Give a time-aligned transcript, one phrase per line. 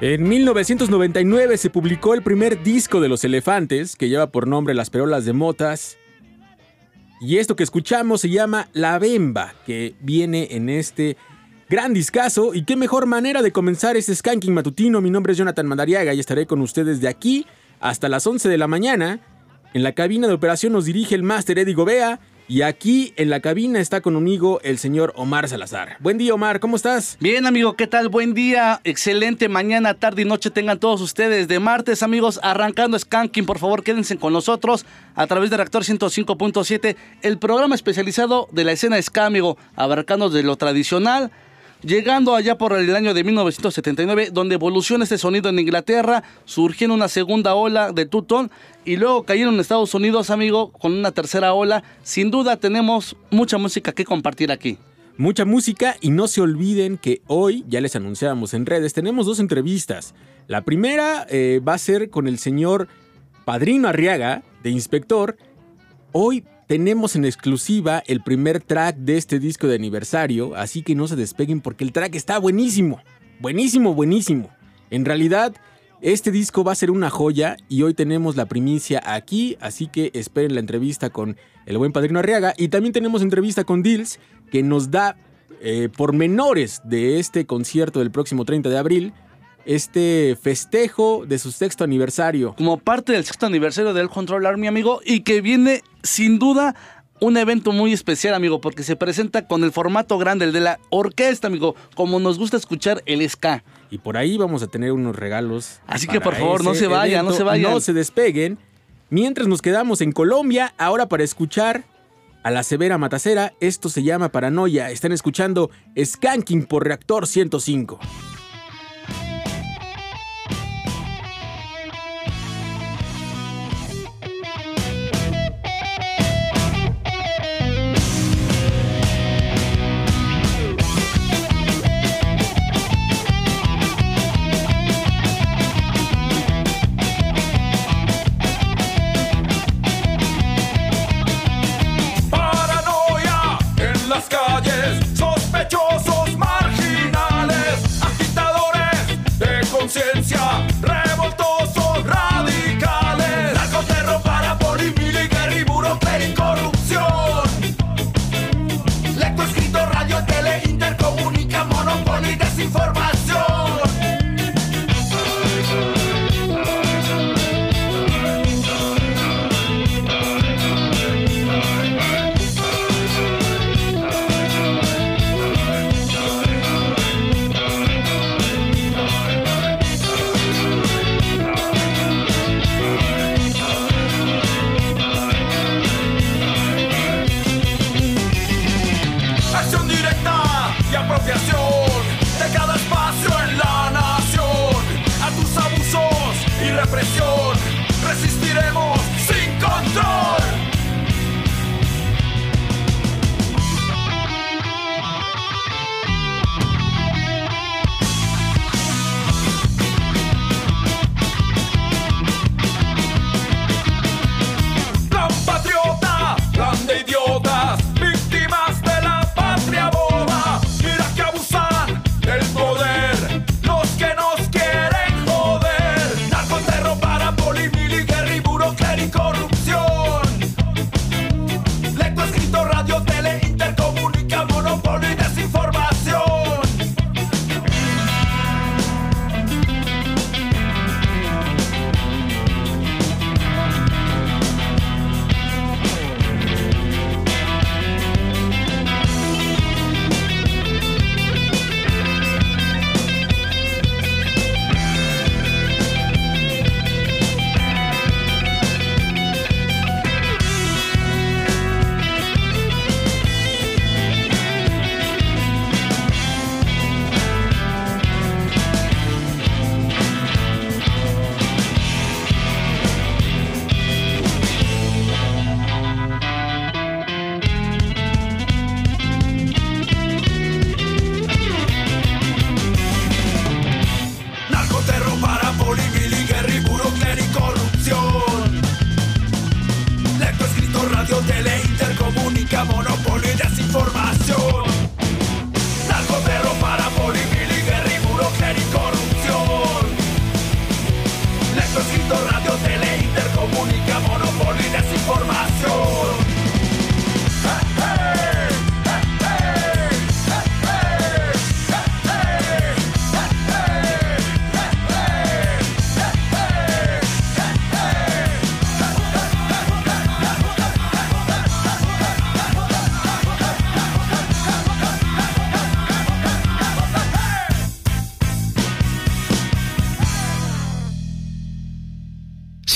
[0.00, 4.90] En 1999 se publicó el primer disco de Los Elefantes, que lleva por nombre Las
[4.90, 5.96] Perolas de Motas.
[7.20, 11.16] Y esto que escuchamos se llama La Bemba, que viene en este
[11.68, 12.54] gran discazo.
[12.54, 15.00] Y qué mejor manera de comenzar este skanking matutino.
[15.00, 17.44] Mi nombre es Jonathan Madariaga y estaré con ustedes de aquí
[17.80, 19.18] hasta las 11 de la mañana.
[19.74, 23.40] En la cabina de operación nos dirige el máster Eddie Gobea y aquí en la
[23.40, 25.96] cabina está conmigo el señor Omar Salazar.
[26.00, 27.18] Buen día, Omar, ¿cómo estás?
[27.20, 28.08] Bien, amigo, ¿qué tal?
[28.08, 28.80] Buen día.
[28.84, 31.46] Excelente mañana, tarde y noche tengan todos ustedes.
[31.46, 36.96] De martes, amigos, arrancando Skanking, por favor, quédense con nosotros a través de Reactor 105.7,
[37.22, 41.30] el programa especializado de la escena ska, amigo, abarcando de lo tradicional
[41.82, 47.08] llegando allá por el año de 1979, donde evoluciona este sonido en Inglaterra, surgió una
[47.08, 48.50] segunda ola de tutón
[48.84, 51.82] y luego cayeron en Estados Unidos, amigo, con una tercera ola.
[52.02, 54.78] Sin duda tenemos mucha música que compartir aquí.
[55.16, 59.40] Mucha música y no se olviden que hoy, ya les anunciábamos en redes, tenemos dos
[59.40, 60.14] entrevistas.
[60.46, 62.88] La primera eh, va a ser con el señor
[63.44, 65.36] Padrino Arriaga, de Inspector.
[66.12, 71.08] Hoy tenemos en exclusiva el primer track de este disco de aniversario, así que no
[71.08, 73.00] se despeguen porque el track está buenísimo.
[73.40, 74.50] Buenísimo, buenísimo.
[74.90, 75.56] En realidad,
[76.02, 80.10] este disco va a ser una joya y hoy tenemos la primicia aquí, así que
[80.12, 82.52] esperen la entrevista con el buen Padrino Arriaga.
[82.58, 84.20] Y también tenemos entrevista con Dills,
[84.50, 85.16] que nos da
[85.62, 89.14] eh, pormenores de este concierto del próximo 30 de abril
[89.64, 92.54] este festejo de su sexto aniversario.
[92.56, 96.74] Como parte del sexto aniversario del Control Army, amigo, y que viene sin duda
[97.20, 100.80] un evento muy especial, amigo, porque se presenta con el formato grande, el de la
[100.90, 103.64] orquesta, amigo, como nos gusta escuchar el ska.
[103.90, 105.80] Y por ahí vamos a tener unos regalos.
[105.86, 107.72] Así que por favor, no se vayan, no se vayan.
[107.72, 108.58] No se despeguen.
[109.10, 111.84] Mientras nos quedamos en Colombia, ahora para escuchar
[112.42, 114.90] a la severa matacera, esto se llama Paranoia.
[114.90, 117.98] Están escuchando Skanking por Reactor 105.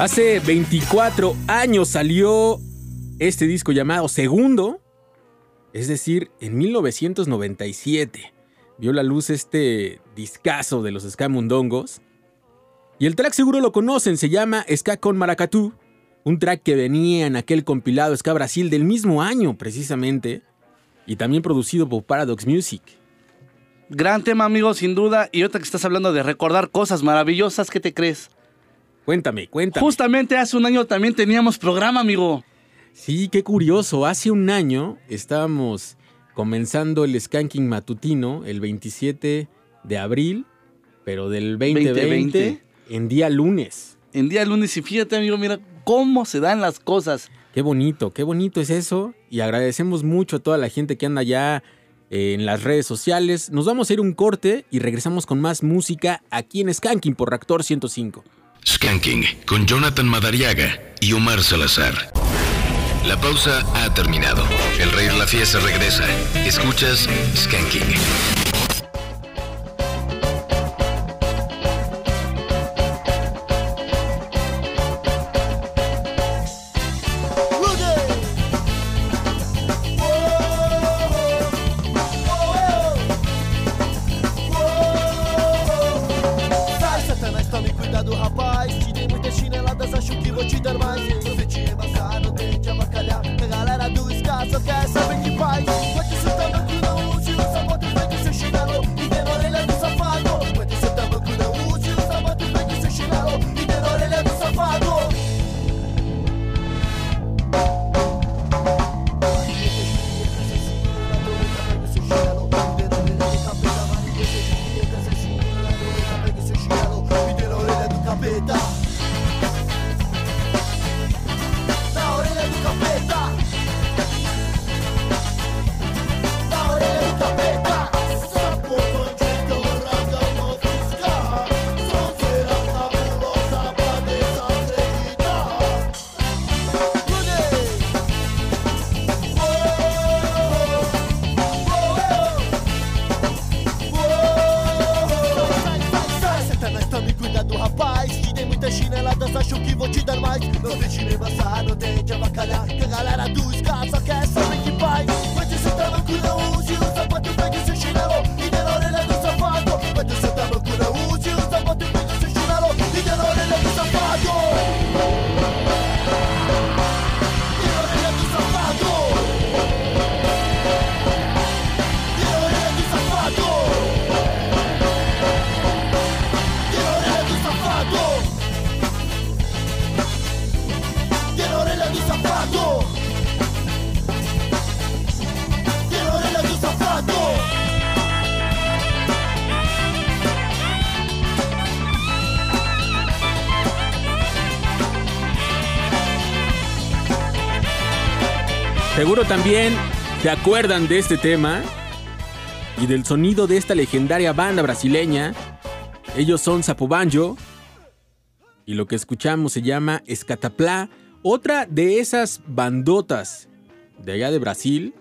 [0.00, 2.58] Hace 24 años salió
[3.18, 4.80] este disco llamado Segundo,
[5.74, 8.32] es decir, en 1997
[8.78, 12.00] vio la luz este discazo de los Scamundongos.
[12.98, 15.74] Y el track seguro lo conocen, se llama Ska con Maracatú,
[16.24, 20.40] un track que venía en aquel compilado Ska Brasil del mismo año precisamente,
[21.04, 22.80] y también producido por Paradox Music.
[23.90, 25.28] Gran tema, amigo, sin duda.
[25.30, 28.30] Y ahorita que estás hablando de recordar cosas maravillosas, ¿qué te crees?
[29.04, 29.84] Cuéntame, cuéntame.
[29.84, 32.44] Justamente hace un año también teníamos programa, amigo.
[32.92, 34.06] Sí, qué curioso.
[34.06, 35.96] Hace un año estábamos
[36.34, 39.48] comenzando el Skanking matutino el 27
[39.84, 40.46] de abril,
[41.04, 42.62] pero del 2020, 2020.
[42.90, 43.96] en día lunes.
[44.12, 47.30] En día lunes, y fíjate, amigo, mira cómo se dan las cosas.
[47.54, 49.14] Qué bonito, qué bonito es eso.
[49.28, 51.62] Y agradecemos mucho a toda la gente que anda ya
[52.10, 53.50] eh, en las redes sociales.
[53.50, 57.30] Nos vamos a ir un corte y regresamos con más música aquí en Skanking por
[57.30, 58.24] Reactor 105.
[58.64, 62.12] Skanking con Jonathan Madariaga y Omar Salazar.
[63.06, 64.44] La pausa ha terminado.
[64.78, 66.04] El rey de la fiesta regresa.
[66.44, 68.49] Escuchas Skanking.
[199.10, 199.74] Seguro también
[200.22, 201.62] se acuerdan de este tema
[202.80, 205.34] y del sonido de esta legendaria banda brasileña.
[206.16, 207.36] Ellos son Sapobanjo
[208.66, 210.90] y lo que escuchamos se llama Escataplá,
[211.22, 213.48] otra de esas bandotas
[213.98, 214.94] de allá de Brasil.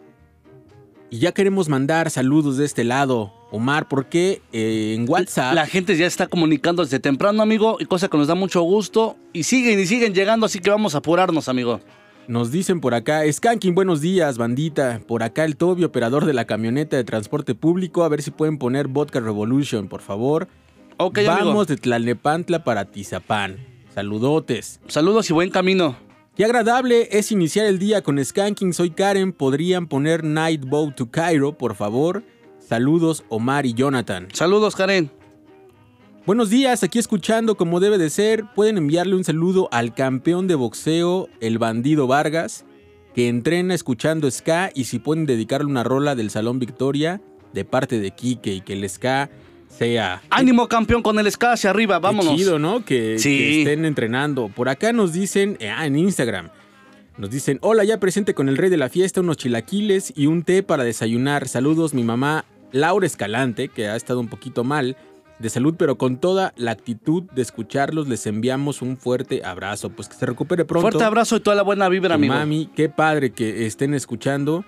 [1.12, 5.54] Y ya queremos mandar saludos de este lado, Omar, porque eh, en WhatsApp...
[5.54, 9.18] La gente ya está comunicando desde temprano, amigo, y cosa que nos da mucho gusto.
[9.34, 11.80] Y siguen y siguen llegando, así que vamos a apurarnos, amigo.
[12.30, 15.02] Nos dicen por acá, Skanking, buenos días, bandita.
[15.08, 18.04] Por acá el Toby, operador de la camioneta de transporte público.
[18.04, 20.48] A ver si pueden poner Vodka Revolution, por favor.
[20.98, 21.66] Ok, Vamos amigo.
[21.66, 23.58] de Tlalnepantla para Tizapán.
[23.96, 24.80] Saludotes.
[24.88, 25.98] Saludos y buen camino.
[26.36, 28.74] Qué agradable es iniciar el día con Skanking.
[28.74, 29.34] Soy Karen.
[29.34, 32.24] ¿Podrían poner Night Boat to Cairo, por favor?
[32.60, 34.28] Saludos, Omar y Jonathan.
[34.34, 35.10] Saludos, Karen.
[36.30, 38.46] Buenos días, aquí escuchando como debe de ser.
[38.54, 42.66] Pueden enviarle un saludo al campeón de boxeo, el bandido Vargas,
[43.16, 47.20] que entrena escuchando ska y si pueden dedicarle una rola del Salón Victoria
[47.52, 49.32] de parte de Quique y que el ska
[49.70, 50.22] sea...
[50.30, 52.36] Ánimo, campeón, con el ska hacia arriba, vámonos.
[52.36, 52.86] chido, ¿no?
[52.86, 53.36] Que, Sí.
[53.36, 54.50] que estén entrenando.
[54.50, 56.50] Por acá nos dicen, eh, ah, en Instagram,
[57.18, 60.44] nos dicen, hola, ya presente con el rey de la fiesta, unos chilaquiles y un
[60.44, 61.48] té para desayunar.
[61.48, 64.96] Saludos, mi mamá Laura Escalante, que ha estado un poquito mal
[65.40, 69.90] de salud, pero con toda la actitud de escucharlos, les enviamos un fuerte abrazo.
[69.90, 70.82] Pues que se recupere pronto.
[70.82, 72.34] Fuerte abrazo y toda la buena vibra, amigo.
[72.34, 74.66] Mami, qué padre que estén escuchando.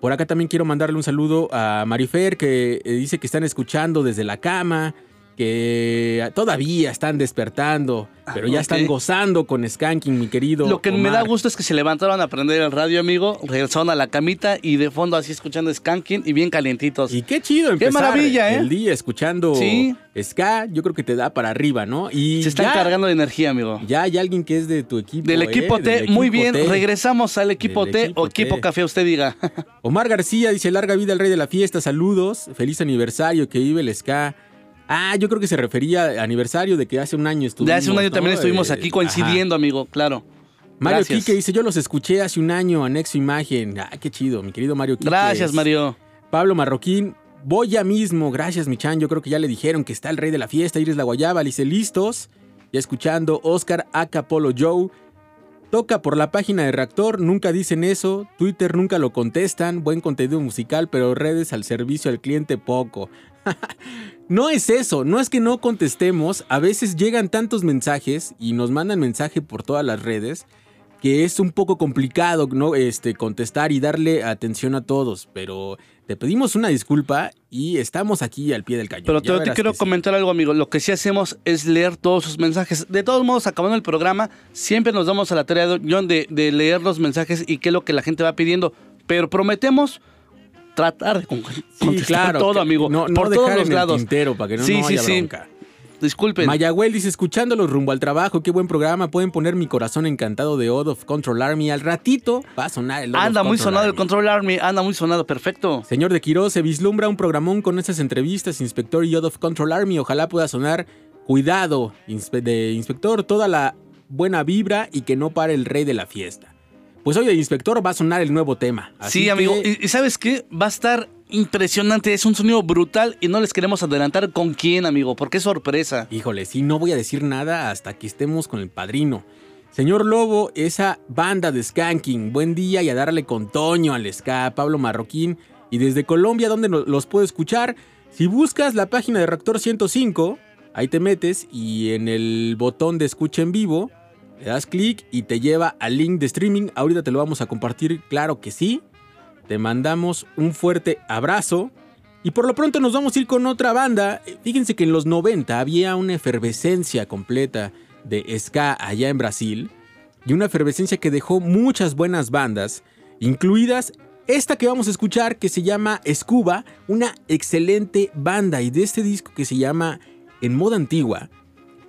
[0.00, 4.02] Por acá también quiero mandarle un saludo a Marifer, que eh, dice que están escuchando
[4.02, 4.94] desde la cama,
[5.40, 10.68] que todavía están despertando, pero ya están gozando con Skanking, mi querido.
[10.68, 13.88] Lo que me da gusto es que se levantaron a prender el radio, amigo, regresaron
[13.88, 17.14] a la camita y de fondo así escuchando Skanking y bien calientitos.
[17.14, 18.58] Y qué chido empezar maravilla, ¿eh?
[18.58, 19.96] el día escuchando Sí.
[20.22, 22.10] ska, yo creo que te da para arriba, ¿no?
[22.10, 23.80] Y se están ya, cargando de energía, amigo.
[23.86, 25.26] Ya hay alguien que es de tu equipo.
[25.26, 25.46] Del ¿eh?
[25.46, 26.64] equipo T, Del muy equipo bien, T.
[26.64, 29.38] regresamos al equipo Del T equipo o equipo café, usted diga.
[29.80, 33.80] Omar García dice, larga vida al rey de la fiesta, saludos, feliz aniversario, que vive
[33.80, 34.36] el ska.
[34.92, 37.68] Ah, yo creo que se refería al aniversario de que hace un año estuvimos.
[37.68, 38.14] de hace un año ¿no?
[38.14, 40.24] también estuvimos Eh, aquí coincidiendo, amigo, claro.
[40.80, 41.20] Mario Gracias.
[41.20, 43.78] Quique dice, yo los escuché hace un año, anexo imagen.
[43.78, 45.08] Ah, qué chido, mi querido Mario Quique.
[45.08, 45.96] Gracias, Mario.
[46.32, 49.92] Pablo Marroquín, voy ya mismo, gracias mi chan, yo creo que ya le dijeron que
[49.92, 52.28] está el rey de la fiesta, Iris la Guayaba, le dice, listos,
[52.72, 54.88] ya escuchando, Oscar Acapolo Joe,
[55.70, 60.40] toca por la página de Reactor, nunca dicen eso, Twitter nunca lo contestan, buen contenido
[60.40, 63.08] musical, pero redes al servicio al cliente poco.
[64.30, 68.70] no es eso, no es que no contestemos, a veces llegan tantos mensajes y nos
[68.70, 70.46] mandan mensaje por todas las redes
[71.00, 76.16] que es un poco complicado no este contestar y darle atención a todos, pero te
[76.16, 79.06] pedimos una disculpa y estamos aquí al pie del cañón.
[79.06, 79.78] Pero te, quiero sí.
[79.78, 80.52] comentar algo, amigo.
[80.52, 82.86] Lo que sí hacemos es leer todos sus mensajes.
[82.88, 86.52] De todos modos, acabando el programa, siempre nos damos a la tarea, John, de, de
[86.52, 88.72] leer los mensajes y qué es lo que la gente va pidiendo.
[89.06, 90.00] Pero prometemos
[90.74, 92.88] tratar de con- Sí, contestar claro, todo, amigo.
[92.88, 93.96] No, no por dejar todos los en el lados.
[93.98, 95.12] tintero para que no, Sí, no sí, haya sí.
[95.18, 95.48] bronca.
[96.00, 96.46] Disculpen.
[96.46, 100.70] Mayagüel dice, escuchándolos rumbo al trabajo, qué buen programa, pueden poner mi corazón encantado de
[100.70, 101.70] Odd of Control Army.
[101.70, 103.98] Al ratito va a sonar el Odd of anda muy Control sonado el Army.
[103.98, 104.58] Control Army.
[104.62, 105.26] Anda muy sonado.
[105.26, 105.82] Perfecto.
[105.86, 109.72] Señor de Quiroz, se vislumbra un programón con esas entrevistas, Inspector y Odd of Control
[109.72, 109.98] Army.
[109.98, 110.86] Ojalá pueda sonar
[111.26, 113.74] cuidado inspe- de Inspector, toda la
[114.08, 116.49] buena vibra y que no pare el rey de la fiesta.
[117.04, 118.92] Pues hoy de Inspector va a sonar el nuevo tema.
[118.98, 119.54] así sí, amigo.
[119.62, 120.44] que- Y, y ¿sabes qué?
[120.52, 122.12] Va a estar impresionante.
[122.12, 126.08] Es un sonido brutal y no les queremos adelantar con quién, amigo, porque es sorpresa.
[126.10, 129.24] Híjole, sí, no voy a decir nada hasta que estemos con el padrino.
[129.70, 134.52] Señor Lobo, esa banda de skanking, buen día y a darle con Toño al ska,
[134.54, 135.38] Pablo Marroquín.
[135.70, 137.76] Y desde Colombia, donde los puedo escuchar?
[138.10, 140.36] Si buscas la página de Reactor 105,
[140.74, 143.88] ahí te metes y en el botón de escucha en vivo,
[144.40, 146.68] le das clic y te lleva al link de streaming.
[146.74, 148.80] Ahorita te lo vamos a compartir, claro que sí.
[149.46, 151.70] Te mandamos un fuerte abrazo.
[152.22, 154.22] Y por lo pronto nos vamos a ir con otra banda.
[154.42, 157.72] Fíjense que en los 90 había una efervescencia completa
[158.04, 159.70] de ska allá en Brasil.
[160.24, 162.82] Y una efervescencia que dejó muchas buenas bandas,
[163.20, 163.92] incluidas
[164.26, 168.62] esta que vamos a escuchar que se llama Scuba, una excelente banda.
[168.62, 169.98] Y de este disco que se llama
[170.40, 171.30] En Moda Antigua,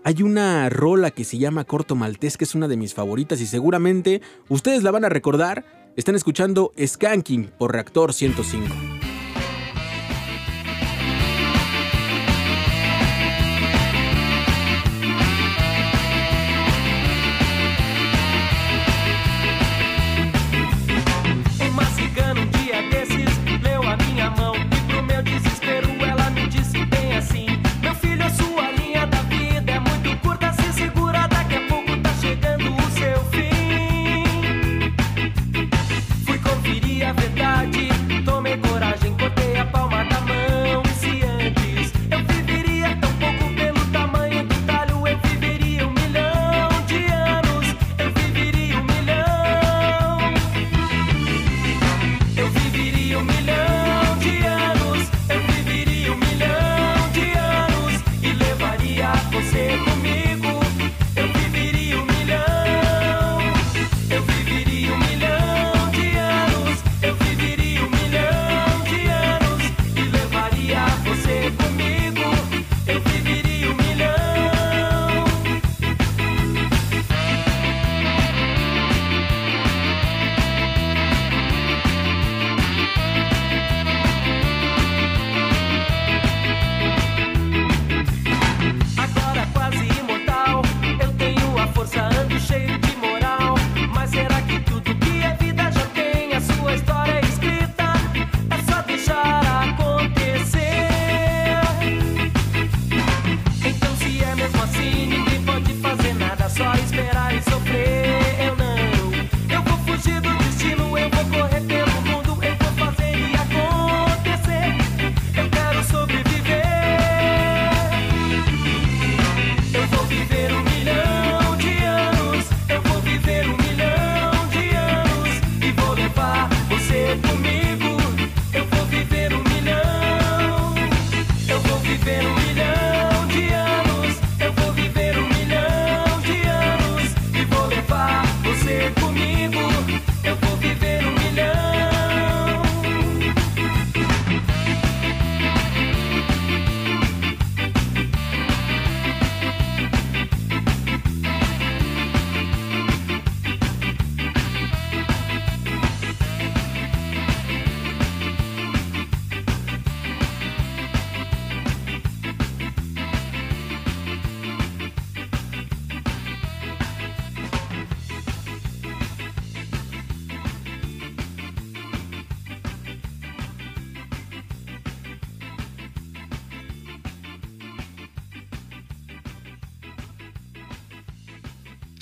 [0.03, 3.45] hay una rola que se llama Corto Maltés, que es una de mis favoritas y
[3.45, 5.65] seguramente ustedes la van a recordar.
[5.95, 9.00] Están escuchando Skanking por Reactor 105.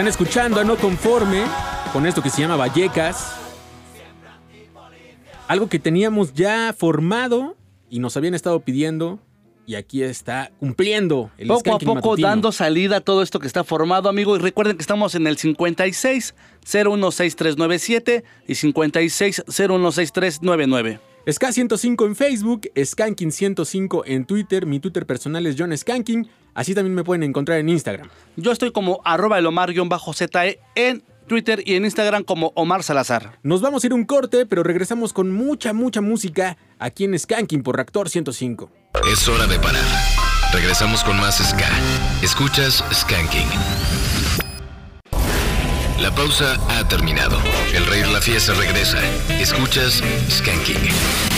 [0.00, 1.42] Están escuchando a No Conforme
[1.92, 3.36] con esto que se llama Vallecas.
[5.46, 7.54] Algo que teníamos ya formado
[7.90, 9.18] y nos habían estado pidiendo.
[9.66, 12.28] Y aquí está cumpliendo el Poco a poco matutino.
[12.28, 14.34] dando salida a todo esto que está formado, amigo.
[14.36, 16.34] Y recuerden que estamos en el 56
[16.64, 20.98] 016397 y 56 016399.
[21.30, 24.64] Ska 105 en Facebook, Skanking 105 en Twitter.
[24.64, 26.26] Mi Twitter personal es John Skanking.
[26.54, 28.08] Así también me pueden encontrar en Instagram.
[28.36, 33.38] Yo estoy como arroba elomar-ze en Twitter y en Instagram como Omar Salazar.
[33.44, 37.62] Nos vamos a ir un corte, pero regresamos con mucha, mucha música aquí en Skanking
[37.62, 38.68] por Reactor 105.
[39.12, 39.84] Es hora de parar.
[40.52, 41.68] Regresamos con más Ska.
[42.22, 43.48] Escuchas Skanking.
[46.00, 47.38] La pausa ha terminado.
[47.72, 48.98] El rey de la fiesta regresa.
[49.38, 51.29] Escuchas Skanking.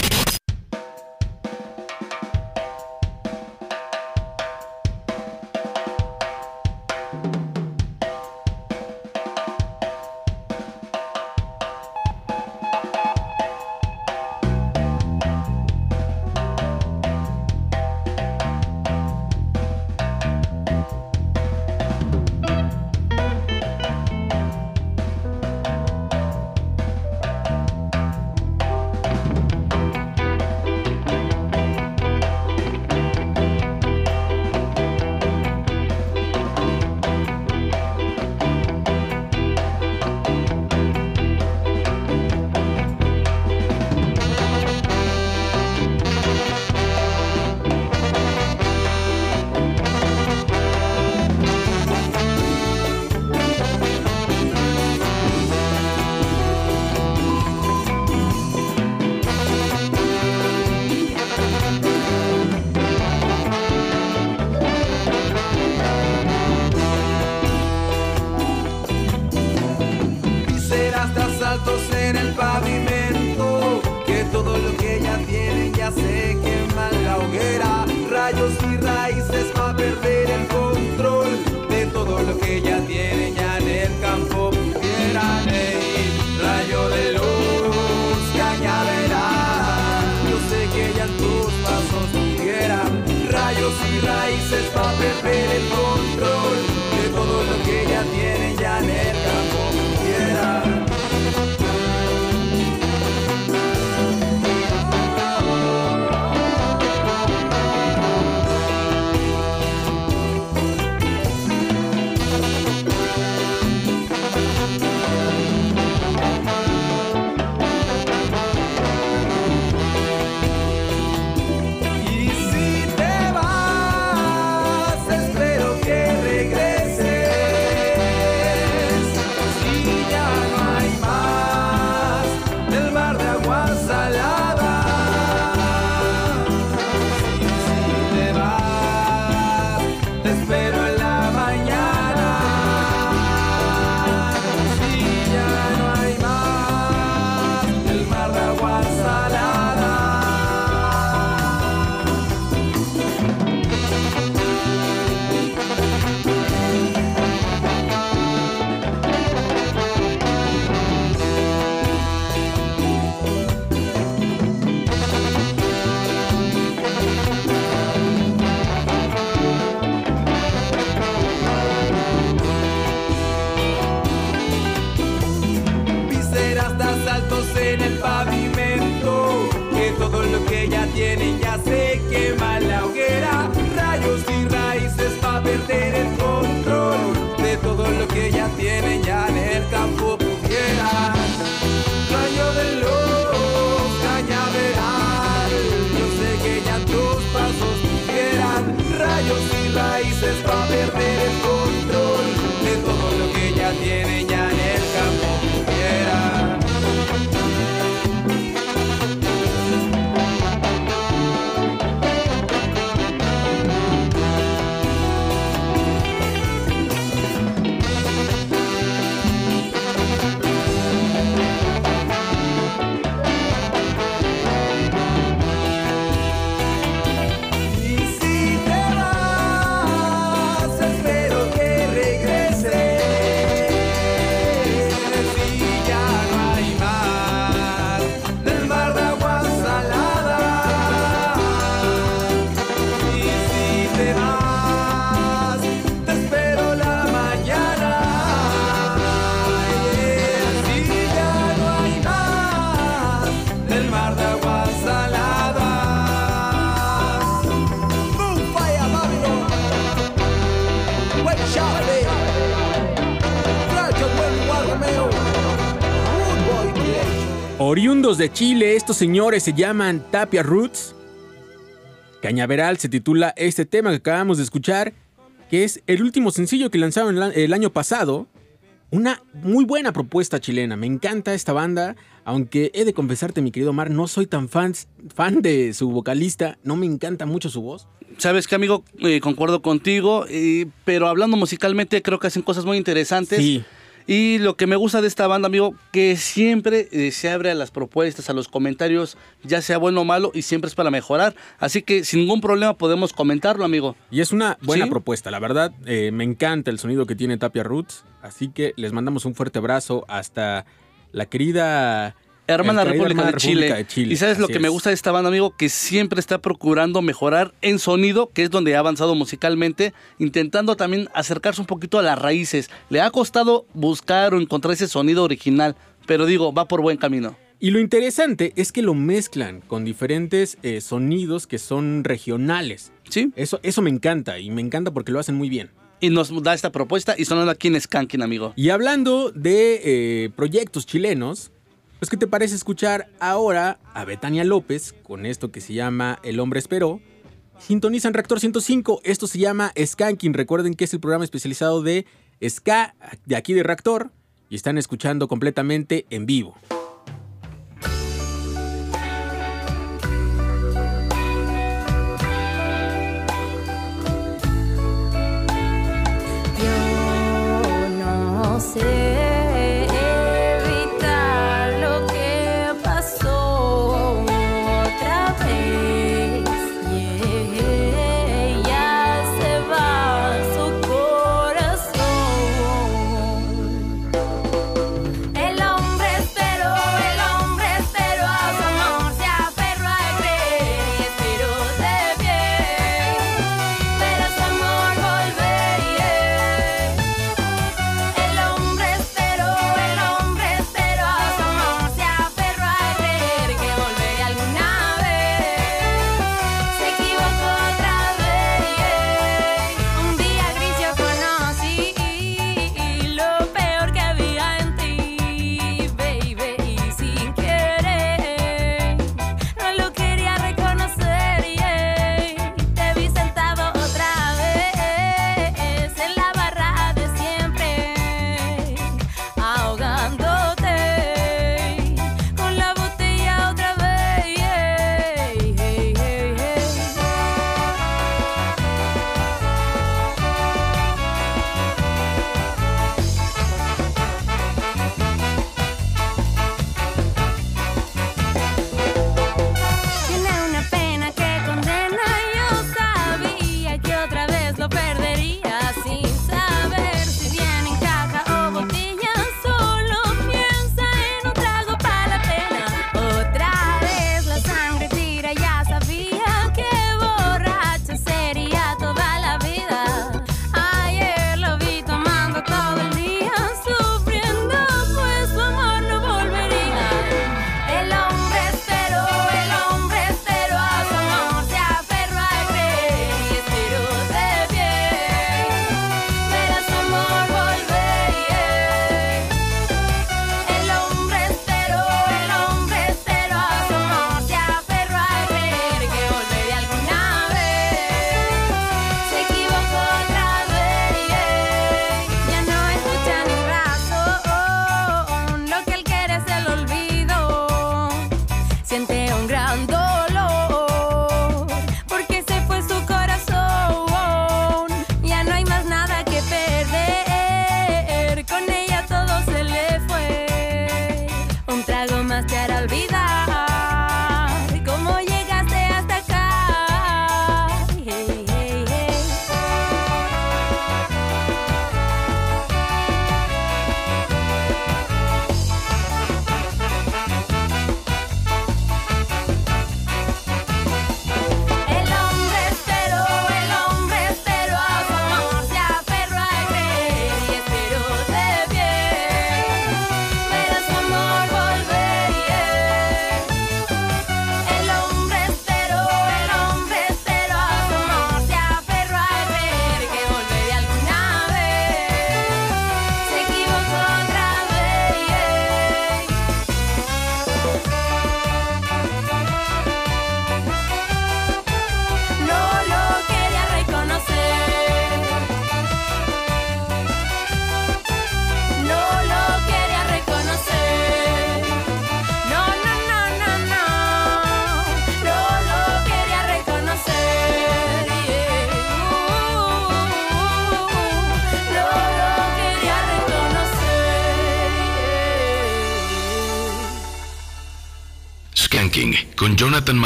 [268.33, 270.95] Chile, estos señores se llaman Tapia Roots.
[272.19, 274.91] Cañaveral se titula este tema que acabamos de escuchar,
[275.51, 278.27] que es el último sencillo que lanzaron el, año pasado.
[278.89, 283.71] Una muy buena propuesta chilena, me encanta esta banda, aunque he de confesarte mi querido
[283.71, 284.73] Mar, no soy tan fan,
[285.13, 287.87] fan de su vocalista, no me encanta mucho su voz.
[288.17, 292.77] Sabes que, amigo, Eh, concuerdo contigo, eh, pero hablando musicalmente creo que hacen cosas muy
[292.77, 293.37] interesantes.
[293.37, 293.63] Sí.
[294.07, 297.55] Y lo que me gusta de esta banda, amigo, que siempre eh, se abre a
[297.55, 301.35] las propuestas, a los comentarios, ya sea bueno o malo, y siempre es para mejorar.
[301.59, 303.95] Así que sin ningún problema podemos comentarlo, amigo.
[304.11, 304.89] Y es una buena Sí.
[304.91, 305.71] propuesta, la verdad.
[305.85, 308.03] eh, me encanta el sonido que tiene Tapia Roots.
[308.21, 310.65] Así que les mandamos un fuerte abrazo hasta
[311.11, 312.15] la querida
[312.47, 313.53] Hermana República, de, Chile.
[313.53, 314.13] República de Chile.
[314.13, 317.53] Y sabes lo que me gusta de esta banda, amigo, que siempre está procurando mejorar
[317.61, 322.19] en sonido, que es donde ha avanzado musicalmente, intentando también acercarse un poquito a las
[322.19, 322.69] raíces.
[322.89, 325.75] Le ha costado buscar o encontrar ese sonido original,
[326.05, 327.37] pero digo, va por buen camino.
[327.59, 332.91] Y lo interesante es que lo mezclan con diferentes eh, sonidos que son regionales.
[333.07, 333.31] ¿Sí?
[333.37, 335.69] Eso, eso me encanta y me encanta porque lo hacen muy bien.
[336.01, 338.51] Y nos da esta propuesta y sonando aquí en Skanking, amigo.
[338.57, 339.79] Y hablando de
[340.25, 341.53] eh, proyectos chilenos,
[342.03, 346.41] pues ¿qué te parece escuchar ahora a Betania López con esto que se llama El
[346.41, 346.99] hombre esperó?
[347.59, 352.05] Sintonizan Reactor 105, esto se llama Skanking, recuerden que es el programa especializado de
[352.45, 352.93] Ska
[353.25, 354.11] de aquí de Reactor
[354.49, 356.57] y están escuchando completamente en vivo.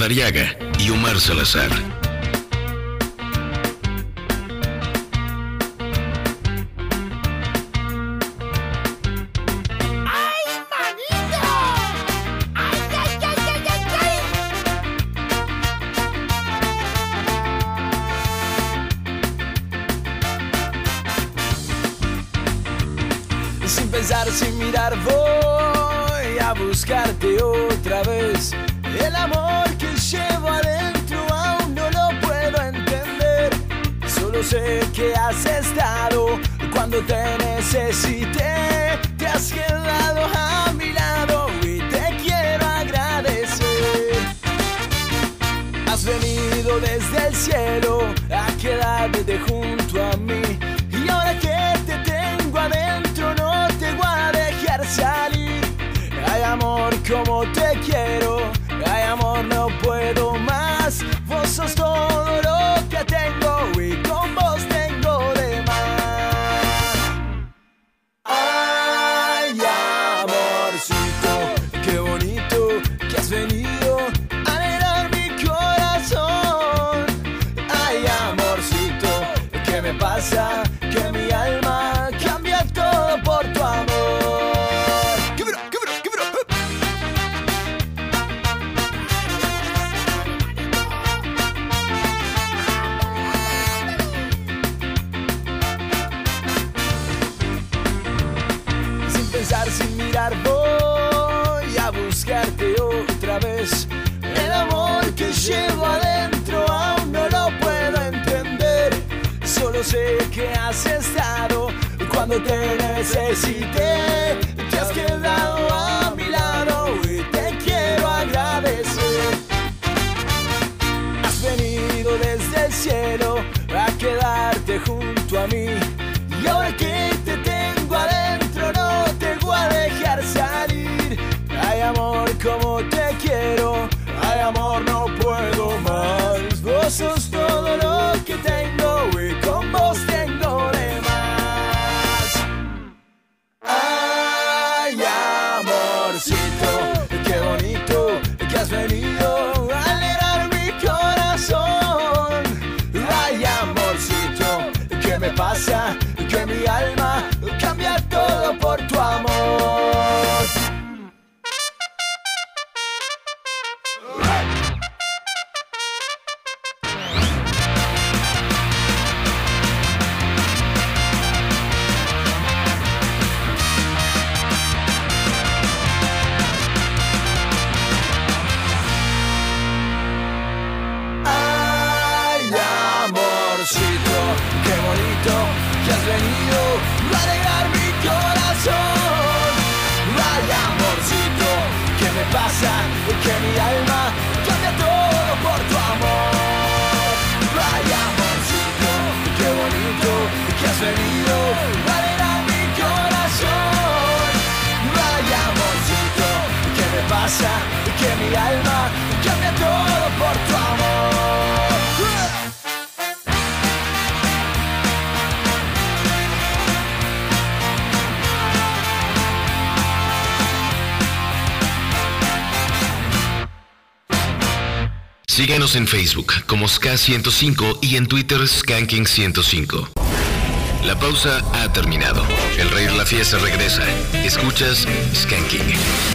[0.00, 1.70] Madariaga y Omar Salazar.
[225.74, 229.88] En Facebook como SK105 y en Twitter Skanking105.
[230.84, 232.26] La pausa ha terminado.
[232.58, 233.84] El rey de la fiesta regresa.
[234.24, 236.09] Escuchas Skanking.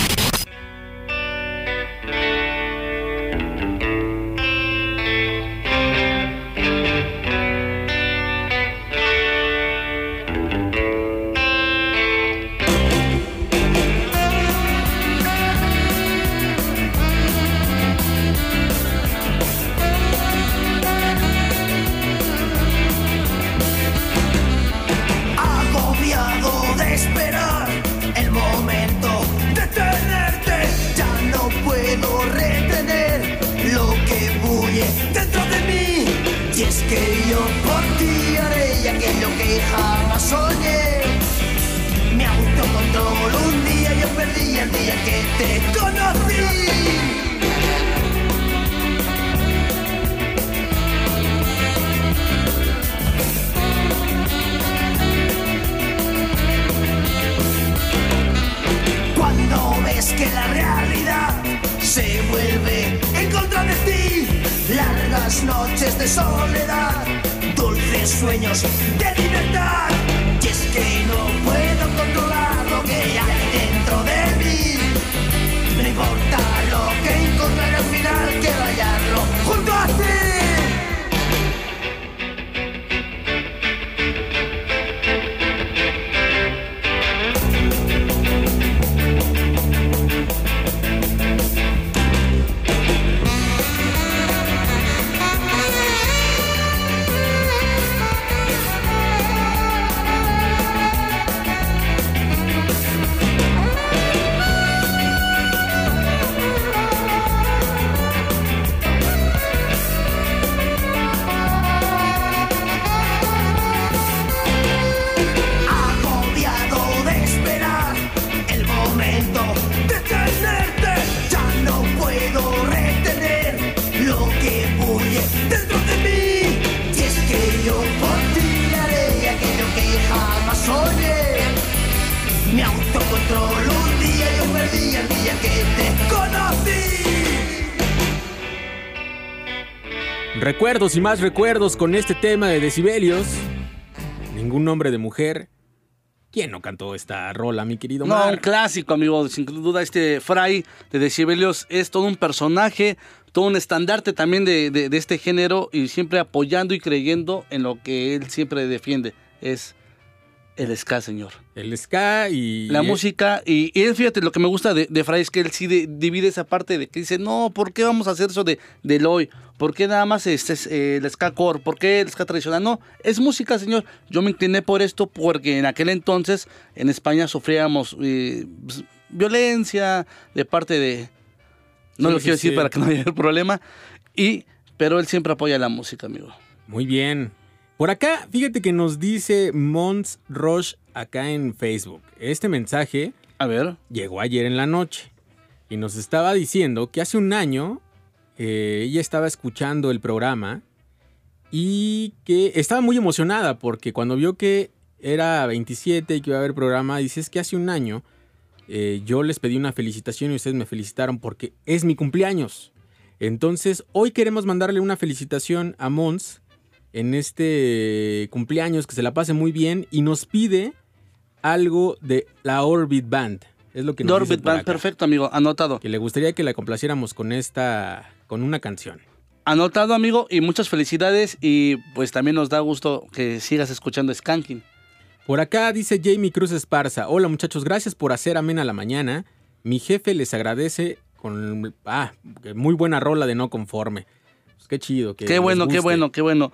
[140.76, 143.26] Recuerdos y más recuerdos con este tema de decibelios.
[144.36, 145.48] Ningún nombre de mujer.
[146.34, 148.42] ¿Quién no cantó esta rola, mi querido No, un Mar?
[148.42, 149.26] clásico, amigo.
[149.30, 152.98] Sin duda, este Fray de Decibelios es todo un personaje,
[153.32, 157.64] todo un estandarte también de, de- de este género y siempre apoyando y creyendo en
[157.64, 159.14] lo que él siempre defiende.
[159.40, 159.76] Es
[160.58, 161.34] el ska, señor.
[161.56, 162.68] El ska y...
[162.70, 165.42] La música, y, y él, fíjate, lo que me gusta de, de Fray es que
[165.42, 168.30] él sí de- divide esa parte de que dice, no, ¿por qué vamos a hacer
[168.30, 169.30] eso de, del hoy?
[169.58, 171.60] ¿Por qué nada más este, es, eh, el ska core?
[171.60, 172.64] ¿Por qué el ska tradicional?
[172.64, 173.84] No, es música, señor.
[174.10, 180.06] Yo me incliné por esto porque en aquel entonces en España sufríamos eh, pues, violencia
[180.34, 181.10] de parte de...
[181.98, 183.62] No Sí, lo sí, quiero decir para que no haya problema.
[184.16, 184.46] Y,
[184.78, 186.30] pero él siempre apoya la música, amigo.
[186.68, 187.32] Muy bien.
[187.78, 192.02] Por acá, fíjate que nos dice Mons Roche acá en Facebook.
[192.20, 193.76] Este mensaje A ver.
[193.90, 195.12] llegó ayer en la noche
[195.70, 197.82] y nos estaba diciendo que hace un año
[198.38, 200.62] eh, ella estaba escuchando el programa
[201.52, 206.40] y que estaba muy emocionada porque cuando vio que era 27 y que iba a
[206.40, 208.04] haber programa, dice es que hace un año
[208.70, 212.72] eh, yo les pedí una felicitación y ustedes me felicitaron porque es mi cumpleaños.
[213.20, 216.42] Entonces, hoy queremos mandarle una felicitación a Mons
[216.96, 220.72] en este cumpleaños, que se la pase muy bien y nos pide
[221.42, 223.44] algo de la Orbit Band.
[223.74, 224.64] Es lo que nos por Band, acá.
[224.64, 225.30] perfecto, amigo.
[225.34, 225.82] Anotado.
[225.82, 229.02] Que le gustaría que la complaciéramos con esta, con una canción.
[229.44, 231.38] Anotado, amigo, y muchas felicidades.
[231.42, 234.64] Y pues también nos da gusto que sigas escuchando Skanking.
[235.28, 237.10] Por acá dice Jamie Cruz Esparza.
[237.10, 239.26] Hola muchachos, gracias por hacer amena la mañana.
[239.64, 241.76] Mi jefe les agradece con...
[241.84, 242.14] Ah,
[242.56, 244.06] muy buena rola de no conforme.
[244.56, 245.16] Pues qué chido.
[245.16, 246.52] Que Qué bueno, qué bueno, qué bueno.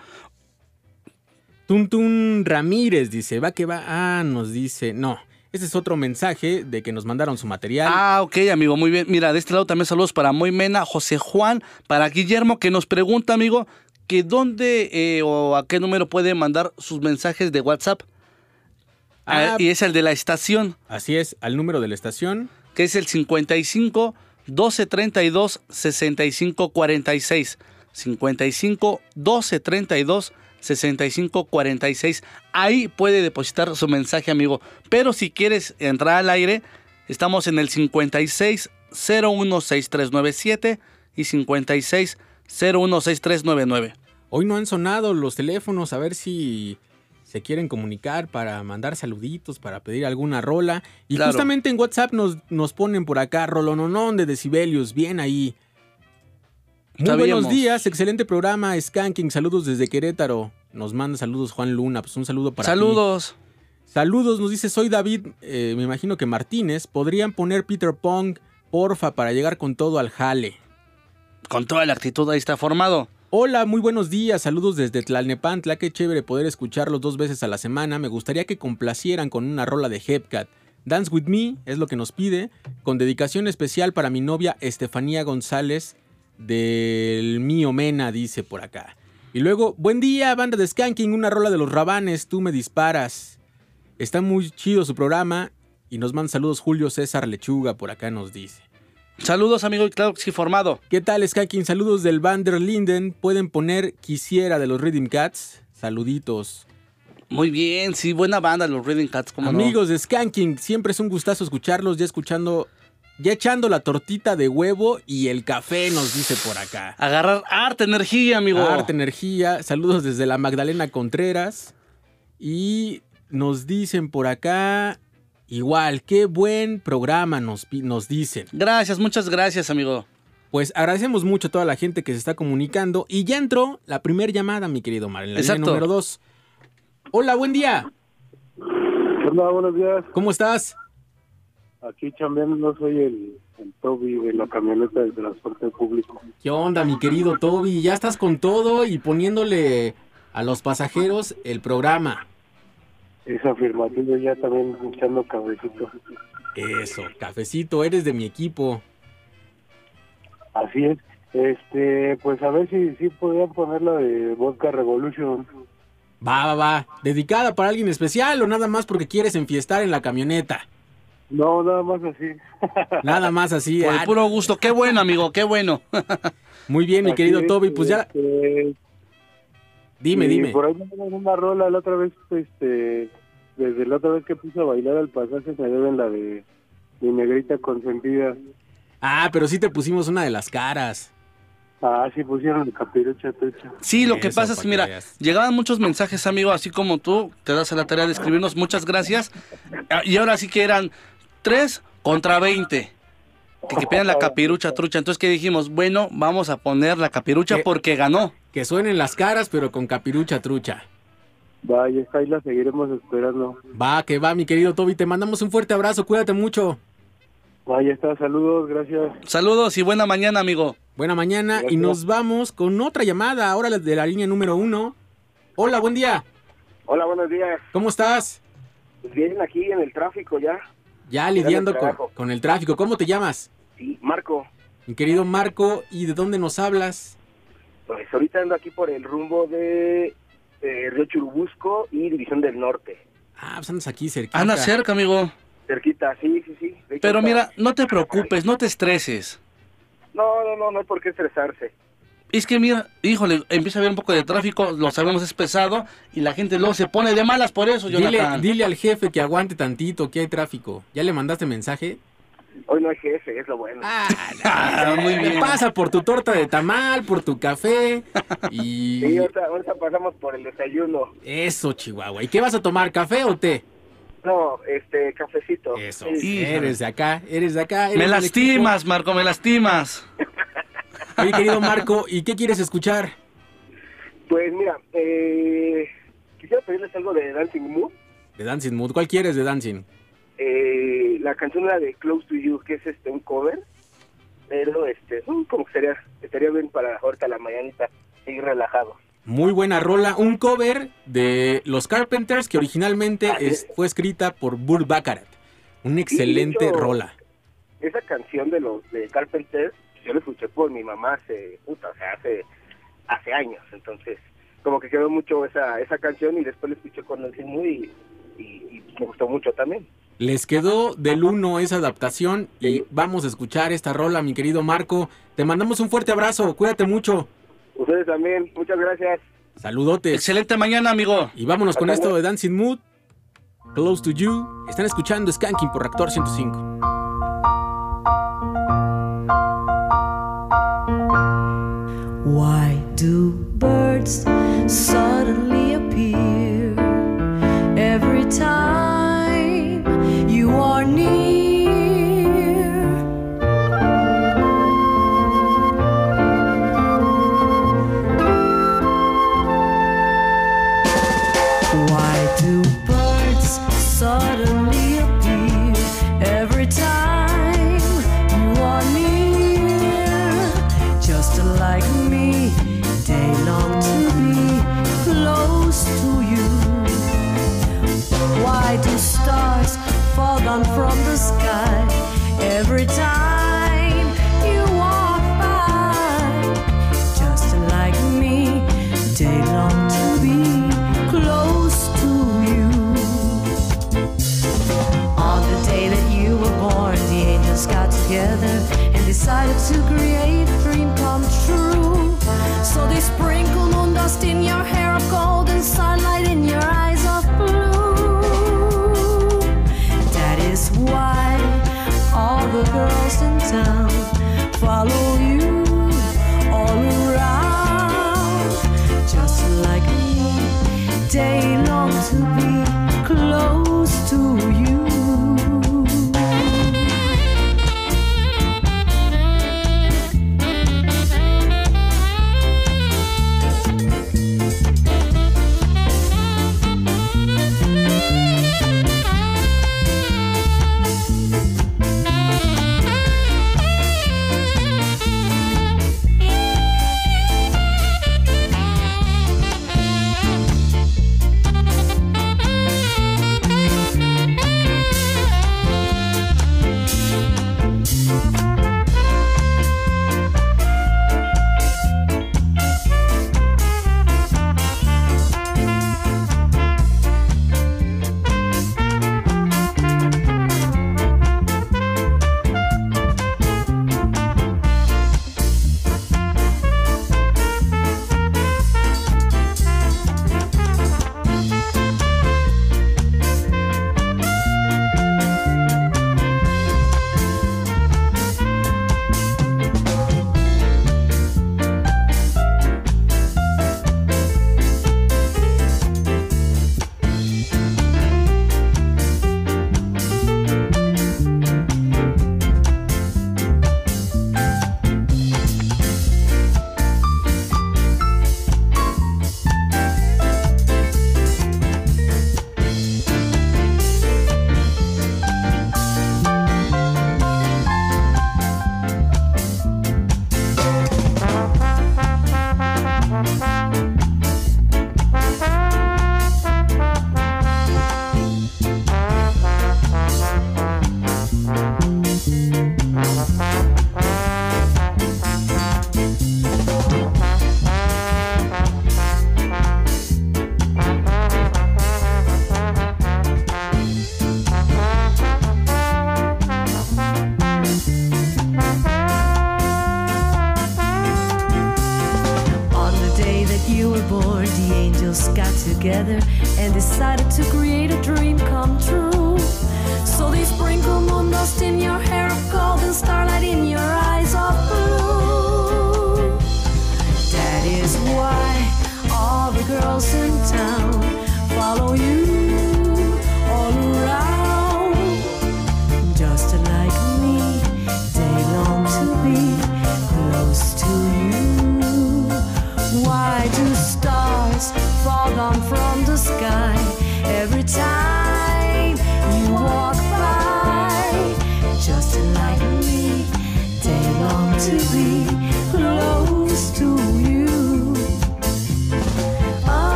[1.71, 3.81] Tuntun Ramírez dice, va que va.
[3.87, 5.17] Ah, nos dice, no.
[5.53, 7.87] Este es otro mensaje de que nos mandaron su material.
[7.89, 9.05] Ah, ok, amigo, muy bien.
[9.07, 12.85] Mira, de este lado también saludos para Moy Mena, José Juan, para Guillermo, que nos
[12.87, 13.67] pregunta, amigo,
[14.05, 18.01] que dónde eh, o a qué número puede mandar sus mensajes de WhatsApp.
[19.25, 22.49] Ah, Ah, y es el de la estación, Así es, al número de la estación.
[22.75, 24.13] que es el 55
[24.45, 27.57] 12 32 65 46.
[27.93, 32.23] 55 12 32 65 46.
[32.53, 34.61] Ahí puede depositar su mensaje, amigo.
[34.89, 36.61] Pero si quieres entrar al aire,
[37.09, 40.79] estamos en el 56 016397
[41.15, 43.93] y 56 016399.
[44.29, 46.77] Hoy no han sonado los teléfonos, a ver si
[47.23, 50.83] se quieren comunicar para mandar saluditos, para pedir alguna rola.
[51.07, 51.31] Y Claro.
[51.31, 55.55] justamente en WhatsApp nos, nos ponen por acá, rolononón de decibelios, bien ahí.
[56.97, 57.43] Muy Sabíamos.
[57.43, 60.51] buenos días, excelente programa, Skanking, saludos desde Querétaro.
[60.73, 62.71] Nos manda saludos Juan Luna, pues un saludo para ti.
[62.71, 63.35] Saludos.
[63.85, 66.87] Saludos, nos dice, soy David, eh, me imagino que Martínez.
[66.87, 68.37] ¿Podrían poner Peter Pong,
[68.69, 70.57] porfa, para llegar con todo al jale?
[71.49, 73.07] Con toda la actitud ahí está formado.
[73.31, 77.57] Hola, muy buenos días, saludos desde Tlalnepantla, qué chévere poder escucharlos dos veces a la
[77.57, 77.99] semana.
[77.99, 80.47] Me gustaría que complacieran con una rola de Hepcat.
[80.85, 82.49] Dance with Me es lo que nos pide,
[82.83, 85.95] con dedicación especial para mi novia Estefanía González
[86.37, 88.95] del Mío Mena, dice por acá.
[89.33, 93.39] Y luego, buen día, banda de Skanking, una rola de los rabanes, tú me disparas.
[93.97, 95.51] Está muy chido su programa
[95.89, 98.61] y nos manda saludos Julio César Lechuga, por acá nos dice.
[99.19, 100.79] Saludos, amigo, y claro que sí, formado.
[100.89, 101.65] ¿Qué tal, Skanking?
[101.65, 103.13] Saludos del Vander Linden.
[103.13, 105.61] Pueden poner Quisiera de los Rhythm Cats.
[105.73, 106.65] Saluditos.
[107.31, 111.07] Muy bien, sí, buena banda, los Reading Cats, como Amigos de Skanking, siempre es un
[111.07, 112.67] gustazo escucharlos, ya escuchando,
[113.21, 116.95] ya echando la tortita de huevo y el café, nos dice por acá.
[116.97, 118.61] Agarrar harta energía, amigo.
[118.61, 121.75] Arte Energía, saludos desde la Magdalena Contreras.
[122.39, 124.99] Y nos dicen por acá,
[125.47, 128.47] igual, qué buen programa nos, nos dicen.
[128.51, 130.05] Gracias, muchas gracias, amigo.
[130.49, 133.05] Pues agradecemos mucho a toda la gente que se está comunicando.
[133.07, 135.71] Y ya entró la primera llamada, mi querido Mar, en la línea Exacto.
[135.71, 136.19] número 2.
[137.11, 137.91] Hola, buen día.
[138.57, 140.03] Hola, buenos días.
[140.13, 140.75] ¿Cómo estás?
[141.81, 146.21] Aquí chambeando, soy el, el Toby de la camioneta del transporte público.
[146.43, 147.81] ¿Qué onda, mi querido Toby?
[147.81, 149.95] Ya estás con todo y poniéndole
[150.31, 152.27] a los pasajeros el programa.
[153.25, 155.89] Es afirmativo, ya también echando cabecito.
[156.55, 158.81] Eso, cafecito, eres de mi equipo.
[160.53, 160.99] Así es.
[161.33, 165.47] Este, pues a ver si, si podían poner la de Vodka Revolution.
[166.25, 166.87] Va, va, va.
[167.03, 170.67] ¿Dedicada para alguien especial o nada más porque quieres enfiestar en la camioneta?
[171.31, 172.25] No, nada más así.
[173.03, 173.81] Nada más así.
[173.81, 174.57] Por el ah, puro gusto.
[174.57, 175.81] Qué bueno, amigo, qué bueno.
[176.67, 177.69] Muy bien, mi Así querido es, Toby.
[177.71, 178.75] Pues ya, este,
[179.99, 180.49] dime, y dime.
[180.49, 183.09] Por ahí me deben una rola la otra vez, este,
[183.55, 186.43] desde la otra vez que puse a bailar al pasaje me deben la de
[186.99, 188.35] mi negrita consentida.
[188.99, 191.11] Ah, pero sí te pusimos una de las caras.
[191.81, 193.71] Ah, sí pusieron el capirucha trucha.
[193.81, 195.17] Sí, lo que Eso, pasa es que, mira, veas.
[195.17, 198.85] llegaban muchos mensajes, amigo, así como tú, te das a la tarea de escribirnos, muchas
[198.85, 199.31] gracias.
[199.89, 200.91] Ah, Y ahora sí que eran
[201.41, 202.91] 3 contra 20.
[203.69, 204.97] Que, que piden la capirucha trucha.
[204.97, 205.69] Entonces, ¿qué dijimos?
[205.69, 208.33] Bueno, vamos a poner la capirucha porque ganó.
[208.51, 210.83] Que suenen las caras, pero con capirucha trucha.
[211.63, 213.57] Vaya, está ahí la seguiremos esperando.
[213.79, 214.95] Va, que va, mi querido Toby.
[214.95, 216.05] Te mandamos un fuerte abrazo.
[216.05, 216.79] Cuídate mucho.
[217.65, 219.11] Vaya, está, saludos, gracias.
[219.25, 220.75] Saludos y buena mañana, amigo.
[220.97, 221.61] Buena mañana.
[221.69, 223.51] Y nos vamos con otra llamada.
[223.51, 224.95] Ahora de la línea número uno.
[225.55, 226.23] Hola, buen día.
[226.85, 227.61] Hola, buenos días.
[227.71, 228.41] ¿Cómo estás?
[229.01, 230.59] Pues bien, aquí en el tráfico ya.
[231.11, 231.75] Ya lidiando
[232.15, 232.75] con, el tráfico.
[232.75, 233.51] ¿Cómo te llamas?
[233.77, 234.47] Sí, Marco,
[234.87, 235.83] Mi querido Marco.
[235.91, 237.17] ¿Y de dónde nos hablas?
[237.87, 240.15] pues ahorita ando aquí por el rumbo de
[240.61, 242.97] eh, Río Churubusco y División del Norte.
[243.37, 244.39] Ah, pues andas aquí cerquita.
[244.39, 245.29] Anda cerca, amigo.
[245.67, 246.77] Cerquita, sí, sí, sí.
[247.01, 249.41] Pero mira, no te preocupes, no te estreses.
[250.13, 251.73] No, no, no, no hay por qué estresarse.
[252.31, 255.85] Es que mira, híjole, empieza a haber un poco de tráfico, lo sabemos es pesado
[256.13, 258.41] y la gente luego se pone de malas por eso, Dile, Jonathan.
[258.41, 260.83] dile al jefe que aguante tantito, que hay tráfico.
[260.93, 261.97] ¿Ya le mandaste mensaje?
[262.67, 263.81] Hoy no hay jefe, es lo bueno.
[263.83, 265.39] Ah, muy bien.
[265.39, 268.03] Pasa por tu torta de tamal, por tu café.
[268.51, 271.13] Y Sí, ahorita, ahorita pasamos por el desayuno.
[271.23, 272.23] eso, Chihuahua.
[272.23, 272.91] ¿Y qué vas a tomar?
[272.91, 273.63] ¿Café o té?
[274.23, 275.75] No, este, cafecito.
[275.77, 276.05] Eso.
[276.17, 276.43] Sí.
[276.43, 277.87] Eres de acá, eres de acá.
[277.87, 280.05] eres Me lastimas, Marco, me lastimas.
[281.17, 283.09] Oye, querido Marco, ¿y qué quieres escuchar?
[284.29, 285.87] Pues mira, eh,
[286.39, 287.91] quisiera pedirles algo de Dancing Mood.
[288.37, 288.91] De Dancing Mood.
[288.93, 289.83] ¿Cuál quieres de Dancing?
[290.37, 293.59] Eh, la canción era de Close to You, que es este un cover,
[294.47, 297.89] pero este, mm, como que estaría, estaría bien para ahorita la mañanita,
[298.25, 298.95] seguir relajado.
[299.25, 300.15] Muy buena rola.
[300.17, 305.27] Un cover de Los Carpenters que originalmente es- fue escrita por Burt Baccarat.
[305.83, 307.13] Una excelente hecho, rola.
[307.81, 309.73] Esa canción de los de Carpenters,
[310.05, 312.45] yo la escuché por mi mamá hace, puta, o sea, hace,
[313.07, 314.17] hace años, entonces
[314.63, 317.91] como que quedó mucho esa, esa canción y después la escuché con el y,
[318.37, 319.87] y, y me gustó mucho también.
[320.19, 325.09] Les quedó del uno esa adaptación y vamos a escuchar esta rola, mi querido Marco.
[325.35, 327.27] Te mandamos un fuerte abrazo, cuídate mucho.
[327.73, 329.19] Ustedes también, muchas gracias.
[329.55, 330.13] Saludotes.
[330.13, 331.31] Excelente mañana, amigo.
[331.35, 332.79] Y vámonos con esto de Dancing Mood.
[333.73, 334.65] Close to You.
[334.69, 337.00] Están escuchando Skanking por Reactor 105.
[343.01, 344.25] Do birds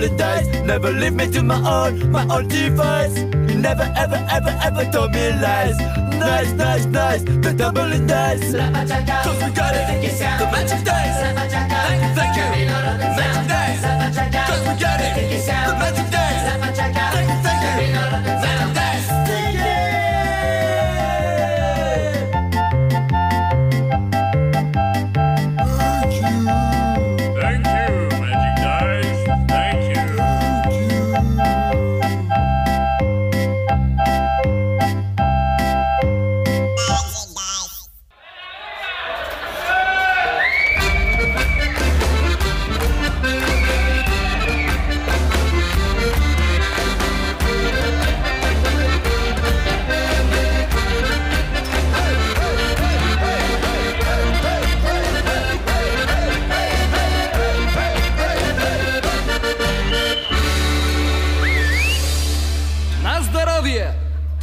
[0.00, 0.46] the tumbling dice.
[0.64, 3.18] Never leave me to my own, my own device.
[3.18, 5.78] You never, ever, ever, ever told me lies.
[6.18, 8.52] Nice, nice, nice, the double tumbling dice.
[8.52, 9.86] Cause we got it,
[10.38, 11.18] the magic dice.
[11.88, 12.46] Thank you, thank you.
[13.18, 13.82] Magic dice.
[14.48, 16.42] Cause we got it, the magic dice.
[17.12, 17.94] Thank you, thank you.
[17.94, 18.87] Magic dice.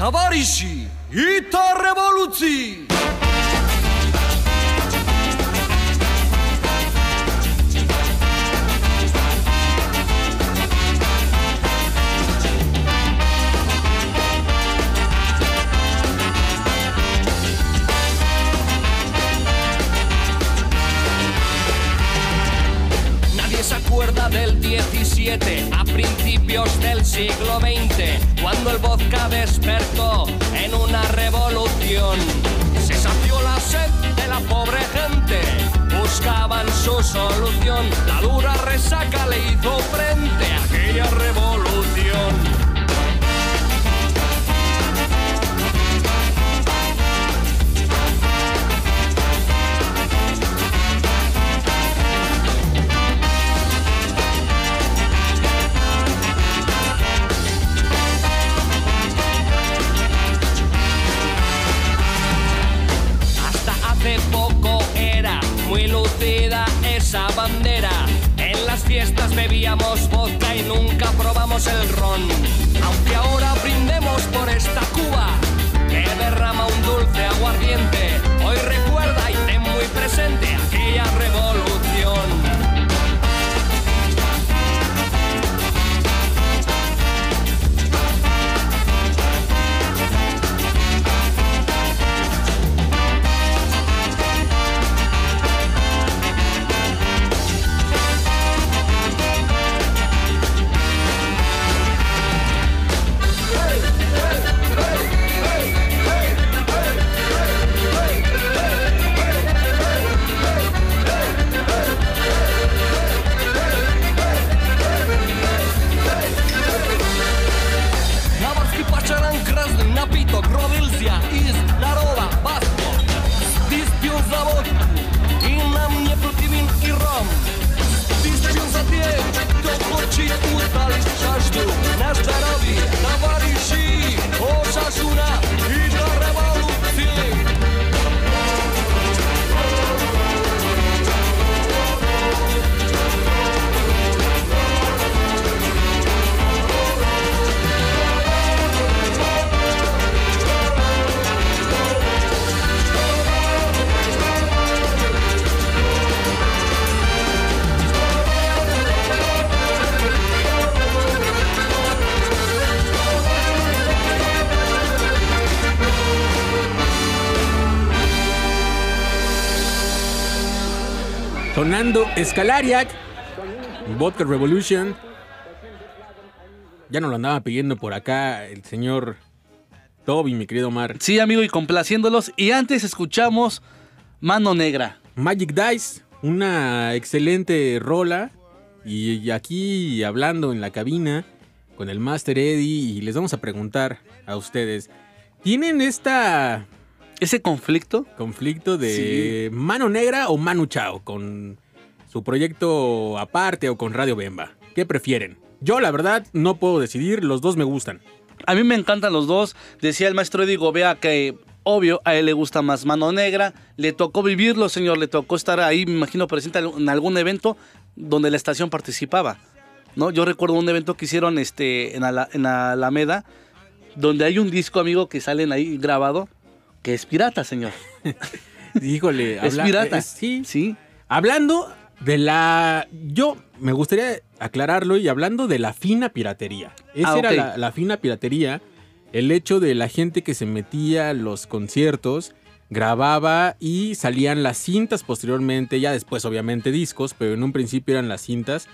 [0.06, 0.66] Towarzyszy
[1.12, 2.86] i to rewolucji!
[24.32, 32.20] Del 17 a principios del siglo XX, cuando el vodka despertó en una revolución.
[32.80, 35.42] Se sació la sed de la pobre gente,
[36.00, 37.90] buscaban su solución.
[38.06, 40.55] La dura resaca le hizo frente
[69.36, 72.22] bebíamos vodka y nunca probamos el ron.
[72.84, 75.28] Aunque ahora brindemos por esta Cuba
[75.90, 78.10] que derrama un dulce aguardiente.
[78.46, 80.65] Hoy recuerda y ten muy presente
[171.66, 172.88] Sonando Escalariac,
[173.98, 174.96] Vodka Revolution.
[176.92, 179.16] Ya nos lo andaba pidiendo por acá el señor
[180.06, 180.98] Toby, mi querido Omar.
[181.00, 182.32] Sí, amigo, y complaciéndolos.
[182.38, 183.64] Y antes escuchamos
[184.22, 185.00] Mano Negra.
[185.16, 188.30] Magic Dice, una excelente rola.
[188.86, 191.26] Y, y aquí hablando en la cabina
[191.76, 194.92] con el Master Eddie y les vamos a preguntar a ustedes,
[195.42, 196.68] ¿tienen esta
[197.20, 198.06] ¿Ese conflicto?
[198.18, 201.58] conflicto de mano negra o mano chao con
[202.12, 204.52] su proyecto aparte o con Radio Bemba?
[204.76, 205.38] ¿Qué prefieren?
[205.62, 208.02] Yo la verdad no puedo decidir, los dos me gustan.
[208.46, 209.56] A mí me encantan los dos.
[209.82, 211.36] Decía el maestro Eddie Gobea que
[211.68, 213.54] Obvio, a él le gusta más Mano Negra.
[213.78, 215.00] Le tocó vivirlo, señor.
[215.00, 217.58] Le tocó estar ahí, me imagino, presente en algún evento
[217.96, 219.40] donde la estación participaba.
[219.96, 220.12] ¿no?
[220.12, 223.26] Yo recuerdo un evento que hicieron este, en, Ala- en Alameda,
[223.96, 226.28] donde hay un disco, amigo, que salen ahí grabado,
[226.86, 227.72] que es pirata, señor.
[228.82, 229.98] Híjole, Es pirata.
[229.98, 230.76] es- sí, Sí.
[231.08, 231.68] Hablando
[232.00, 232.88] de la.
[232.92, 236.74] Yo me gustaría aclararlo y hablando de la fina piratería.
[236.94, 238.62] Esa Ah, era la, la fina piratería.
[239.14, 242.36] El hecho de la gente que se metía a los conciertos,
[242.70, 248.10] grababa y salían las cintas posteriormente, ya después obviamente discos, pero en un principio eran
[248.10, 248.68] las cintas.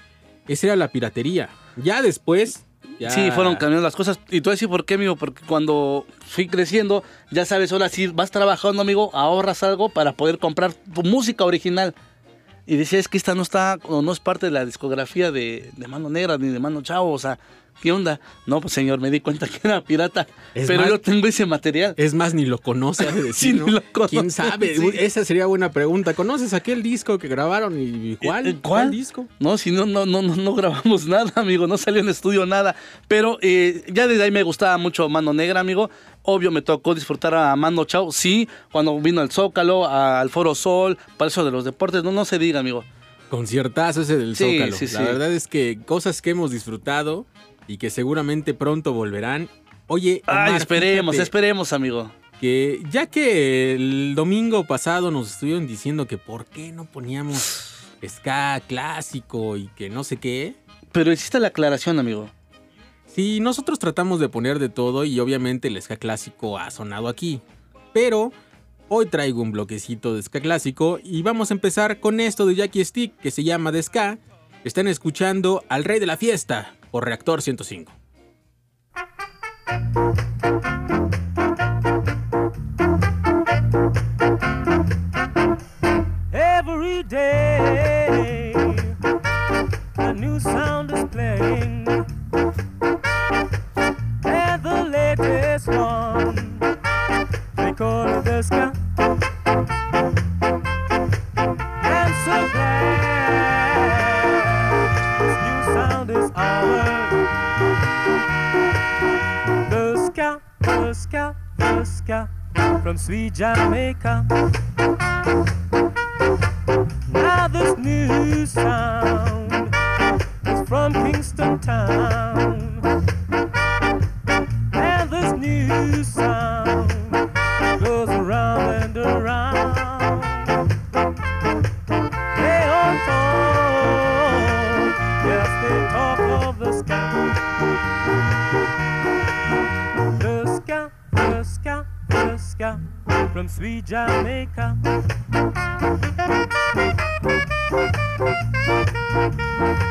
[0.47, 1.49] Esa era la piratería.
[1.77, 2.65] Ya después.
[3.09, 4.19] Sí, fueron cambiando las cosas.
[4.29, 8.31] Y tú decís por qué, amigo, porque cuando fui creciendo, ya sabes, ahora sí vas
[8.31, 11.95] trabajando, amigo, ahorras algo para poder comprar tu música original.
[12.67, 15.71] Y decía, es que esta no está, o no es parte de la discografía de,
[15.75, 17.39] de Mano Negra ni de Mano Chavo, o sea,
[17.81, 18.19] ¿qué onda?
[18.45, 21.45] No, pues señor, me di cuenta que era pirata, Es pero más- yo tengo ese
[21.45, 21.93] material.
[21.97, 23.65] Es más, ni lo conoce, ha de decir, Sí, ¿no?
[23.65, 24.75] ni lo conoce, ¿Quién sabe?
[24.75, 24.89] sí.
[24.93, 26.13] Esa sería buena pregunta.
[26.13, 28.47] ¿Conoces aquel disco que grabaron y cuál?
[28.47, 28.91] Eh, ¿Cuál?
[28.91, 29.27] disco?
[29.39, 32.75] No, si no, no, no, no, grabamos nada, amigo, no salió en estudio nada.
[33.07, 35.89] Pero eh, ya desde ahí me gustaba mucho Mano Negra, amigo.
[36.23, 40.97] Obvio me tocó disfrutar a Mano Chao, sí, cuando vino al Zócalo, al Foro Sol,
[41.17, 42.83] Palacio de los Deportes, no, no se diga, amigo.
[43.31, 44.75] Conciertazo ese del Sí, Zócalo.
[44.75, 45.03] sí, La sí.
[45.05, 47.25] verdad es que cosas que hemos disfrutado
[47.71, 49.47] y que seguramente pronto volverán.
[49.87, 52.11] Oye, Ay, Omar, esperemos, fíjate esperemos, amigo.
[52.41, 57.69] que ya que el domingo pasado nos estuvieron diciendo que por qué no poníamos
[58.05, 60.55] ska clásico y que no sé qué.
[60.91, 62.29] Pero hiciste la aclaración, amigo.
[63.05, 67.39] Sí, nosotros tratamos de poner de todo y obviamente el ska clásico ha sonado aquí.
[67.93, 68.33] Pero
[68.89, 72.83] hoy traigo un bloquecito de ska clásico y vamos a empezar con esto de Jackie
[72.83, 74.17] Stick que se llama de ska.
[74.65, 77.85] Están escuchando al rey de la fiesta por Reactor 105.
[86.33, 88.53] Every day,
[89.97, 91.05] a new sound is
[94.61, 96.59] the latest one
[97.55, 98.80] the.
[112.05, 114.25] The ska from sweet Jamaica.
[117.11, 119.75] Now this new sound
[120.45, 123.10] is from Kingston town.
[143.41, 144.77] From sweet Jamaica.
[149.71, 149.90] Now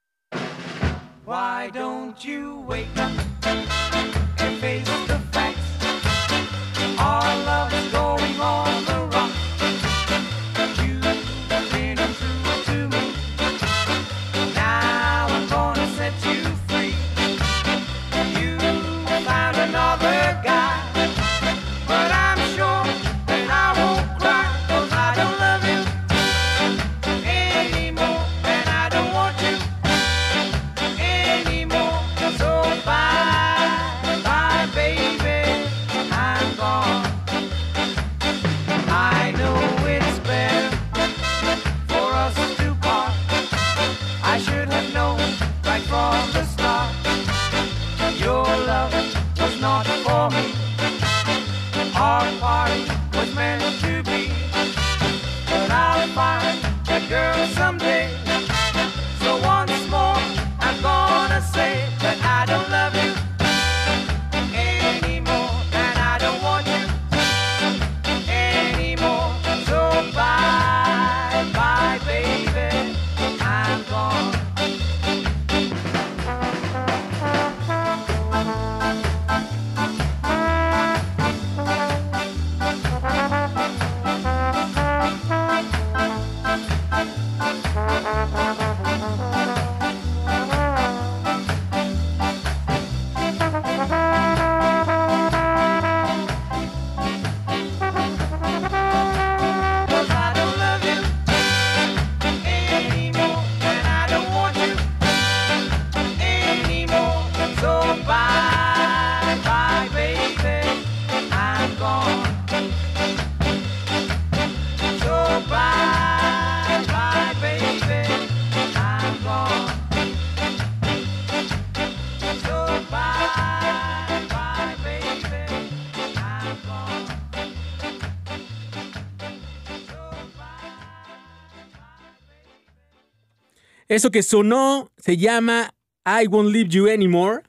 [133.91, 135.73] Eso que sonó se llama
[136.05, 137.41] I Won't Leave You Anymore.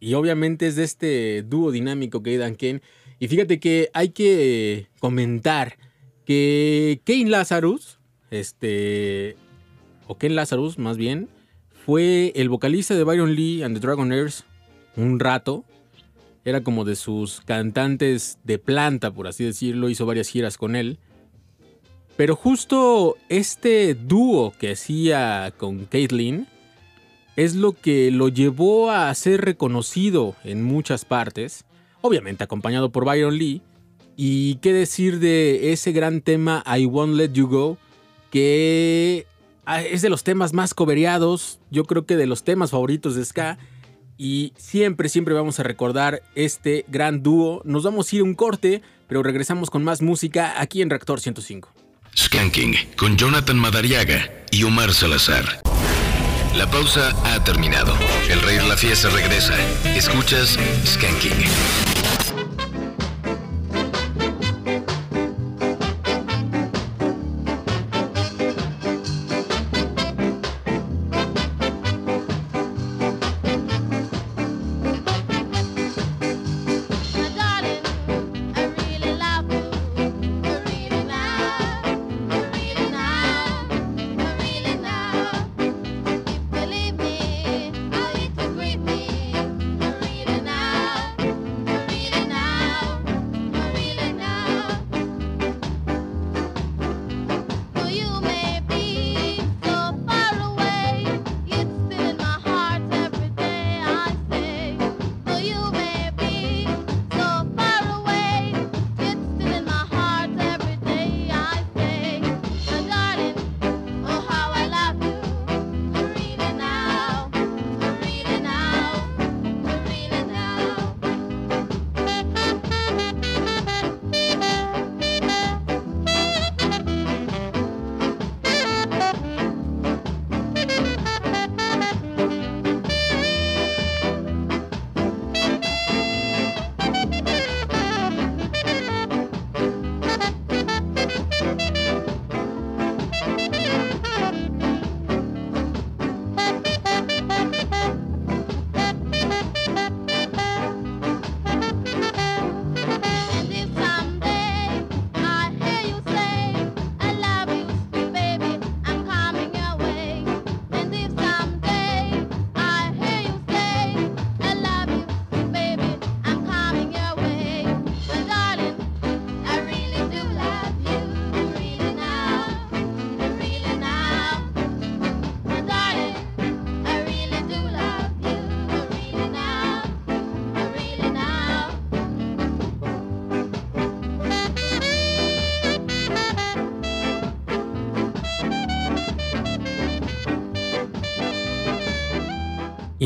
[0.00, 2.80] Y obviamente es de este dúo dinámico que Dan Ken.
[3.18, 5.76] Y fíjate que hay que comentar
[6.24, 7.98] que Kane Lazarus,
[8.30, 9.36] este,
[10.06, 11.28] o Ken Lazarus más bien,
[11.84, 14.44] fue el vocalista de Byron Lee and the Dragonaires
[14.96, 15.66] un rato.
[16.46, 19.90] Era como de sus cantantes de planta, por así decirlo.
[19.90, 20.98] Hizo varias giras con él.
[22.16, 26.46] Pero justo este dúo que hacía con Caitlyn
[27.36, 31.64] es lo que lo llevó a ser reconocido en muchas partes.
[32.00, 33.62] Obviamente acompañado por Byron Lee.
[34.16, 37.78] Y qué decir de ese gran tema I Won't Let You Go,
[38.30, 39.26] que
[39.64, 43.24] ah, es de los temas más cobereados, yo creo que de los temas favoritos de
[43.24, 43.58] Ska.
[44.16, 47.60] Y siempre, siempre vamos a recordar este gran dúo.
[47.64, 51.83] Nos vamos a ir un corte, pero regresamos con más música aquí en Reactor 105.
[52.16, 55.60] Skanking con Jonathan Madariaga y Omar Salazar.
[56.56, 57.96] La pausa ha terminado.
[58.28, 59.54] El rey la fiesta regresa.
[59.96, 62.03] Escuchas Skanking.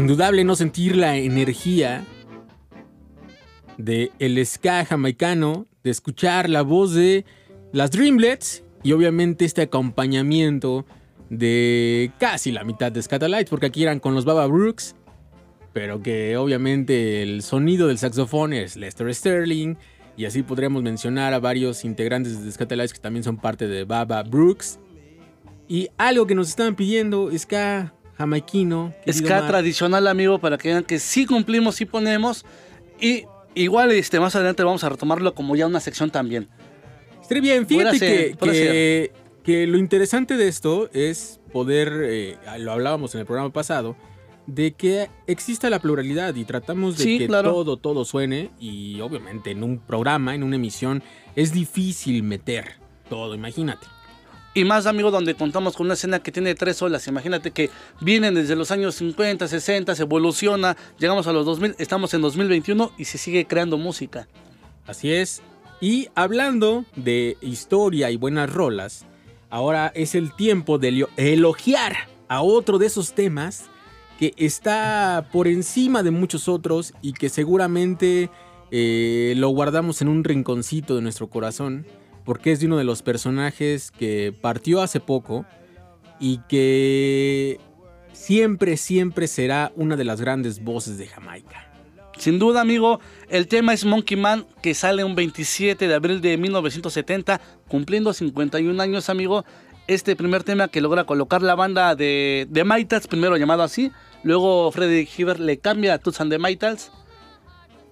[0.09, 2.03] Indudable no sentir la energía
[3.77, 7.27] de el ska jamaicano, de escuchar la voz de
[7.75, 10.87] las Dreamlets y obviamente este acompañamiento
[11.29, 14.97] de casi la mitad de Scatalites, porque aquí eran con los Baba Brooks,
[15.75, 19.75] pero que obviamente el sonido del saxofón es Lester Sterling,
[20.17, 24.23] y así podríamos mencionar a varios integrantes de Scatalites que también son parte de Baba
[24.23, 24.79] Brooks.
[25.69, 28.93] Y algo que nos estaban pidiendo, ska jamaiquino.
[29.11, 29.49] Ska Mar.
[29.49, 32.45] tradicional, amigo, para que vean que sí cumplimos, sí ponemos.
[33.01, 33.25] Y
[33.55, 36.49] igual este, más adelante vamos a retomarlo como ya una sección también.
[37.23, 39.13] Estaría bien, fíjate ser, que, que,
[39.45, 43.97] que lo interesante de esto es poder, eh, lo hablábamos en el programa pasado,
[44.47, 47.53] de que exista la pluralidad y tratamos de Sí, que claro.
[47.53, 51.03] todo, todo suene y obviamente en un programa, en una emisión,
[51.37, 52.77] es difícil meter
[53.09, 53.87] todo, imagínate.
[54.59, 57.07] Y más, amigo, donde contamos con una escena que tiene tres olas.
[57.07, 57.71] Imagínate que
[58.01, 62.91] vienen desde los años 50, 60, se evoluciona, llegamos a los 2000, estamos en 2021
[62.99, 64.27] y se sigue creando música.
[64.85, 65.43] Así es.
[65.81, 69.07] Y hablando de historia y buenas rolas,
[69.49, 71.95] ahora es el tiempo de elo- elogiar
[72.27, 73.67] a otro de esos temas
[74.19, 78.29] que está por encima de muchos otros y que seguramente
[78.73, 81.87] eh, lo guardamos en un rinconcito de nuestro corazón,
[82.29, 85.47] porque es de uno de los personajes que partió hace poco
[86.21, 87.59] y que
[88.13, 91.73] siempre, siempre será una de las grandes voces de Jamaica.
[92.19, 93.01] Sin duda, amigo,
[93.31, 98.83] el tema es Monkey Man, que sale un 27 de abril de 1970, cumpliendo 51
[98.83, 99.47] años, amigo.
[99.87, 103.91] este primer tema que logra colocar la banda de, de Maitals, primero llamado así,
[104.23, 106.93] luego Freddy Hibbert le cambia a Toots and the Maitals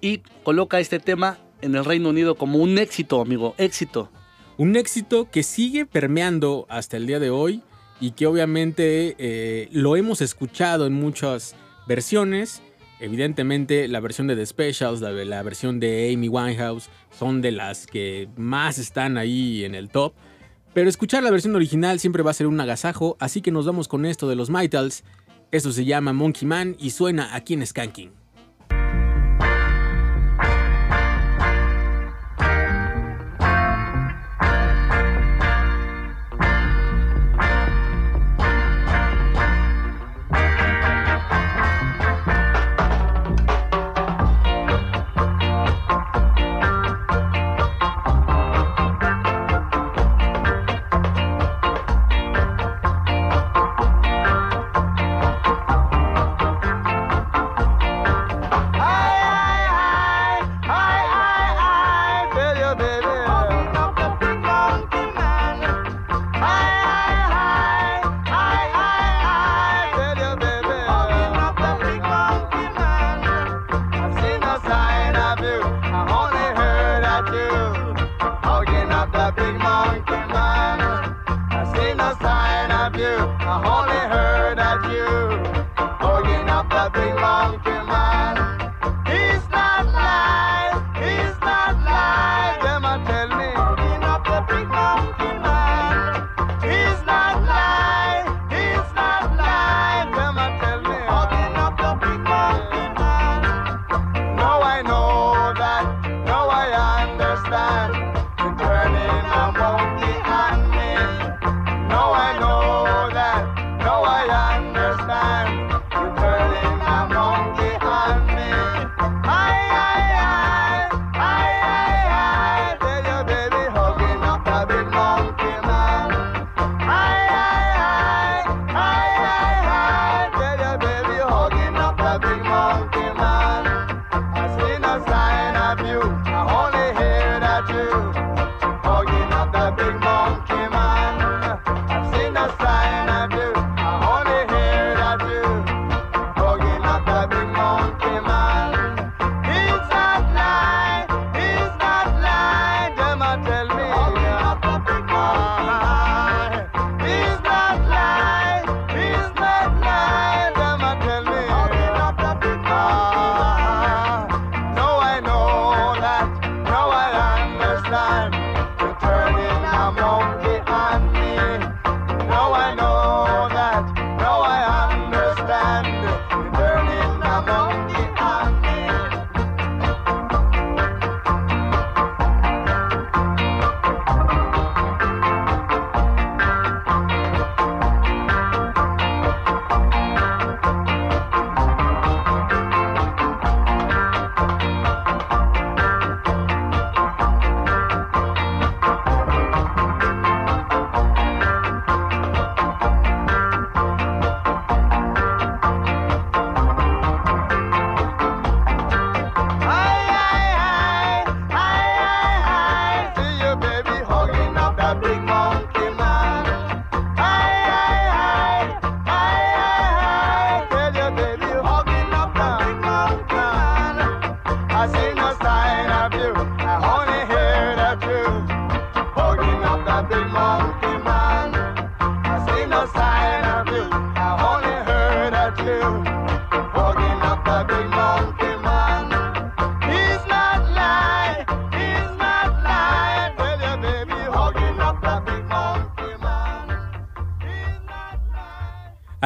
[0.03, 4.11] y coloca este tema en el Reino Unido como un éxito, amigo, éxito.
[4.59, 7.63] Un éxito que sigue permeando hasta el día de hoy
[8.01, 11.55] y que obviamente eh, lo hemos escuchado en muchas
[11.87, 12.63] versiones.
[12.99, 16.89] Evidentemente la versión de The Specials, la, la versión de Amy Winehouse
[17.19, 20.15] son de las que más están ahí en el top.
[20.73, 23.89] Pero escuchar la versión original siempre va a ser un agasajo, así que nos vamos
[23.89, 25.05] con esto de los Mitals.
[25.51, 28.26] Esto se llama Monkey Man y suena aquí en Skanking.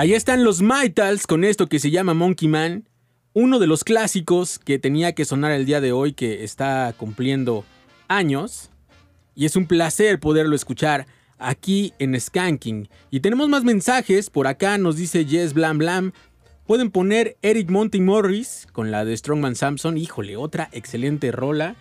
[0.00, 2.88] Ahí están los Mitals con esto que se llama Monkey Man,
[3.34, 7.66] uno de los clásicos que tenía que sonar el día de hoy que está cumpliendo
[8.08, 8.70] años.
[9.34, 11.06] Y es un placer poderlo escuchar
[11.38, 12.88] aquí en Skanking.
[13.10, 16.12] Y tenemos más mensajes, por acá nos dice Jess Blam Blam.
[16.70, 19.98] Pueden poner Eric Monty Morris con la de Strongman Samson.
[19.98, 21.74] Híjole, otra excelente rola.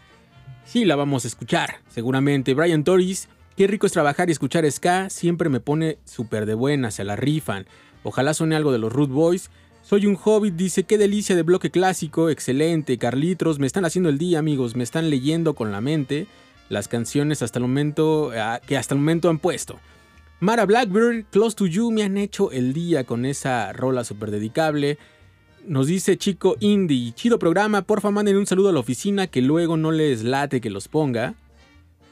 [0.65, 2.55] Sí, la vamos a escuchar, seguramente.
[2.55, 5.11] Brian Torres, qué rico es trabajar y escuchar ska.
[5.11, 7.67] Siempre me pone súper de buena, se la rifan.
[8.01, 9.51] Ojalá suene algo de los Root Boys.
[9.83, 12.97] Soy un hobbit, dice, qué delicia de bloque clásico, excelente.
[12.97, 16.25] Carlitos, me están haciendo el día, amigos, me están leyendo con la mente
[16.67, 19.79] las canciones hasta el momento ah, que hasta el momento han puesto.
[20.41, 24.97] Mara Blackbird, Close to You, me han hecho el día con esa rola súper dedicable.
[25.67, 29.75] Nos dice Chico Indie, chido programa, porfa manden un saludo a la oficina que luego
[29.75, 31.33] no les late que los ponga.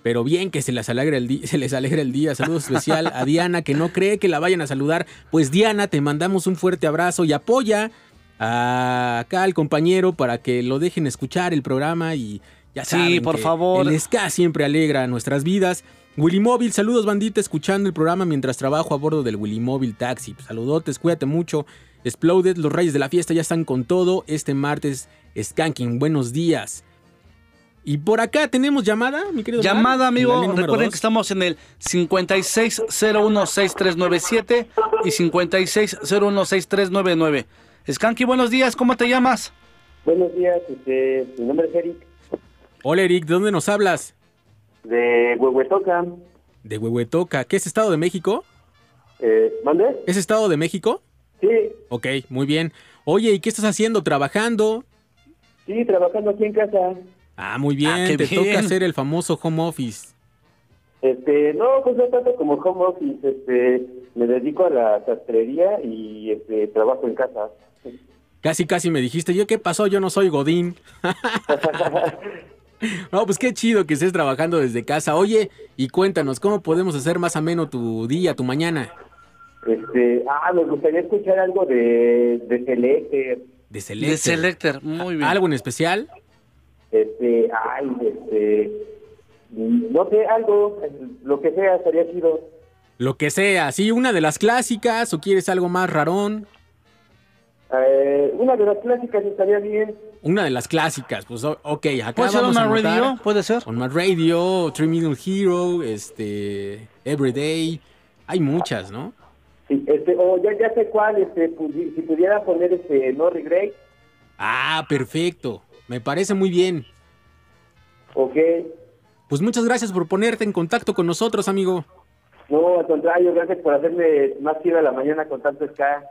[0.04, 2.36] Pero bien que se les alegre el, di- se les alegre el día.
[2.36, 5.06] Saludo especial a Diana que no cree que la vayan a saludar.
[5.32, 7.92] Pues Diana, te mandamos un fuerte abrazo y apoya
[8.40, 12.42] a acá al compañero para que lo dejen escuchar el programa y
[12.76, 13.88] ya Sí, saben por que favor.
[13.88, 15.84] El ska siempre alegra nuestras vidas.
[16.18, 20.36] Willy Móvil, saludos bandita, escuchando el programa mientras trabajo a bordo del Willy Móvil Taxi.
[20.48, 21.68] Saludotes, cuídate mucho.
[22.04, 24.24] Exploded, los reyes de la fiesta ya están con todo.
[24.26, 26.84] Este martes, Skanking, buenos días.
[27.84, 29.62] Y por acá tenemos llamada, mi querido.
[29.62, 30.42] Llamada, La amigo.
[30.42, 30.80] Recuerden dos.
[30.90, 34.66] que estamos en el 56016397
[35.06, 37.46] y 56016399.
[37.92, 38.76] Skanky, buenos días.
[38.76, 39.54] ¿Cómo te llamas?
[40.04, 41.98] Buenos días, este, mi nombre es Eric,
[42.84, 44.16] Hola Eric, ¿de dónde nos hablas?
[44.88, 46.06] De Huehuetoca.
[46.64, 47.44] De Huehuetoca.
[47.46, 48.44] ¿Qué es Estado de México?
[49.20, 49.86] Eh, ¿Mande?
[50.06, 51.02] ¿Es Estado de México?
[51.42, 51.48] Sí,
[51.90, 52.74] Ok, muy bien.
[53.06, 54.04] Oye, ¿y qué estás haciendo?
[54.04, 54.84] ¿Trabajando?
[55.66, 56.94] sí, trabajando aquí en casa.
[57.36, 57.92] Ah, muy bien.
[57.92, 58.44] Ah, qué Te bien.
[58.46, 60.14] toca hacer el famoso home office.
[61.02, 63.86] Este, no, pues no tanto como home office, este,
[64.16, 67.50] me dedico a la sastrería y este, trabajo en casa.
[68.42, 69.86] Casi, casi me dijiste, ¿yo qué pasó?
[69.88, 70.76] Yo no soy Godín.
[73.12, 75.16] no, pues qué chido que estés trabajando desde casa.
[75.16, 78.92] Oye, y cuéntanos, ¿cómo podemos hacer más ameno tu día, tu mañana?
[79.66, 83.40] Este, ah, me gustaría escuchar algo de, de Selecter.
[83.70, 84.12] De Selecter.
[84.12, 84.84] De Selector.
[84.84, 85.28] Muy bien.
[85.28, 86.08] ¿Algo en especial?
[86.92, 88.72] Este, ay, este,
[89.52, 90.82] no sé, algo,
[91.24, 92.42] lo que sea, estaría chido.
[92.98, 93.92] Lo que sea, ¿sí?
[93.92, 96.48] ¿Una de las clásicas o quieres algo más rarón?
[97.74, 99.96] Eh, una de las clásicas estaría bien.
[100.22, 103.20] Una de las clásicas, pues ok, acá ¿Puede ser a anotar radio?
[103.24, 103.64] ¿Puede ser?
[103.66, 107.80] On My Radio, Three Million Hero, este, Everyday,
[108.26, 109.14] hay muchas, ¿no?
[109.68, 111.50] Sí, este, o ya, ya sé cuál, este,
[111.96, 113.74] si pudiera poner este, No Regret,
[114.40, 116.86] Ah, perfecto, me parece muy bien.
[118.14, 118.36] ok.
[119.30, 121.84] Pues muchas gracias por ponerte en contacto con nosotros, amigo.
[122.48, 126.06] No, al contrario, gracias por hacerme más chida la mañana con tanto ska.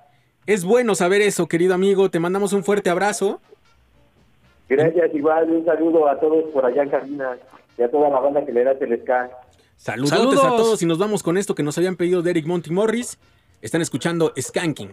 [0.45, 3.41] Es bueno saber eso, querido amigo, te mandamos un fuerte abrazo.
[4.69, 7.37] Gracias, igual, un saludo a todos por allá en cabina
[7.79, 9.31] y a toda la banda que le da el ska.
[9.77, 10.45] Saludos, Saludos.
[10.45, 13.19] a todos y nos vamos con esto que nos habían pedido de Eric Monty Morris.
[13.63, 14.93] Están escuchando Skanking.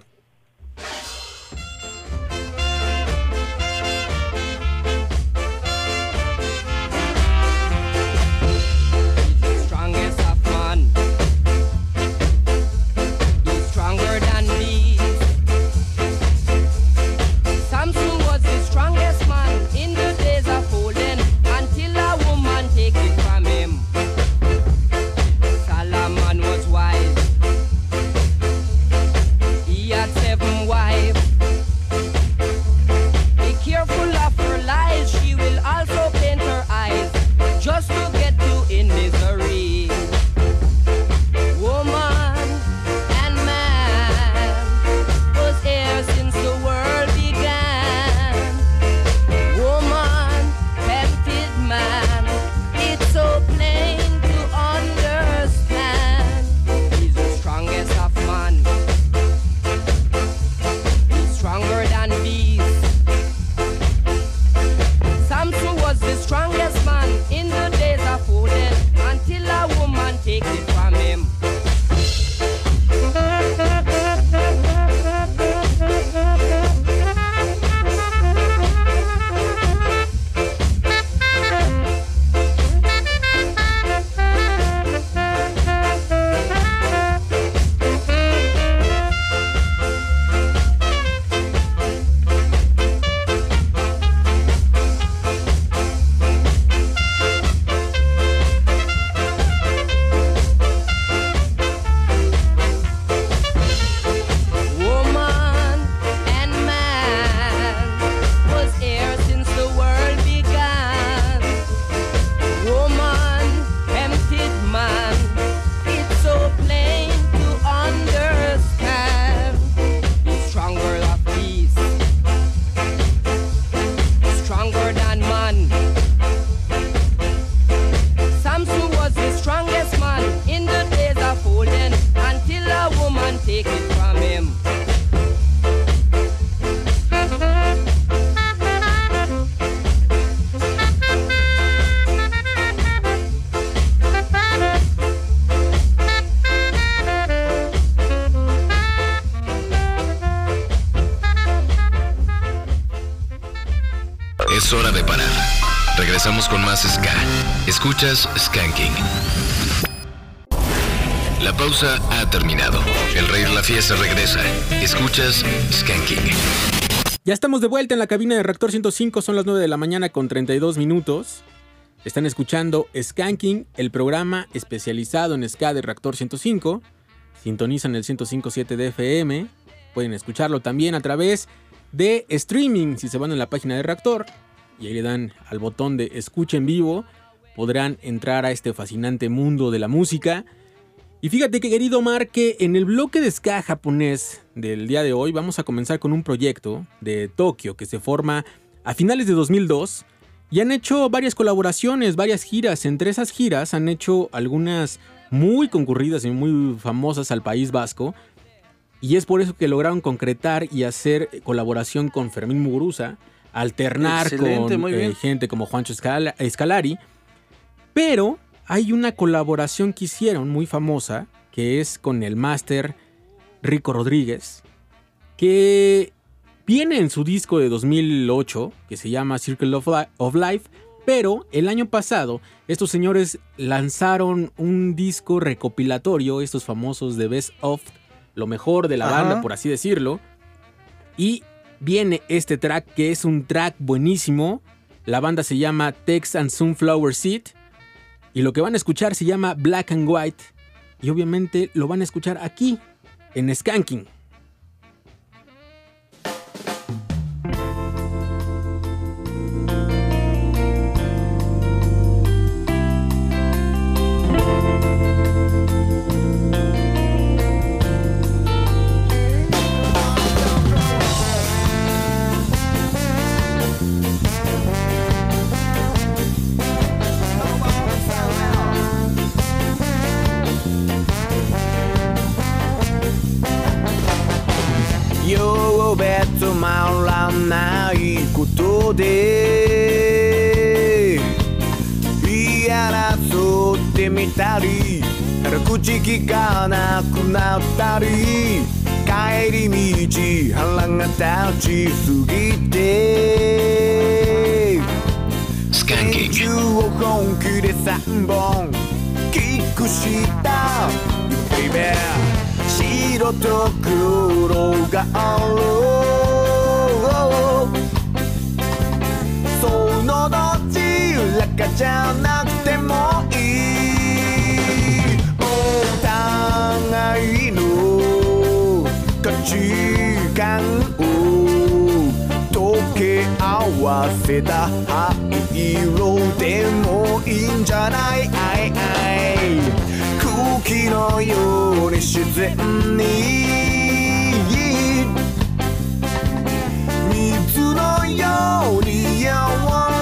[157.83, 158.93] Escuchas Skanking.
[161.43, 162.79] La pausa ha terminado.
[163.13, 164.39] El Rey de la Fiesta regresa.
[164.81, 166.31] Escuchas Skanking.
[167.25, 169.75] Ya estamos de vuelta en la cabina de Reactor 105, son las 9 de la
[169.75, 171.43] mañana con 32 minutos.
[172.05, 176.81] Están escuchando Skanking, el programa especializado en ska de Reactor 105.
[177.43, 179.47] Sintonizan el 105.7 de FM.
[179.93, 181.49] Pueden escucharlo también a través
[181.91, 182.95] de streaming.
[182.95, 184.25] Si se van a la página de Reactor
[184.79, 187.03] y ahí le dan al botón de escucha en vivo,
[187.55, 190.45] podrán entrar a este fascinante mundo de la música.
[191.21, 195.13] Y fíjate que querido Omar, que en el bloque de ska japonés del día de
[195.13, 198.43] hoy vamos a comenzar con un proyecto de Tokio que se forma
[198.83, 200.05] a finales de 2002
[200.51, 202.85] y han hecho varias colaboraciones, varias giras.
[202.85, 204.99] Entre esas giras han hecho algunas
[205.31, 208.13] muy concurridas y muy famosas al País Vasco.
[209.01, 213.17] Y es por eso que lograron concretar y hacer colaboración con Fermín Muguruza,
[213.51, 216.97] alternar Excelente, con eh, gente como Juancho Escala- Escalari.
[217.93, 222.95] Pero hay una colaboración que hicieron muy famosa, que es con el máster
[223.61, 224.63] Rico Rodríguez,
[225.37, 226.11] que
[226.65, 230.69] viene en su disco de 2008, que se llama Circle of, Li- of Life,
[231.05, 237.81] pero el año pasado estos señores lanzaron un disco recopilatorio, estos famosos de Best of,
[238.35, 239.21] lo mejor de la Ajá.
[239.21, 240.19] banda, por así decirlo,
[241.17, 241.43] y
[241.79, 244.61] viene este track que es un track buenísimo,
[245.05, 247.43] la banda se llama Tex and Sunflower Seed,
[248.33, 250.43] y lo que van a escuchar se llama Black and White,
[251.01, 252.79] y obviamente lo van a escuchar aquí,
[253.35, 254.07] en Skanking.
[286.63, 289.99] まらないことで
[292.25, 295.03] 嫌なそうってみたり
[295.65, 298.05] 口聞かなくなったり
[299.03, 299.67] 帰り
[300.07, 301.03] 道腹が
[301.51, 304.79] 立ちすぎて
[305.85, 308.71] 拳銃を本気で3本
[309.33, 310.87] キックした。
[311.59, 311.93] You baby
[312.65, 315.37] 白と黒があ
[316.07, 316.12] る。
[321.37, 324.63] らかじゃなくてもいい
[325.39, 325.43] お
[326.01, 327.61] 互いの
[329.21, 329.51] 価値
[330.35, 330.61] 観
[330.97, 331.01] を
[332.51, 333.43] 溶け合
[333.83, 338.29] わせた灰色でもいいんじゃない
[340.19, 342.55] 空気のように自然
[342.97, 343.03] に
[347.11, 349.92] 水のように柔ら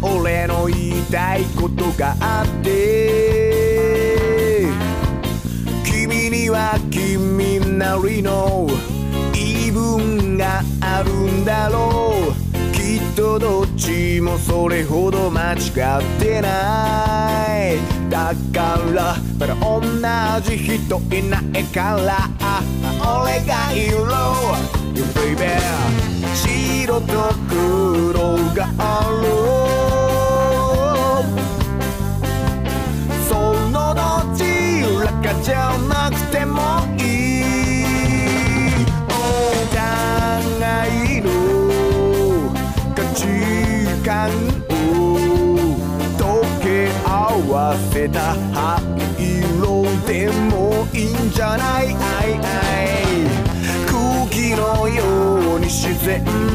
[0.00, 4.68] 俺の言いたいことがあって
[5.84, 8.68] 君には君なりの
[9.32, 12.34] 言い分があるんだろう。
[12.72, 15.60] きっとどっちもそれほど間違っ
[16.18, 17.78] てない。
[18.10, 19.80] だからまだ同
[20.42, 22.28] じ人いないから
[23.22, 23.98] 俺がいろ
[24.94, 25.46] You baby
[26.34, 28.80] 白と黒があ
[29.22, 29.67] る。
[56.24, 56.47] day.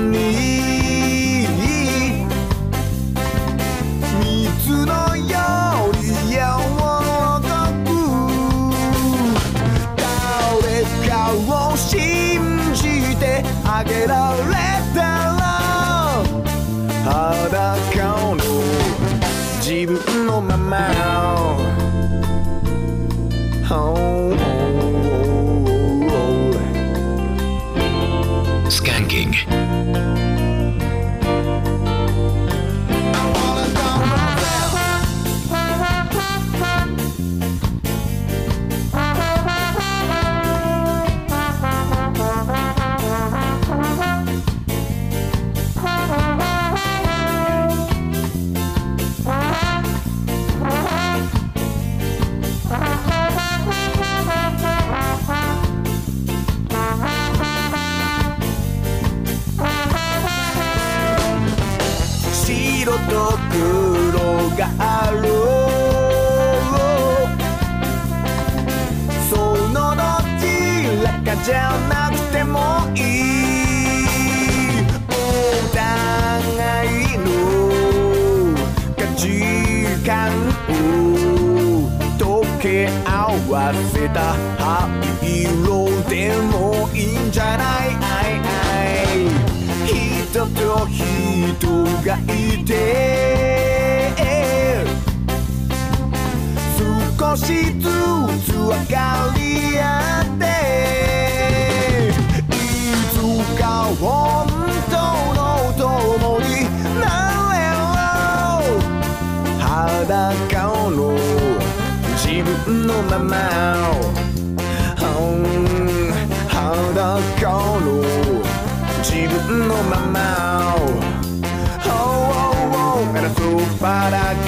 [84.14, 87.94] た灰色でもいいんじゃない？
[89.86, 91.04] 人と人
[92.06, 92.72] がいて
[96.78, 97.44] 少し
[97.80, 97.90] ず
[98.46, 98.96] つ分か
[99.36, 99.82] り合
[100.22, 100.42] って
[102.50, 102.52] い
[103.12, 103.16] つ
[103.60, 103.64] か
[104.00, 104.02] 本
[104.90, 104.94] 当
[105.34, 105.40] の
[105.78, 105.82] 友
[106.40, 106.46] に
[107.00, 107.04] な
[107.54, 107.82] れろ。
[109.60, 109.62] 裸
[110.92, 111.02] の
[112.18, 112.24] 自
[112.66, 113.32] 分のまま
[119.48, 121.04] sitting on my mouth.
[121.86, 123.60] Oh, oh, oh, and I feel
[124.14, 124.43] I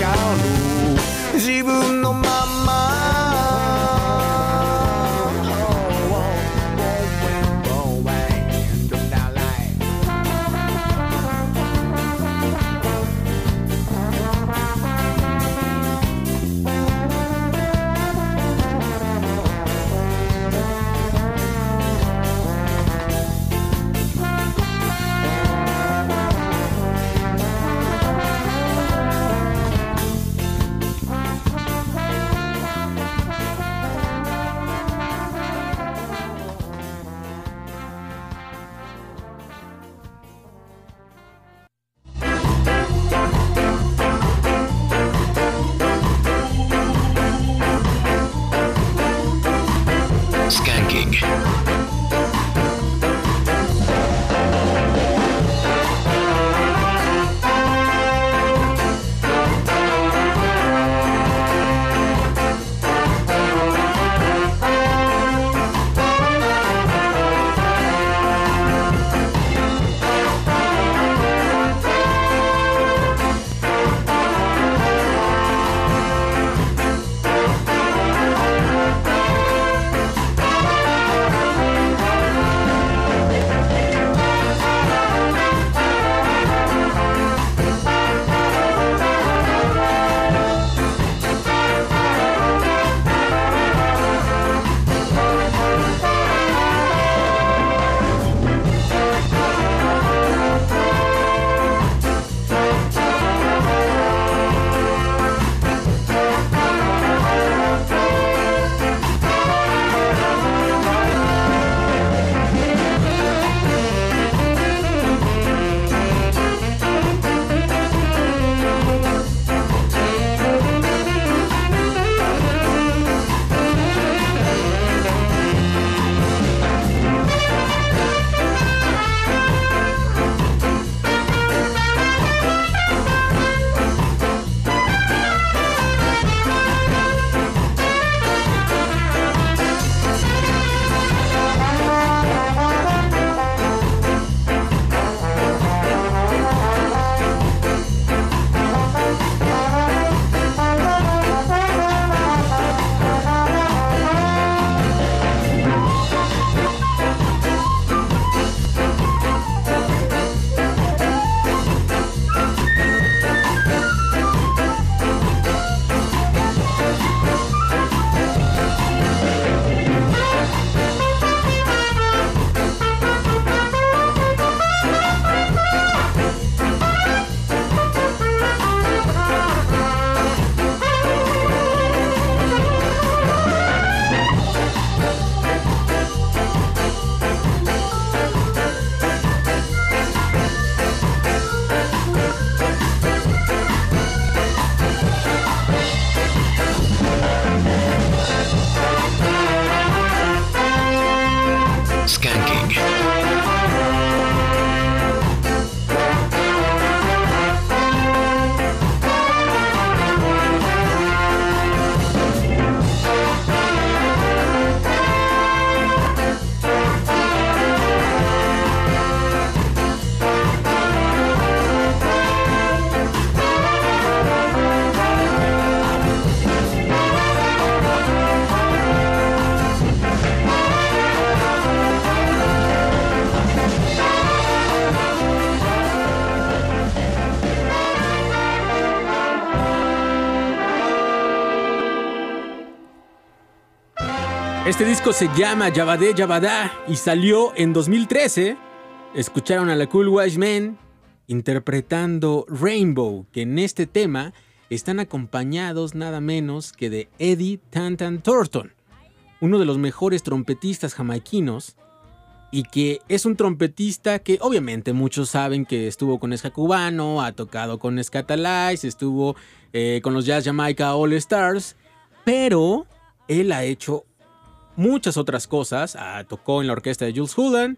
[244.76, 248.58] Este disco se llama Yabadé Yabadá y salió en 2013.
[249.16, 250.78] Escucharon a la Cool Wise Men
[251.28, 254.34] interpretando Rainbow, que en este tema
[254.70, 258.74] están acompañados nada menos que de Eddie Tantan Thornton,
[259.40, 261.78] uno de los mejores trompetistas jamaiquinos
[262.52, 267.32] y que es un trompetista que obviamente muchos saben que estuvo con Esca Cubano, ha
[267.32, 269.38] tocado con Scatalize, estuvo
[269.72, 271.78] eh, con los Jazz Jamaica All Stars,
[272.26, 272.86] pero
[273.30, 274.04] él ha hecho
[274.76, 275.98] muchas otras cosas,
[276.28, 277.78] tocó en la orquesta de Jules Holland,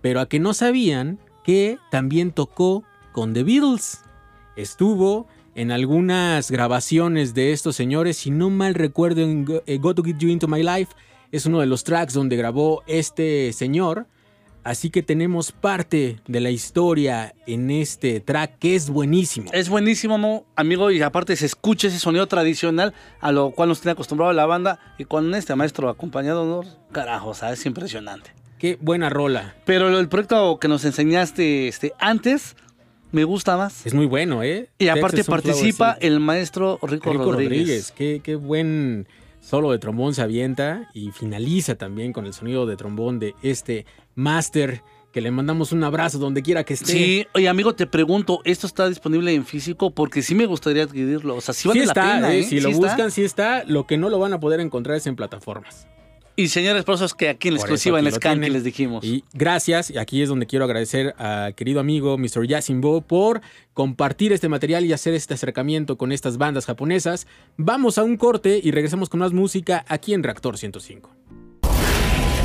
[0.00, 4.00] pero a que no sabían que también tocó con The Beatles.
[4.56, 9.94] Estuvo en algunas grabaciones de estos señores, si no mal recuerdo en Go eh, Go
[9.94, 10.94] to Get You Into My Life,
[11.32, 14.06] es uno de los tracks donde grabó este señor.
[14.62, 19.50] Así que tenemos parte de la historia en este track que es buenísimo.
[19.52, 23.80] Es buenísimo, ¿no, amigo, y aparte se escucha ese sonido tradicional a lo cual nos
[23.80, 24.78] tiene acostumbrado la banda.
[24.98, 26.80] Y con este maestro acompañado, ¿no?
[26.92, 28.32] carajo, o sea, es impresionante.
[28.58, 29.54] Qué buena rola.
[29.64, 32.56] Pero el proyecto que nos enseñaste este, antes
[33.12, 33.86] me gusta más.
[33.86, 34.68] Es muy bueno, ¿eh?
[34.78, 37.48] Y aparte Texas Sunflower participa el maestro Rico, Rico Rodríguez.
[37.58, 37.92] Rodríguez.
[37.92, 39.06] Qué, qué buen
[39.40, 43.86] solo de trombón se avienta y finaliza también con el sonido de trombón de este
[44.14, 46.92] máster que le mandamos un abrazo donde quiera que esté.
[46.92, 49.90] Sí, oye amigo, te pregunto, ¿esto está disponible en físico?
[49.90, 51.34] Porque sí me gustaría adquirirlo.
[51.34, 52.42] O sea, sí vale Sí la está, pena, eh, ¿eh?
[52.44, 52.80] si Sí lo está.
[52.86, 53.64] buscan, sí está.
[53.64, 55.88] Lo que no lo van a poder encontrar es en plataformas.
[56.40, 59.04] Y señores, es que aquí en la exclusiva en Scan que les dijimos.
[59.04, 62.46] Y gracias, y aquí es donde quiero agradecer a querido amigo Mr.
[62.46, 63.42] Yasimbo por
[63.74, 67.26] compartir este material y hacer este acercamiento con estas bandas japonesas.
[67.58, 71.14] Vamos a un corte y regresamos con más música aquí en Reactor 105.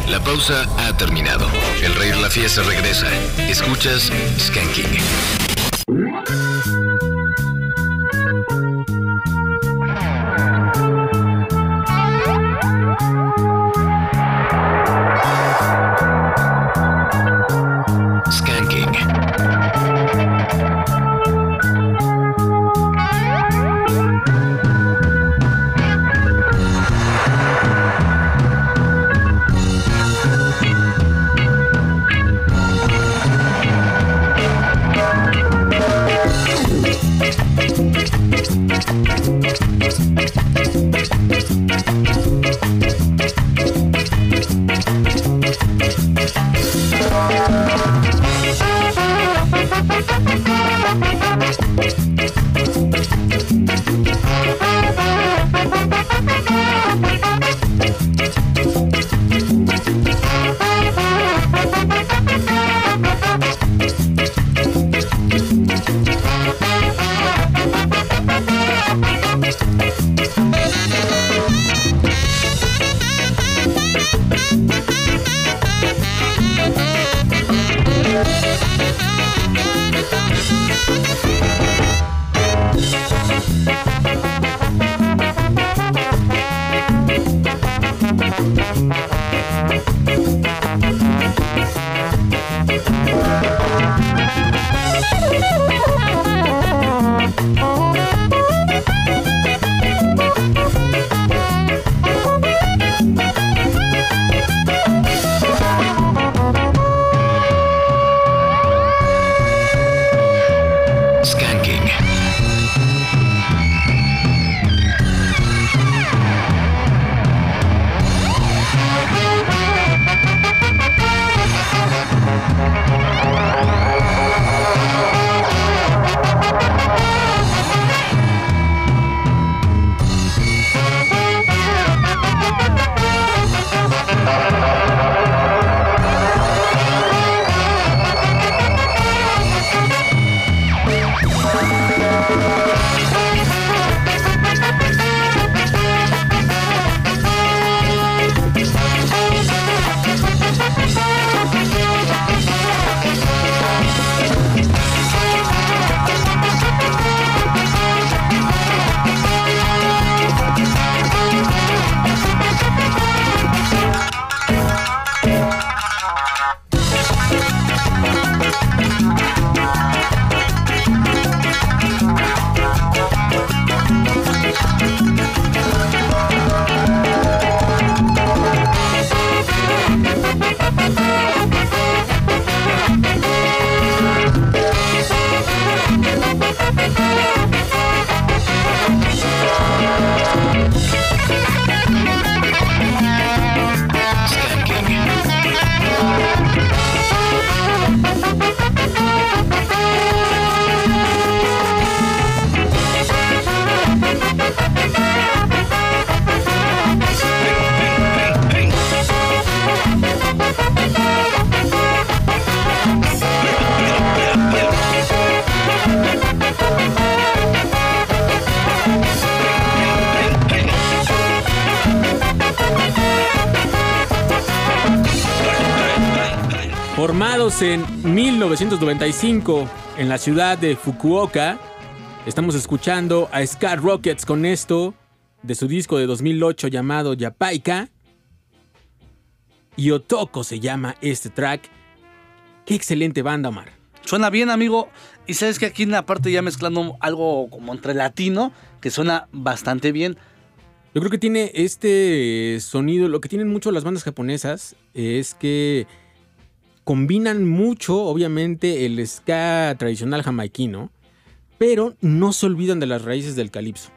[0.10, 1.48] La pausa ha terminado.
[1.82, 3.08] El rey de la fiesta regresa.
[3.50, 4.12] Escuchas.
[4.38, 5.00] Skanking.
[39.56, 39.96] Skanking.
[228.56, 231.60] 1995 en la ciudad de Fukuoka,
[232.26, 234.94] estamos escuchando a Scar Rockets con esto
[235.44, 237.90] de su disco de 2008 llamado Yapaika.
[239.76, 241.70] Y Otoko se llama este track.
[242.66, 243.74] Qué excelente banda, Omar.
[244.06, 244.88] Suena bien, amigo.
[245.28, 249.28] Y sabes que aquí en la parte ya mezclando algo como entre latino, que suena
[249.34, 250.16] bastante bien.
[250.94, 255.88] Yo creo que tiene este sonido, lo que tienen mucho las bandas japonesas es que
[256.86, 260.92] combinan mucho, obviamente, el ska tradicional jamaiquino,
[261.58, 263.90] pero no se olvidan de las raíces del calipso.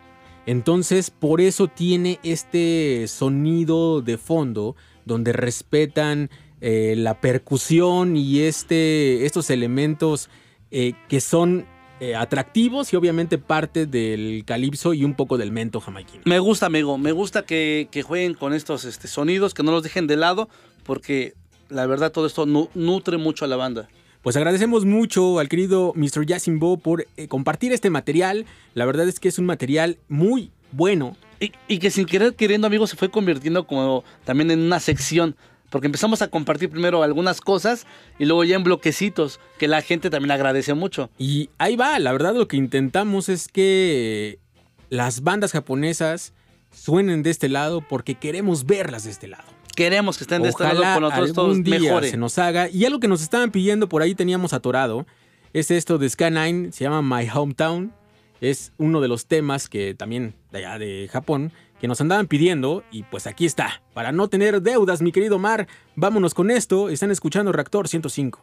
[0.46, 4.74] Entonces, por eso tiene este sonido de fondo
[5.04, 10.30] donde respetan eh, la percusión y este, estos elementos
[10.70, 11.66] eh, que son
[12.00, 16.22] eh, atractivos y obviamente parte del calipso y un poco del mento jamaiquino.
[16.24, 16.96] Me gusta, amigo.
[16.96, 20.48] Me gusta que, jueguen con estos este, sonidos, que no los dejen de lado,
[20.84, 21.34] porque
[21.68, 23.88] la verdad todo esto nu- nutre mucho a la banda.
[24.22, 26.26] Pues agradecemos mucho al querido Mr.
[26.26, 28.46] Yasimbo por eh, compartir este material.
[28.74, 31.16] La verdad es que es un material muy bueno.
[31.40, 35.36] Y, y que sin querer queriendo, amigo, se fue convirtiendo como también en una sección.
[35.70, 37.86] Porque empezamos a compartir primero algunas cosas
[38.18, 41.10] y luego ya en bloquecitos, que la gente también agradece mucho.
[41.18, 44.38] Y ahí va, la verdad lo que intentamos es que
[44.88, 46.32] las bandas japonesas
[46.72, 49.44] suenen de este lado porque queremos verlas de este lado.
[49.78, 52.10] Queremos que estén de este lado con nosotros todos día mejore.
[52.10, 52.68] se nos haga.
[52.68, 55.06] Y algo que nos estaban pidiendo por ahí teníamos atorado
[55.52, 57.92] es esto de Sky9, se llama My Hometown.
[58.40, 62.82] Es uno de los temas que también de allá de Japón que nos andaban pidiendo
[62.90, 63.80] y pues aquí está.
[63.94, 66.88] Para no tener deudas, mi querido Mar, vámonos con esto.
[66.88, 68.42] Están escuchando Reactor 105.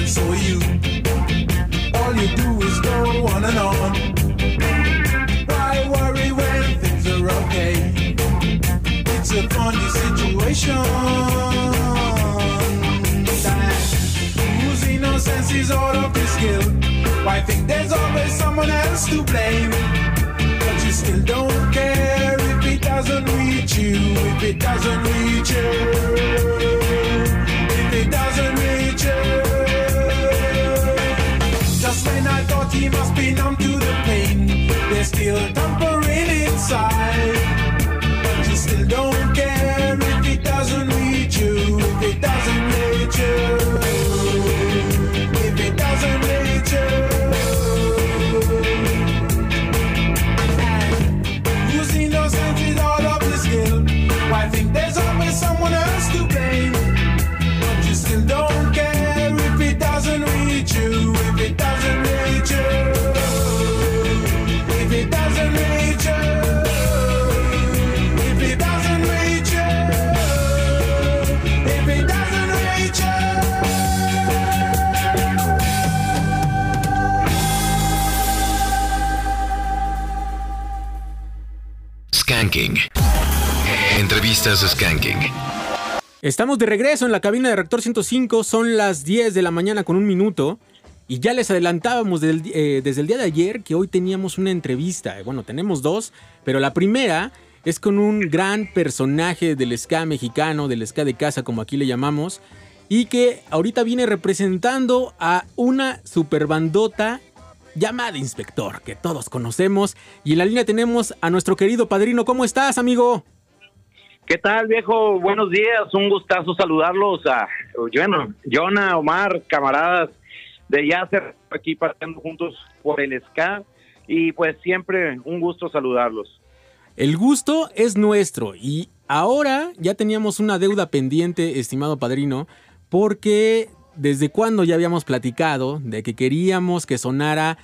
[0.00, 0.58] And so you.
[1.98, 3.92] All you do is go on and on.
[5.50, 7.74] Why worry when things are okay?
[9.14, 10.80] It's a funny situation.
[14.60, 16.72] Whose innocence is all of this guilt?
[17.26, 19.70] Why think there's always someone else to blame?
[20.62, 23.96] But you still don't care if it doesn't reach you,
[24.32, 26.40] if it doesn't reach you
[27.92, 29.49] if it doesn't reach you.
[32.00, 34.46] Just when I thought he must be numb to the pain,
[34.90, 37.36] there's still tampering inside.
[38.24, 43.59] But you still don't care if it doesn't reach you, if it doesn't reach you,
[84.48, 85.18] Skanking.
[86.22, 89.84] Estamos de regreso en la cabina de Reactor 105, son las 10 de la mañana
[89.84, 90.58] con un minuto.
[91.08, 94.50] Y ya les adelantábamos del- eh, desde el día de ayer que hoy teníamos una
[94.50, 95.18] entrevista.
[95.18, 96.12] Eh, Bueno, tenemos dos,
[96.44, 97.32] pero la primera
[97.66, 101.86] es con un gran personaje del ska mexicano, del ska de casa, como aquí le
[101.86, 102.40] llamamos,
[102.88, 107.20] y que ahorita viene representando a una superbandota
[107.74, 109.96] llamada Inspector, que todos conocemos.
[110.24, 112.24] Y en la línea tenemos a nuestro querido padrino.
[112.24, 113.24] ¿Cómo estás, amigo?
[114.30, 115.18] ¿Qué tal, viejo?
[115.18, 117.48] Buenos días, un gustazo saludarlos a,
[117.92, 120.10] bueno, Jonah, Omar, camaradas
[120.68, 123.66] de Yasser, aquí paseando juntos por el SK
[124.06, 126.40] y pues siempre un gusto saludarlos.
[126.96, 132.46] El gusto es nuestro y ahora ya teníamos una deuda pendiente, estimado padrino,
[132.88, 137.58] porque desde cuando ya habíamos platicado de que queríamos que sonara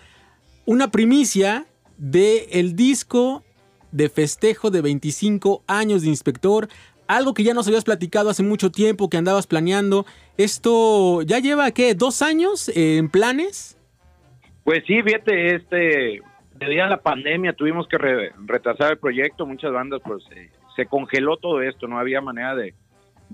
[0.65, 1.65] una primicia
[1.97, 3.45] de el disco
[3.93, 6.69] de festejo de 25 años de inspector,
[7.09, 10.07] algo que ya nos habías platicado hace mucho tiempo, que andabas planeando.
[10.37, 11.95] Esto ya lleva, ¿qué?
[11.95, 13.79] ¿Dos años en planes?
[14.65, 16.21] Pues sí, fíjate, este,
[16.55, 20.87] debido a la pandemia tuvimos que re- retrasar el proyecto, muchas bandas pues eh, se
[20.87, 22.75] congeló todo esto, no había manera de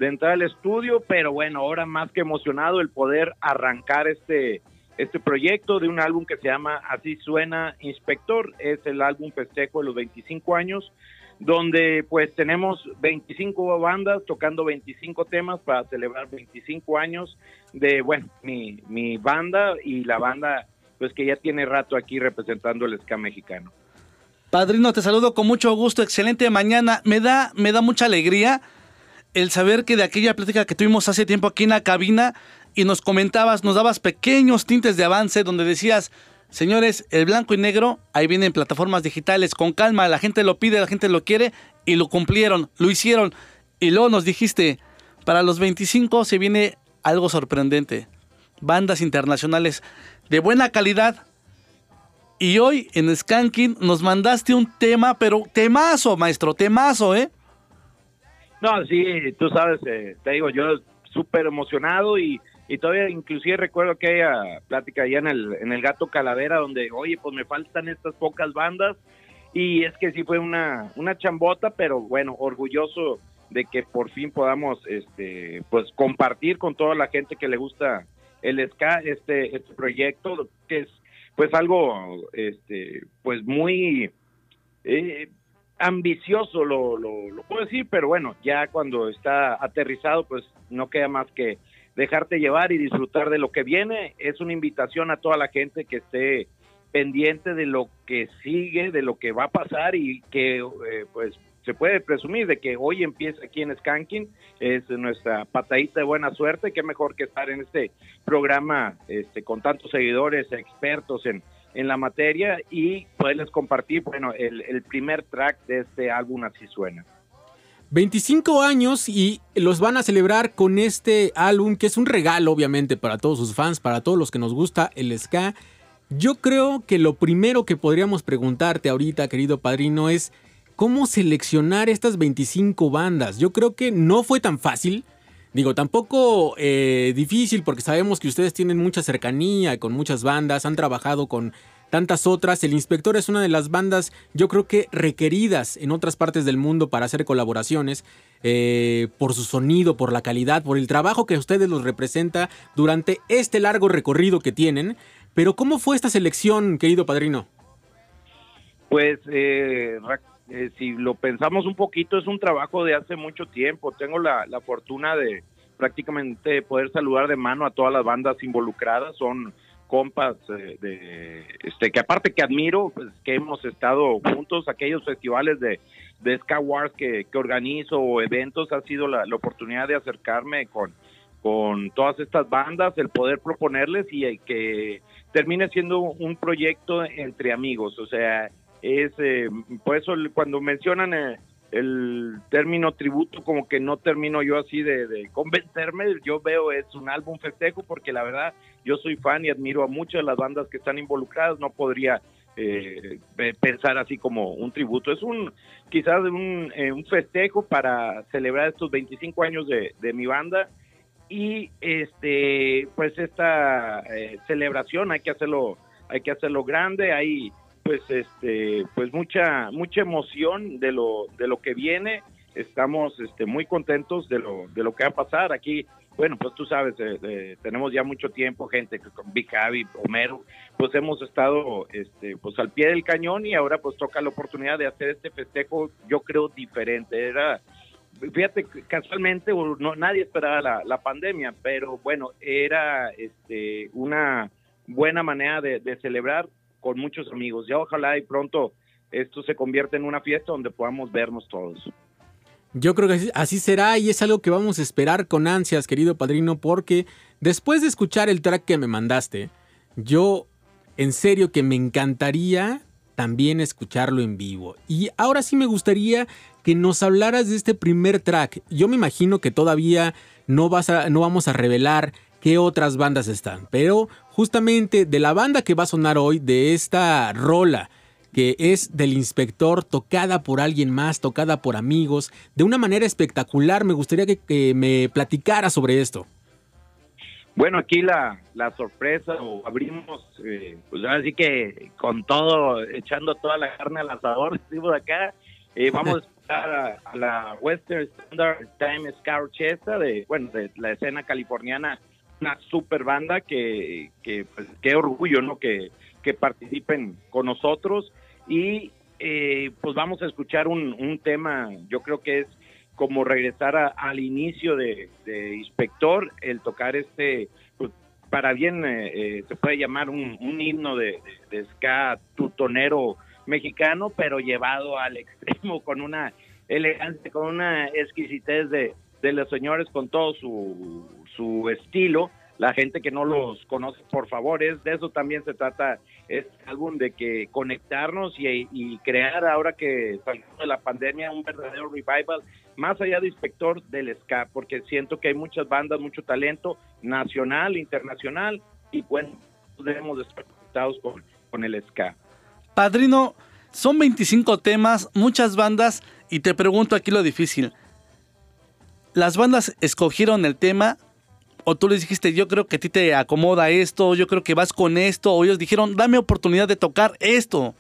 [0.01, 4.61] entrar al estudio, pero bueno, ahora más que emocionado el poder arrancar este
[4.99, 8.55] este proyecto de un álbum que se llama Así Suena Inspector.
[8.59, 10.93] Es el álbum festejo de los 25 años,
[11.39, 17.37] donde pues tenemos 25 bandas tocando 25 temas para celebrar 25 años
[17.73, 20.67] de, bueno, mi, mi banda y la banda
[20.99, 23.73] pues que ya tiene rato aquí representando el ska mexicano.
[24.51, 27.01] Padrino, te saludo con mucho gusto, excelente mañana.
[27.05, 28.61] Me da, me da mucha alegría
[29.35, 32.35] el saber que de aquella plática que tuvimos hace tiempo aquí en la cabina
[32.75, 36.11] y nos comentabas, nos dabas pequeños tintes de avance donde decías,
[36.49, 40.81] señores, el blanco y negro, ahí vienen plataformas digitales, con calma, la gente lo pide,
[40.81, 41.53] la gente lo quiere
[41.85, 43.35] y lo cumplieron, lo hicieron.
[43.81, 44.79] Y luego nos dijiste,
[45.25, 48.09] para los 25 se viene algo sorprendente,
[48.61, 49.83] bandas internacionales
[50.29, 51.27] de buena calidad.
[52.39, 57.31] Y hoy en Skanking nos mandaste un tema, pero temazo, maestro, temazo, ¿eh?
[58.61, 59.05] No, sí,
[59.39, 60.79] tú sabes, eh, te digo, yo
[61.13, 62.41] súper emocionado y,
[62.73, 66.89] y todavía inclusive recuerdo que aquella plática allá en el, en el Gato Calavera donde,
[66.91, 68.97] oye, pues me faltan estas pocas bandas
[69.53, 73.19] y es que sí fue una, una chambota, pero bueno, orgulloso
[73.51, 78.07] de que por fin podamos este pues compartir con toda la gente que le gusta
[78.41, 80.89] el ska este este proyecto que es
[81.37, 84.11] pues algo este pues muy
[84.85, 85.29] eh,
[85.79, 91.31] ambicioso lo, lo puedo decir pero bueno ya cuando está aterrizado pues no queda más
[91.33, 91.59] que
[91.97, 94.15] dejarte llevar y disfrutar de lo que viene.
[94.19, 96.49] Es una invitación a toda la gente que esté
[96.93, 101.35] pendiente de lo que sigue de lo que va a pasar y que eh, pues
[101.65, 104.29] se puede presumir de que hoy empieza aquí en Skanking,
[104.61, 107.93] es nuestra patadita de buena suerte, qué mejor que estar en este
[108.25, 111.43] programa este, con tantos seguidores, expertos en,
[111.75, 116.67] en la materia y poderles compartir, bueno, el, el primer track de este álbum Así
[116.67, 117.05] Suena.
[117.93, 122.97] 25 años y los van a celebrar con este álbum que es un regalo obviamente
[122.97, 125.55] para todos sus fans, para todos los que nos gusta el ska.
[126.09, 130.33] Yo creo que lo primero que podríamos preguntarte ahorita, querido padrino, es
[130.75, 133.37] cómo seleccionar estas 25 bandas.
[133.37, 135.05] Yo creo que no fue tan fácil.
[135.53, 140.77] Digo, tampoco eh, difícil porque sabemos que ustedes tienen mucha cercanía con muchas bandas, han
[140.77, 141.53] trabajado con
[141.93, 142.65] tantas otras.
[142.65, 146.57] El Inspector es una de las bandas, yo creo que requeridas en otras partes del
[146.57, 148.03] mundo para hacer colaboraciones,
[148.43, 152.49] eh, por su sonido, por la calidad, por el trabajo que a ustedes los representa
[152.75, 154.97] durante este largo recorrido que tienen.
[155.35, 157.47] Pero ¿cómo fue esta selección, querido padrino?
[158.89, 159.99] Pues eh,
[160.49, 163.93] eh, si lo pensamos un poquito, es un trabajo de hace mucho tiempo.
[163.93, 165.45] Tengo la, la fortuna de
[165.77, 169.15] prácticamente poder saludar de mano a todas las bandas involucradas.
[169.17, 169.53] Son
[169.93, 175.61] compas eh, de este que aparte que admiro, pues que hemos estado juntos, aquellos festivales
[175.61, 175.81] de,
[176.21, 180.65] de Ska Wars que, que organizo o eventos, ha sido la, la oportunidad de acercarme
[180.65, 180.95] con,
[181.43, 187.53] con todas estas bandas, el poder proponerles y el que termine siendo un proyecto entre
[187.53, 188.51] amigos, o sea,
[188.81, 189.51] es eh,
[189.85, 191.37] por eso cuando mencionan eh,
[191.73, 197.09] el término tributo como que no termino yo así de, convencerme, yo veo es un
[197.09, 198.53] álbum festejo porque la verdad
[198.85, 202.21] yo soy fan y admiro a muchas de las bandas que están involucradas, no podría
[202.57, 205.51] eh, pe- pensar así como un tributo, es un
[205.89, 210.69] quizás un, eh, festejo para celebrar estos 25 años de, de mi banda.
[211.29, 215.79] Y este pues esta eh, celebración hay que hacerlo
[216.11, 217.13] hay que hacerlo grande.
[217.13, 217.51] Hay
[217.93, 222.23] pues este pues mucha mucha emoción de lo de lo que viene.
[222.55, 225.85] Estamos este muy contentos de lo de lo que va a pasar aquí.
[226.17, 230.43] Bueno pues tú sabes eh, eh, tenemos ya mucho tiempo gente con Big Javi Homero
[230.79, 234.79] pues hemos estado este pues al pie del cañón y ahora pues toca la oportunidad
[234.79, 237.29] de hacer este festejo yo creo diferente.
[237.29, 237.61] Era
[238.33, 244.51] fíjate casualmente no nadie esperaba la, la pandemia pero bueno era este una
[244.87, 246.49] buena manera de, de celebrar
[246.83, 248.75] con muchos amigos ya ojalá y pronto
[249.11, 251.79] esto se convierta en una fiesta donde podamos vernos todos
[252.75, 256.17] Yo creo que así, será y es algo que vamos a esperar con ansias, querido
[256.17, 257.07] padrino, porque
[257.41, 259.49] después de escuchar el track que me mandaste,
[259.97, 260.47] yo
[260.97, 262.83] en serio que me encantaría
[263.15, 264.77] también escucharlo en vivo.
[264.89, 266.27] Y ahora sí me gustaría
[266.63, 268.63] que nos hablaras de este primer track.
[268.71, 270.15] Yo me imagino que todavía
[270.47, 275.35] no, vas a, no vamos a revelar qué otras bandas están, pero justamente de la
[275.35, 277.91] banda que va a sonar hoy, de esta rola,
[278.33, 283.85] que es del inspector, tocada por alguien más, tocada por amigos, de una manera espectacular.
[283.85, 286.27] Me gustaría que, me platicara sobre esto.
[287.55, 289.35] Bueno, aquí la, la sorpresa,
[289.67, 295.35] abrimos, eh, pues así que con todo, echando toda la carne al asador, decimos acá,
[295.75, 301.23] eh, vamos a, a la Western Standard Time Ska Orchestra, de, bueno, de la escena
[301.25, 302.01] californiana
[302.43, 305.59] una super banda que, que pues, qué orgullo, ¿no?
[305.59, 305.91] Que,
[306.23, 308.13] que participen con nosotros
[308.49, 308.91] y
[309.21, 312.47] eh, pues vamos a escuchar un, un tema, yo creo que es
[312.97, 317.49] como regresar a- al inicio de, de Inspector, el tocar este,
[317.79, 317.93] pues,
[318.29, 321.21] para bien eh, eh, se puede llamar un, un himno de,
[321.51, 323.17] de, ska tutonero
[323.47, 326.33] mexicano, pero llevado al extremo con una
[326.69, 332.31] elegancia, con una exquisitez de, de los señores, con todo su, su estilo.
[332.59, 336.53] La gente que no los conoce, por favor, es de eso también se trata este
[336.67, 342.43] álbum, de que conectarnos y, crear ahora que salimos de la pandemia un verdadero revival,
[342.77, 347.77] más allá de Inspector del ska, porque siento que hay muchas bandas, mucho talento nacional,
[347.77, 348.63] internacional,
[348.93, 349.31] y bueno,
[349.79, 352.15] debemos de estar conectados con, con el ska.
[352.75, 353.35] Padrino,
[353.73, 357.73] son 25 temas, muchas bandas, y te pregunto aquí lo difícil.
[359.15, 360.97] ¿Las bandas escogieron el tema?
[361.65, 364.55] ¿O tú les dijiste, yo creo que a ti te acomoda esto, yo creo que
[364.55, 365.33] vas con esto?
[365.33, 367.75] ¿O ellos dijeron, dame oportunidad de tocar esto?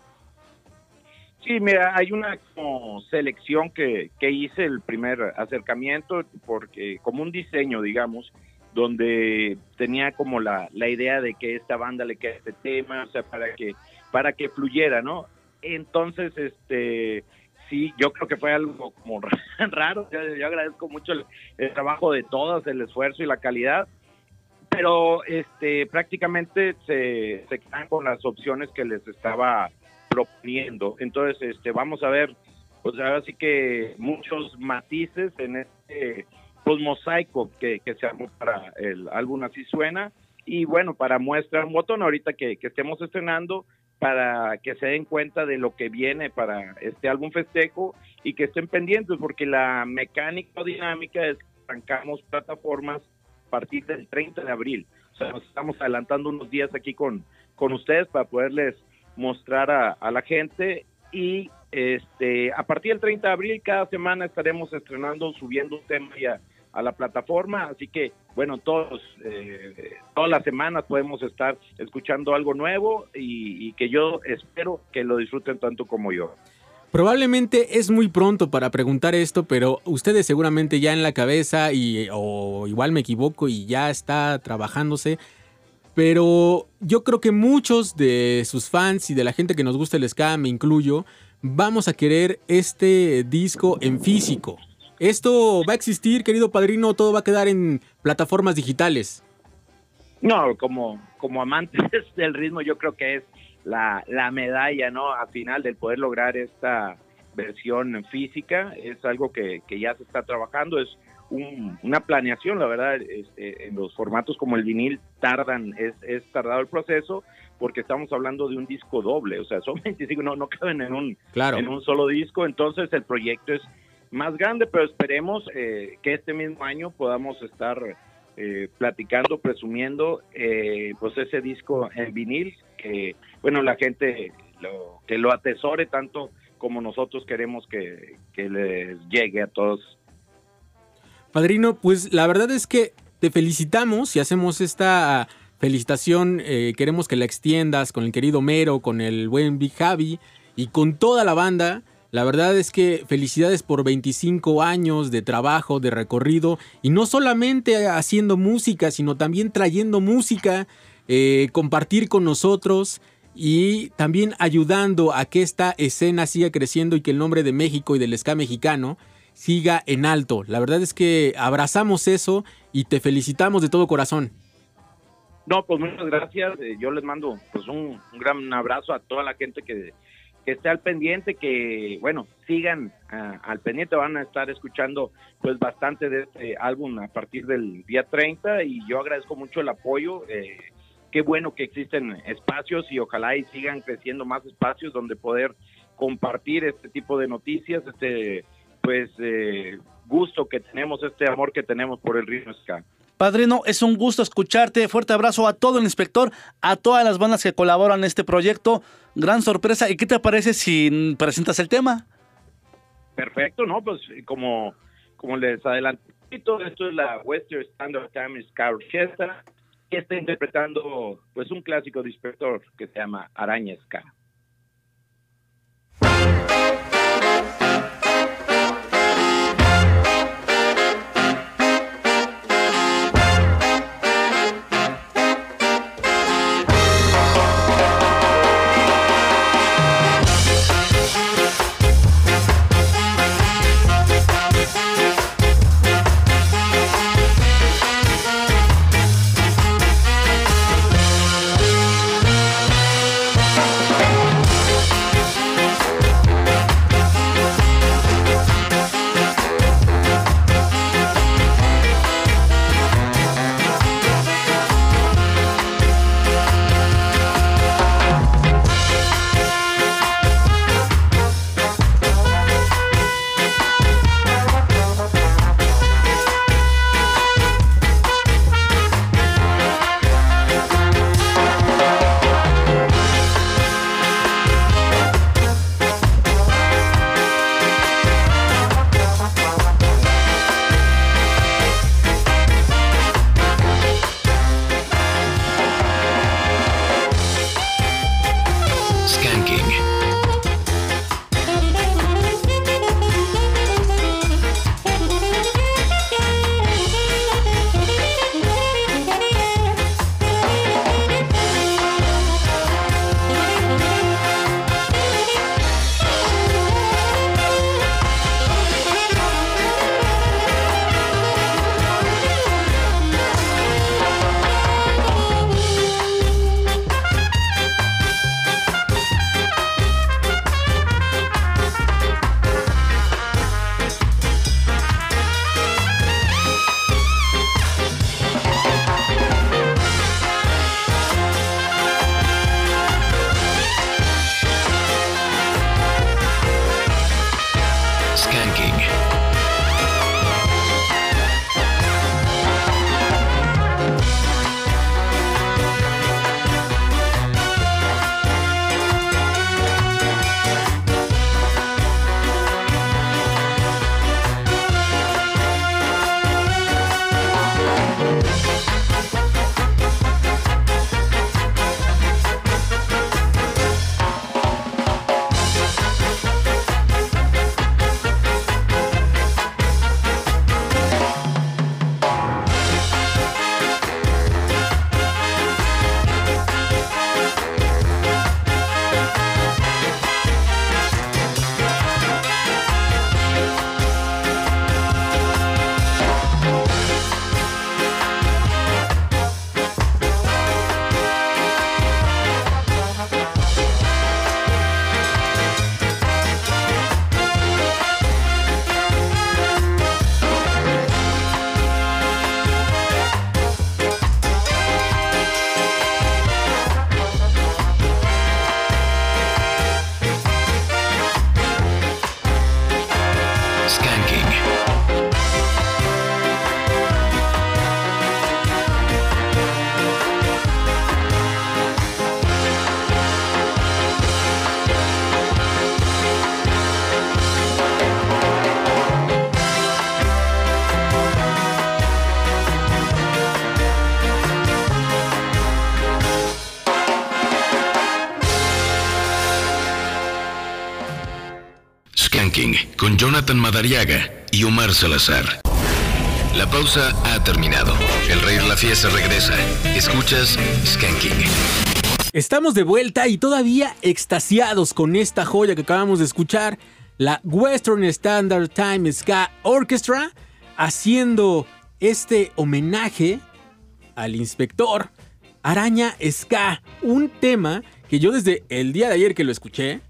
[1.44, 7.32] Sí, mira, hay una como selección que, que hice el primer acercamiento, porque como un
[7.32, 8.32] diseño, digamos,
[8.74, 13.10] donde tenía como la, la idea de que esta banda le queda este tema, o
[13.10, 13.74] sea, para que,
[14.12, 15.26] para que fluyera, ¿no?
[15.62, 17.24] Entonces, este,
[17.72, 19.20] sí, yo creo que fue algo como
[19.58, 21.24] raro, yo, yo agradezco mucho el,
[21.56, 23.88] el trabajo de todas, el esfuerzo y la calidad,
[24.68, 29.70] pero este prácticamente se, se quedan con las opciones que les estaba
[30.10, 30.96] proponiendo.
[30.98, 32.36] Entonces, este vamos a ver,
[32.82, 36.26] pues ahora sí que muchos matices en este
[36.64, 40.12] pues, mosaico que, que se armó para el álbum Así Suena.
[40.44, 43.64] Y bueno, para muestra un botón ahorita que, que estemos estrenando,
[44.02, 48.44] para que se den cuenta de lo que viene para este álbum festejo y que
[48.44, 53.00] estén pendientes, porque la mecánica dinámica es que arrancamos plataformas
[53.46, 54.86] a partir del 30 de abril.
[55.12, 57.24] O sea, nos estamos adelantando unos días aquí con,
[57.54, 58.74] con ustedes para poderles
[59.14, 64.24] mostrar a, a la gente y este a partir del 30 de abril cada semana
[64.24, 66.40] estaremos estrenando, subiendo un tema ya
[66.72, 72.54] a la plataforma, así que bueno, todos eh, todas las semanas podemos estar escuchando algo
[72.54, 76.34] nuevo y, y que yo espero que lo disfruten tanto como yo.
[76.92, 82.08] Probablemente es muy pronto para preguntar esto, pero ustedes seguramente ya en la cabeza y
[82.12, 85.18] o igual me equivoco y ya está trabajándose.
[85.94, 89.96] Pero yo creo que muchos de sus fans y de la gente que nos gusta
[89.96, 91.06] el ska, me incluyo,
[91.40, 94.58] vamos a querer este disco en físico.
[95.02, 99.24] Esto va a existir, querido padrino, todo va a quedar en plataformas digitales.
[100.20, 101.82] No, como, como amantes
[102.16, 103.24] del ritmo, yo creo que es
[103.64, 105.12] la, la medalla, ¿no?
[105.12, 106.96] Al final del poder lograr esta
[107.34, 110.96] versión física, es algo que, que ya se está trabajando, es
[111.30, 116.22] un- una planeación, la verdad, este, en los formatos como el vinil tardan, es, es
[116.30, 117.24] tardado el proceso,
[117.58, 120.94] porque estamos hablando de un disco doble, o sea, son 25, no, no caben en
[120.94, 121.56] un, Claro.
[121.56, 123.62] en un solo disco, entonces el proyecto es
[124.12, 127.96] más grande, pero esperemos eh, que este mismo año podamos estar
[128.36, 135.18] eh, platicando, presumiendo, eh, pues ese disco en vinil, que bueno, la gente lo, que
[135.18, 139.98] lo atesore tanto como nosotros queremos que, que les llegue a todos.
[141.32, 145.28] Padrino, pues la verdad es que te felicitamos y hacemos esta
[145.58, 146.40] felicitación.
[146.44, 150.18] eh, queremos que la extiendas con el querido Mero, con el buen Big Javi
[150.56, 151.82] y con toda la banda.
[152.12, 157.88] La verdad es que felicidades por 25 años de trabajo, de recorrido y no solamente
[157.88, 160.66] haciendo música, sino también trayendo música,
[161.08, 163.00] eh, compartir con nosotros
[163.34, 167.96] y también ayudando a que esta escena siga creciendo y que el nombre de México
[167.96, 168.98] y del ska mexicano
[169.32, 170.42] siga en alto.
[170.46, 174.32] La verdad es que abrazamos eso y te felicitamos de todo corazón.
[175.46, 176.60] No, pues muchas gracias.
[176.60, 179.94] Eh, yo les mando pues un, un gran abrazo a toda la gente que,
[180.44, 185.58] que esté al pendiente, que bueno, sigan ah, al pendiente, van a estar escuchando pues
[185.58, 190.24] bastante de este álbum a partir del día 30 y yo agradezco mucho el apoyo.
[190.28, 190.58] eh,
[191.12, 195.54] qué bueno que existen espacios y ojalá y sigan creciendo más espacios donde poder
[195.94, 198.44] compartir este tipo de noticias, este
[198.80, 202.82] pues eh, gusto que tenemos, este amor que tenemos por el ritmo ska.
[203.22, 204.88] Padrino, es un gusto escucharte.
[204.88, 208.82] Fuerte abrazo a todo el inspector, a todas las bandas que colaboran en este proyecto.
[209.14, 209.88] Gran sorpresa.
[209.88, 212.04] ¿Y qué te parece si presentas el tema?
[213.14, 213.80] Perfecto, ¿no?
[213.80, 214.74] Pues como,
[215.14, 219.44] como les adelanté, esto es la Western Standard Time Ska Orchestra
[219.88, 224.02] y está interpretando pues un clásico de inspector que se llama Araña Ska.
[454.30, 455.24] Y Omar Salazar.
[456.36, 457.74] La pausa ha terminado.
[458.08, 459.34] El Rey de la Fiesta regresa.
[459.74, 461.24] Escuchas Skanking.
[462.12, 466.60] Estamos de vuelta y todavía extasiados con esta joya que acabamos de escuchar,
[466.96, 470.12] la Western Standard Time Ska Orchestra,
[470.56, 471.44] haciendo
[471.80, 473.18] este homenaje
[473.96, 474.90] al inspector
[475.42, 479.80] Araña Ska, un tema que yo desde el día de ayer que lo escuché,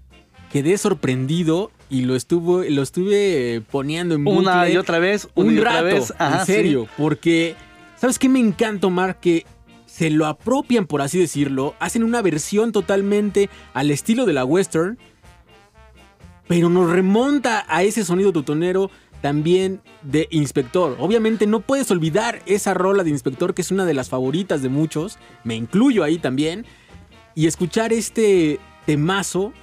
[0.51, 5.55] quedé sorprendido y lo estuvo, lo estuve poniendo en Una y otra vez, una un
[5.55, 6.13] y otra rato, vez.
[6.17, 6.91] Ajá, en serio, sí.
[6.97, 7.55] porque
[7.97, 9.19] ¿sabes qué me encanta, Omar?
[9.19, 9.45] Que
[9.85, 14.97] se lo apropian, por así decirlo, hacen una versión totalmente al estilo de la western,
[16.47, 18.89] pero nos remonta a ese sonido tutonero
[19.21, 20.97] también de Inspector.
[20.99, 24.69] Obviamente no puedes olvidar esa rola de Inspector que es una de las favoritas de
[24.69, 26.65] muchos, me incluyo ahí también,
[27.35, 29.53] y escuchar este temazo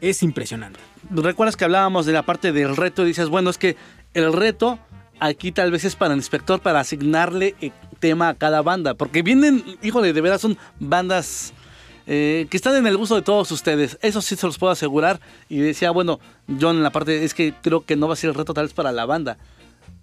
[0.00, 0.87] es impresionante.
[1.10, 3.02] ¿Recuerdas que hablábamos de la parte del reto?
[3.02, 3.76] Y dices, bueno, es que
[4.14, 4.78] el reto
[5.20, 8.94] aquí tal vez es para el inspector para asignarle eh, tema a cada banda.
[8.94, 11.52] Porque vienen, híjole, de verdad son bandas
[12.06, 13.98] eh, que están en el gusto de todos ustedes.
[14.02, 15.20] Eso sí se los puedo asegurar.
[15.48, 16.20] Y decía, bueno,
[16.60, 18.64] John en la parte, es que creo que no va a ser el reto tal
[18.64, 19.36] vez para la banda.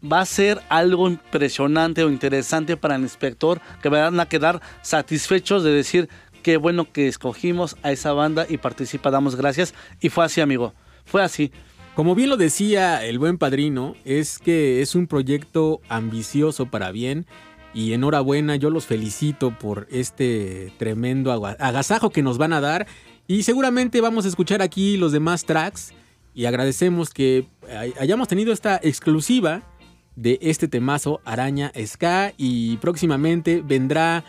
[0.04, 5.64] Va a ser algo impresionante o interesante para el inspector que van a quedar satisfechos
[5.64, 6.10] de decir
[6.44, 9.74] qué bueno que escogimos a esa banda y participa, damos gracias.
[10.00, 10.74] Y fue así, amigo.
[11.06, 11.52] Fue así.
[11.96, 17.26] Como bien lo decía el buen padrino, es que es un proyecto ambicioso para bien
[17.74, 22.86] y enhorabuena, yo los felicito por este tremendo agasajo que nos van a dar
[23.28, 25.94] y seguramente vamos a escuchar aquí los demás tracks
[26.34, 29.62] y agradecemos que hay- hayamos tenido esta exclusiva
[30.18, 34.24] de este temazo Araña Ska y próximamente vendrá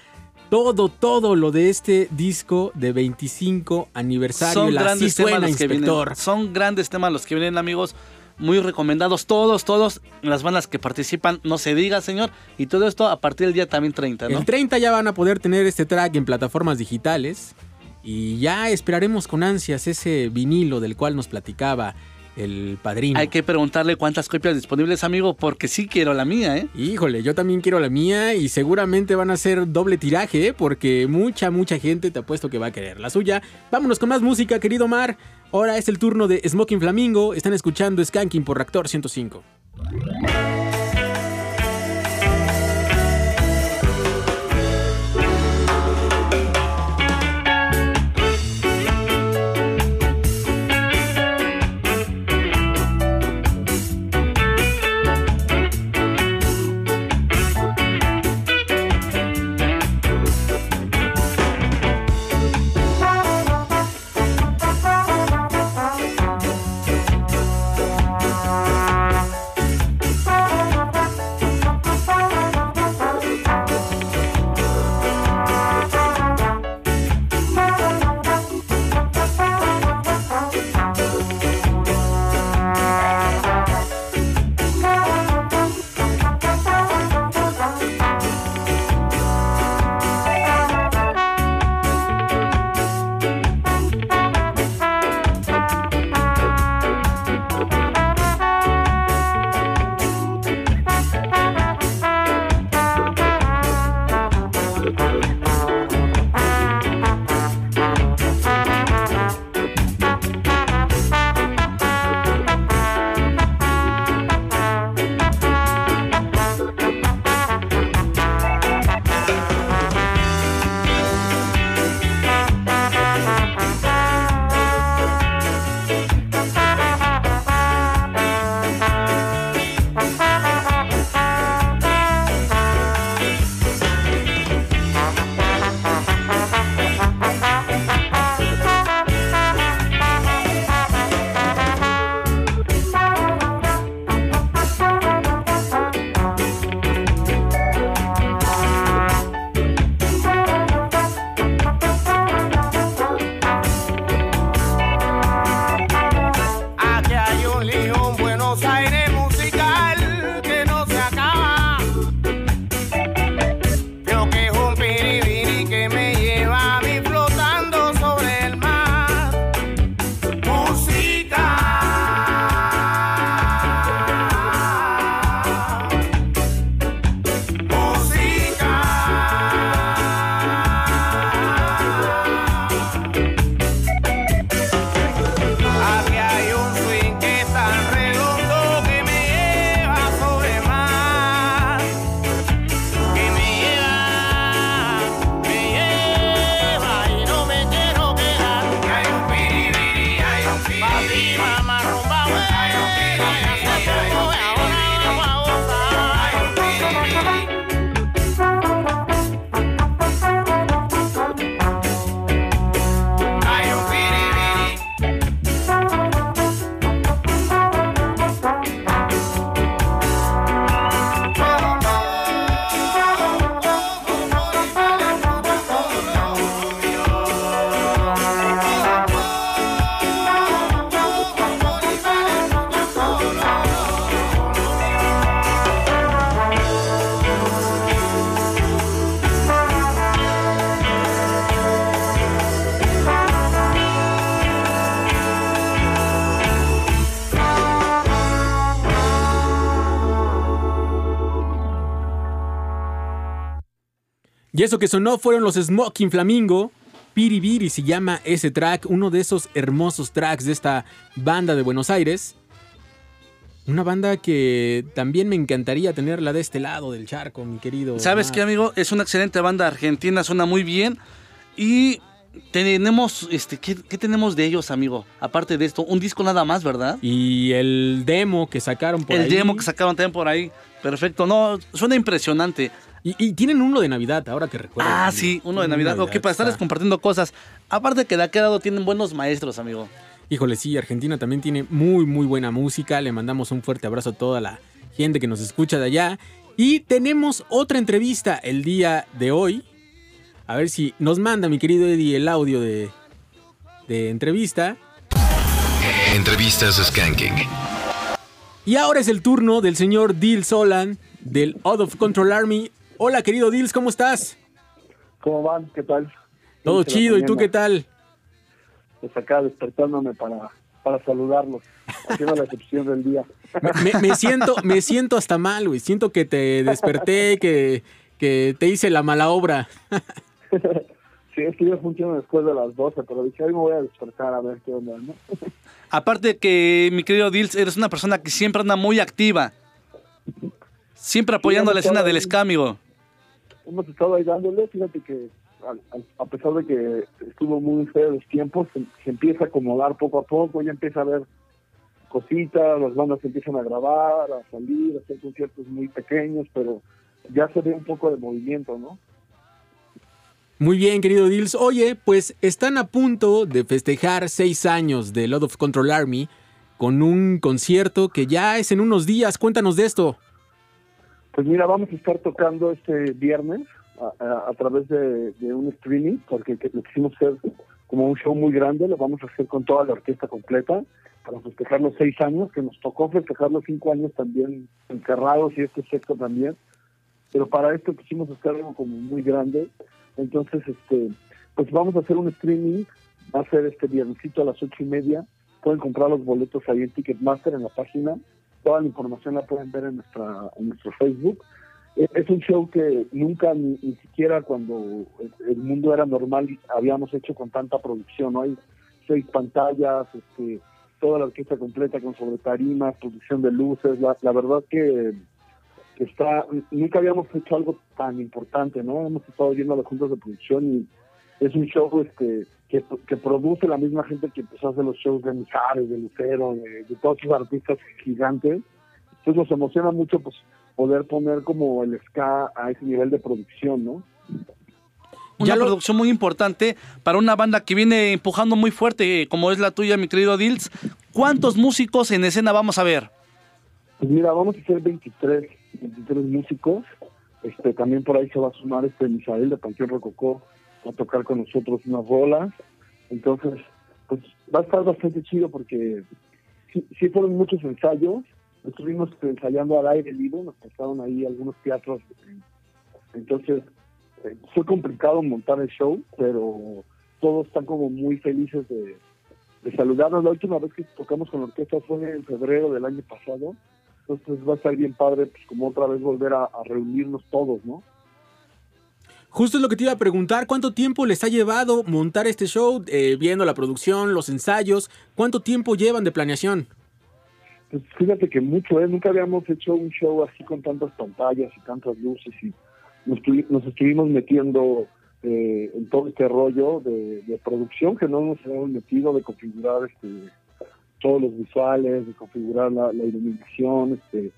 [0.51, 4.55] todo, todo lo de este disco de 25 aniversario.
[4.55, 6.17] Son Así grandes temas los que vienen.
[6.17, 7.95] Son grandes temas los que vienen, amigos.
[8.39, 9.27] Muy recomendados.
[9.27, 10.03] Todos, todos.
[10.23, 12.31] Las bandas que participan, no se diga, señor.
[12.59, 14.39] Y todo esto a partir del día también 30, ¿no?
[14.39, 17.55] El 30 ya van a poder tener este track en plataformas digitales
[18.03, 21.97] y ya esperaremos con ansias ese vinilo del cual nos platicaba
[22.37, 23.19] el padrino.
[23.19, 26.69] Hay que preguntarle cuántas copias disponibles, amigo, porque sí quiero la mía, ¿eh?
[26.75, 30.53] Híjole, yo también quiero la mía y seguramente van a ser doble tiraje, ¿eh?
[30.53, 33.43] porque mucha, mucha gente te apuesto que va a querer la suya.
[33.71, 35.17] Vámonos con más música, querido Mar.
[35.53, 37.35] Ahora es el turno de Smoking Flamingo.
[37.35, 39.43] Están escuchando Skanking por Reactor 105.
[254.57, 256.73] Y eso que sonó fueron los Smoking Flamingo.
[257.13, 261.91] Piribiri se llama ese track, uno de esos hermosos tracks de esta banda de Buenos
[261.91, 262.37] Aires.
[263.67, 267.99] Una banda que también me encantaría tenerla de este lado del charco, mi querido.
[267.99, 268.73] ¿Sabes qué, amigo?
[268.77, 270.97] Es una excelente banda argentina, suena muy bien.
[271.55, 272.01] Y
[272.51, 275.05] tenemos, este, ¿qué, qué tenemos de ellos, amigo?
[275.21, 276.99] Aparte de esto, un disco nada más, ¿verdad?
[277.03, 279.31] Y el demo que sacaron por El ahí.
[279.31, 280.51] demo que sacaron también por ahí.
[280.83, 282.71] Perfecto, no, suena impresionante.
[283.07, 284.91] Y, y tienen uno de Navidad, ahora que recuerdo.
[284.93, 285.97] Ah, sí, uno de Navidad.
[286.01, 287.33] Ok, para estarles compartiendo cosas.
[287.69, 289.89] Aparte que de aquel lado tienen buenos maestros, amigo.
[290.29, 293.01] Híjole, sí, Argentina también tiene muy, muy buena música.
[293.01, 294.59] Le mandamos un fuerte abrazo a toda la
[294.97, 296.19] gente que nos escucha de allá.
[296.57, 299.63] Y tenemos otra entrevista el día de hoy.
[300.49, 302.91] A ver si nos manda mi querido Eddie el audio de,
[303.87, 304.79] de entrevista.
[306.13, 307.35] Entrevistas Skanking.
[308.65, 312.73] Y ahora es el turno del señor Dil Solan del Out of Control Army.
[312.99, 314.39] Hola, querido Dils, ¿cómo estás?
[315.21, 315.67] ¿Cómo van?
[315.75, 316.13] ¿Qué tal?
[316.63, 317.87] Todo chido, ¿y tú qué tal?
[319.01, 320.51] Pues acá despertándome para,
[320.83, 321.63] para saludarlos,
[322.09, 323.25] haciendo la excepción del día.
[323.85, 325.81] Me, me siento, me siento hasta mal, güey.
[325.81, 327.83] Siento que te desperté, que,
[328.19, 329.69] que te hice la mala obra.
[331.35, 333.83] Sí, es que yo funciono después de las 12, pero dije, hoy me voy a
[333.83, 335.13] despertar a ver qué onda, ¿no?
[335.91, 339.53] Aparte de que, mi querido Dils, eres una persona que siempre anda muy activa.
[340.95, 342.79] Siempre apoyando la escena del ska, amigo.
[343.67, 345.29] Hemos estado ahí dándole, fíjate que
[345.67, 345.81] al-
[346.19, 350.19] a pesar de que estuvo muy feo los tiempos, se, se empieza a acomodar poco
[350.19, 351.23] a poco, ya empieza a haber
[352.09, 356.81] cositas, las bandas empiezan a grabar, a salir, a hacer conciertos muy pequeños, pero
[357.35, 358.99] ya se ve un poco de movimiento, ¿no?
[360.59, 361.55] Muy bien, querido Dils.
[361.55, 366.29] Oye, pues están a punto de festejar seis años de Lot of Control Army
[366.79, 369.37] con un concierto que ya es en unos días.
[369.37, 370.17] Cuéntanos de esto.
[371.37, 373.61] Pues mira, vamos a estar tocando este viernes
[374.19, 377.35] a, través de, un streaming, porque que- lo quisimos hacer
[377.89, 380.83] como un show muy grande, lo vamos a hacer con toda la orquesta completa
[381.27, 385.61] para festejar los seis años, que nos tocó festejar los cinco años también encerrados y
[385.61, 386.57] este sexto también,
[387.35, 389.69] pero para esto quisimos hacer algo como muy grande,
[390.17, 391.11] entonces este
[391.55, 392.85] pues vamos a hacer un streaming,
[393.35, 395.27] va a ser este viernesito a las ocho y media,
[395.63, 398.17] pueden comprar los boletos ahí en Ticketmaster en la página,
[398.67, 401.39] toda la información la pueden ver en nuestra en nuestro Facebook.
[401.95, 405.07] Eh, Es un show que nunca ni, ni siquiera cuando
[405.49, 408.37] el- mundo era normal habíamos hecho con tanta producción.
[408.37, 408.59] Hay
[409.07, 410.59] seis pantallas, este,
[411.01, 415.13] toda la orquesta completa con sobre tarimas, producción de luces, la, verdad que,
[415.95, 419.07] que está, nunca habíamos hecho algo tan importante, ¿no?
[419.07, 420.89] Hemos estado viendo las juntas de producción y
[421.39, 424.97] es un show este que, que produce la misma gente que empezó a hacer los
[424.97, 428.61] shows de Mijares, de Lucero, de, de todos esos artistas gigantes.
[429.19, 430.37] Entonces nos emociona mucho pues
[430.75, 434.03] poder poner como el ska a ese nivel de producción, ¿no?
[435.39, 439.71] Una producción muy importante para una banda que viene empujando muy fuerte, como es la
[439.71, 440.71] tuya, mi querido Dils.
[441.13, 443.11] ¿Cuántos músicos en escena vamos a ver?
[443.99, 446.85] Pues mira, vamos a hacer 23, 23 músicos.
[447.43, 450.43] Este, también por ahí se va a sumar este Misael de Panteón Rococó
[450.89, 452.53] a tocar con nosotros unas rolas.
[453.11, 453.61] Entonces,
[454.09, 454.21] pues
[454.55, 456.03] va a estar bastante chido porque
[456.73, 458.25] sí, sí fueron muchos ensayos.
[458.65, 462.03] Estuvimos ensayando al aire libre, nos pasaron ahí algunos teatros.
[463.15, 463.63] Entonces,
[464.25, 466.83] eh, fue complicado montar el show, pero
[467.21, 468.97] todos están como muy felices de,
[469.77, 470.23] saludarnos.
[470.23, 473.55] La última vez que tocamos con la orquesta fue en febrero del año pasado.
[474.09, 477.83] Entonces va a estar bien padre, pues como otra vez volver a reunirnos todos, ¿no?
[479.31, 480.47] Justo es lo que te iba a preguntar.
[480.47, 482.83] ¿Cuánto tiempo les ha llevado montar este show?
[482.87, 484.91] Eh, viendo la producción, los ensayos.
[485.15, 486.67] ¿Cuánto tiempo llevan de planeación?
[487.71, 488.89] Pues fíjate que mucho, ¿eh?
[488.89, 492.53] Nunca habíamos hecho un show así con tantas pantallas y tantas luces y
[493.05, 493.19] nos,
[493.51, 494.87] nos estuvimos metiendo
[495.23, 499.91] eh, en todo este rollo de, de producción que no nos habíamos metido, de configurar
[499.91, 500.31] este
[501.01, 504.33] todos los visuales, de configurar la, la iluminación, este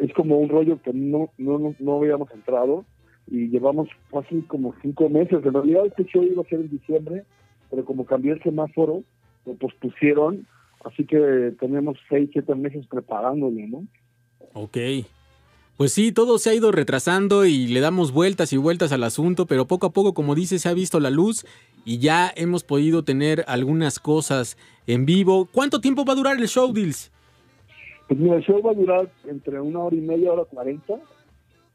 [0.00, 2.84] es como un rollo que no, no, no habíamos entrado
[3.28, 5.44] y llevamos casi como cinco meses.
[5.44, 7.24] En realidad este show iba a ser en diciembre,
[7.70, 9.02] pero como cambió el semáforo,
[9.44, 10.46] lo pospusieron,
[10.84, 13.86] así que tenemos seis, siete meses preparándolo, ¿no?
[14.54, 14.76] Ok.
[15.76, 19.46] Pues sí, todo se ha ido retrasando y le damos vueltas y vueltas al asunto,
[19.46, 21.44] pero poco a poco, como dices, se ha visto la luz
[21.84, 25.46] y ya hemos podido tener algunas cosas en vivo.
[25.52, 27.12] ¿Cuánto tiempo va a durar el show, Dils?
[28.08, 30.94] Pues mira, el show va a durar entre una hora y media, hora cuarenta.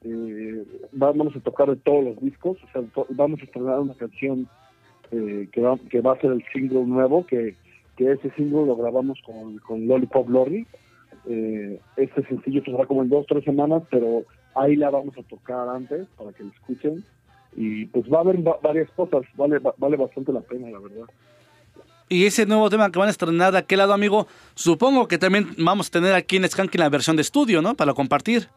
[0.04, 4.48] Eh, vamos a tocar de todos los discos, o sea, vamos a estrenar una canción
[5.12, 7.56] eh, que, va, que va a ser el single nuevo, que,
[7.98, 10.66] que ese single lo grabamos con, con Lollipop Lorry.
[11.28, 14.24] Eh, este sencillo será como en dos, tres semanas, pero
[14.56, 17.04] ahí la vamos a tocar antes para que lo escuchen.
[17.56, 20.80] y pues va a haber va- varias cosas, vale, va- vale bastante la pena, la
[20.80, 21.06] verdad.
[22.10, 24.26] Y ese nuevo tema que van a estrenar de aquel lado, amigo,
[24.56, 27.76] supongo que también vamos a tener aquí en Skanking la versión de estudio, ¿no?
[27.76, 28.48] Para compartir.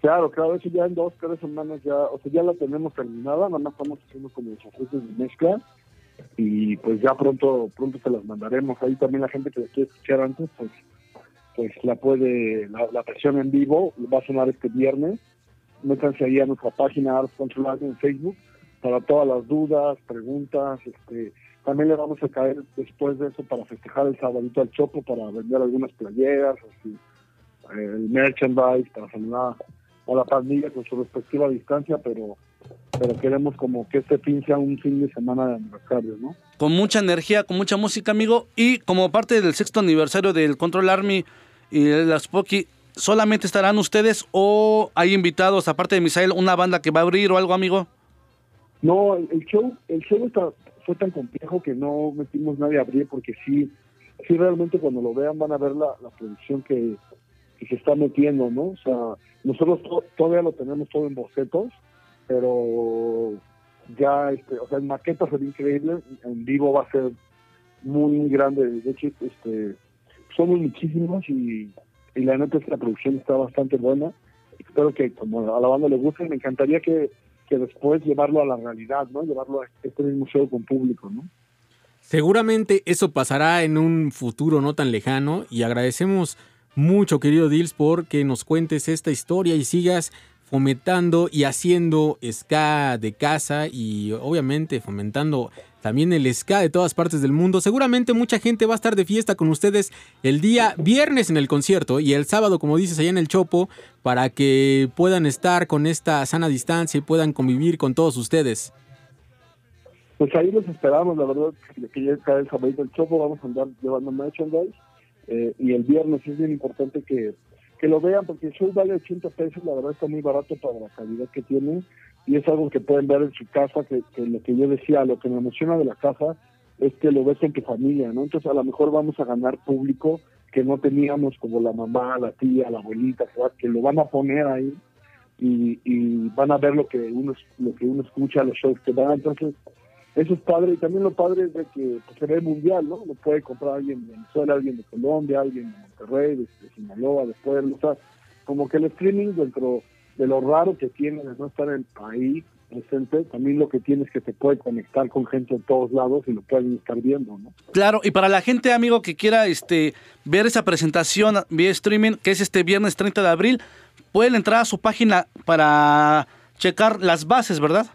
[0.00, 3.48] Claro, claro, eso ya en dos, tres semanas ya, o sea, ya la tenemos terminada,
[3.48, 5.60] nada más estamos haciendo como los ajustes de mezcla
[6.36, 8.82] y pues ya pronto, pronto se las mandaremos.
[8.82, 10.70] Ahí también la gente que la quiere escuchar antes, pues,
[11.54, 15.20] pues la puede, la, la versión en vivo va a sonar este viernes.
[15.82, 18.36] Métanse ahí a nuestra página Arts Control en Facebook
[18.80, 21.32] para todas las dudas, preguntas, este,
[21.64, 25.30] también le vamos a caer después de eso para festejar el sabadito al Chopo, para
[25.30, 26.96] vender algunas playeras, así,
[27.74, 29.56] el merchandise, para saludar
[30.12, 32.36] a la pandilla con su respectiva distancia, pero
[32.98, 36.34] pero queremos como que este fin sea un fin de semana de aniversario, ¿no?
[36.58, 38.46] Con mucha energía, con mucha música, amigo.
[38.56, 41.24] Y como parte del sexto aniversario del Control Army
[41.70, 46.82] y de las Poki, ¿solamente estarán ustedes o hay invitados, aparte de Misael, una banda
[46.82, 47.86] que va a abrir o algo, amigo?
[48.82, 50.50] No, el, el show, el show está-
[50.84, 53.70] fue tan complejo que no metimos nadie a abrir porque sí,
[54.26, 56.96] sí realmente cuando lo vean van a ver la, la producción que,
[57.60, 58.62] que se está metiendo, ¿no?
[58.70, 58.96] O sea,
[59.44, 61.70] nosotros to- todavía lo tenemos todo en bocetos,
[62.26, 63.34] pero
[63.98, 67.12] ya, este, o sea, en maqueta sería increíble, en vivo va a ser
[67.82, 69.76] muy grande, de hecho, este,
[70.36, 71.70] somos muchísimos y,
[72.14, 74.12] y la neta es que la producción está bastante buena.
[74.58, 77.10] Espero que como a la banda le guste, me encantaría que,
[77.48, 79.22] que después llevarlo a la realidad, ¿no?
[79.22, 81.24] Llevarlo a este mismo show con público, ¿no?
[82.00, 86.38] Seguramente eso pasará en un futuro no tan lejano y agradecemos
[86.74, 90.12] mucho, querido Dils, por que nos cuentes esta historia y sigas
[90.44, 95.50] fomentando y haciendo ska de casa y obviamente fomentando
[95.80, 97.60] también el ska de todas partes del mundo.
[97.60, 99.92] Seguramente mucha gente va a estar de fiesta con ustedes
[100.22, 103.68] el día viernes en el concierto y el sábado, como dices, allá en el Chopo,
[104.02, 108.72] para que puedan estar con esta sana distancia y puedan convivir con todos ustedes.
[110.18, 111.54] Pues ahí los esperamos, la verdad,
[111.94, 114.74] que ya cae el sábado del chopo, vamos a andar llevando merchandise.
[115.30, 117.34] Eh, y el viernes es bien importante que,
[117.78, 120.80] que lo vean, porque el show vale 80 pesos, la verdad está muy barato para
[120.80, 121.82] la calidad que tiene.
[122.26, 125.04] Y es algo que pueden ver en su casa, que, que lo que yo decía,
[125.04, 126.36] lo que me emociona de la casa
[126.80, 128.24] es que lo ves con tu familia, ¿no?
[128.24, 130.20] Entonces a lo mejor vamos a ganar público
[130.52, 133.26] que no teníamos, como la mamá, la tía, la abuelita,
[133.56, 134.74] que lo van a poner ahí
[135.38, 138.92] y, y van a ver lo que uno lo que uno escucha, los shows que
[138.92, 139.12] dan.
[139.12, 139.54] Entonces,
[140.14, 140.72] eso es padre.
[140.72, 143.04] Y también lo padre es de que pues, se ve mundial, ¿no?
[143.06, 147.26] Lo puede comprar alguien de Venezuela, alguien de Colombia, alguien de Monterrey, de, de Sinaloa,
[147.26, 147.76] de Puebla.
[147.76, 147.96] O sea,
[148.44, 149.82] como que el streaming dentro
[150.16, 153.80] de lo raro que tiene de no estar en el país presente, también lo que
[153.80, 156.96] tiene es que te puede conectar con gente de todos lados y lo pueden estar
[157.00, 157.52] viendo, ¿no?
[157.72, 162.30] Claro, y para la gente, amigo, que quiera este, ver esa presentación vía streaming, que
[162.30, 163.62] es este viernes 30 de abril,
[164.12, 167.86] pueden entrar a su página para checar las bases, ¿verdad?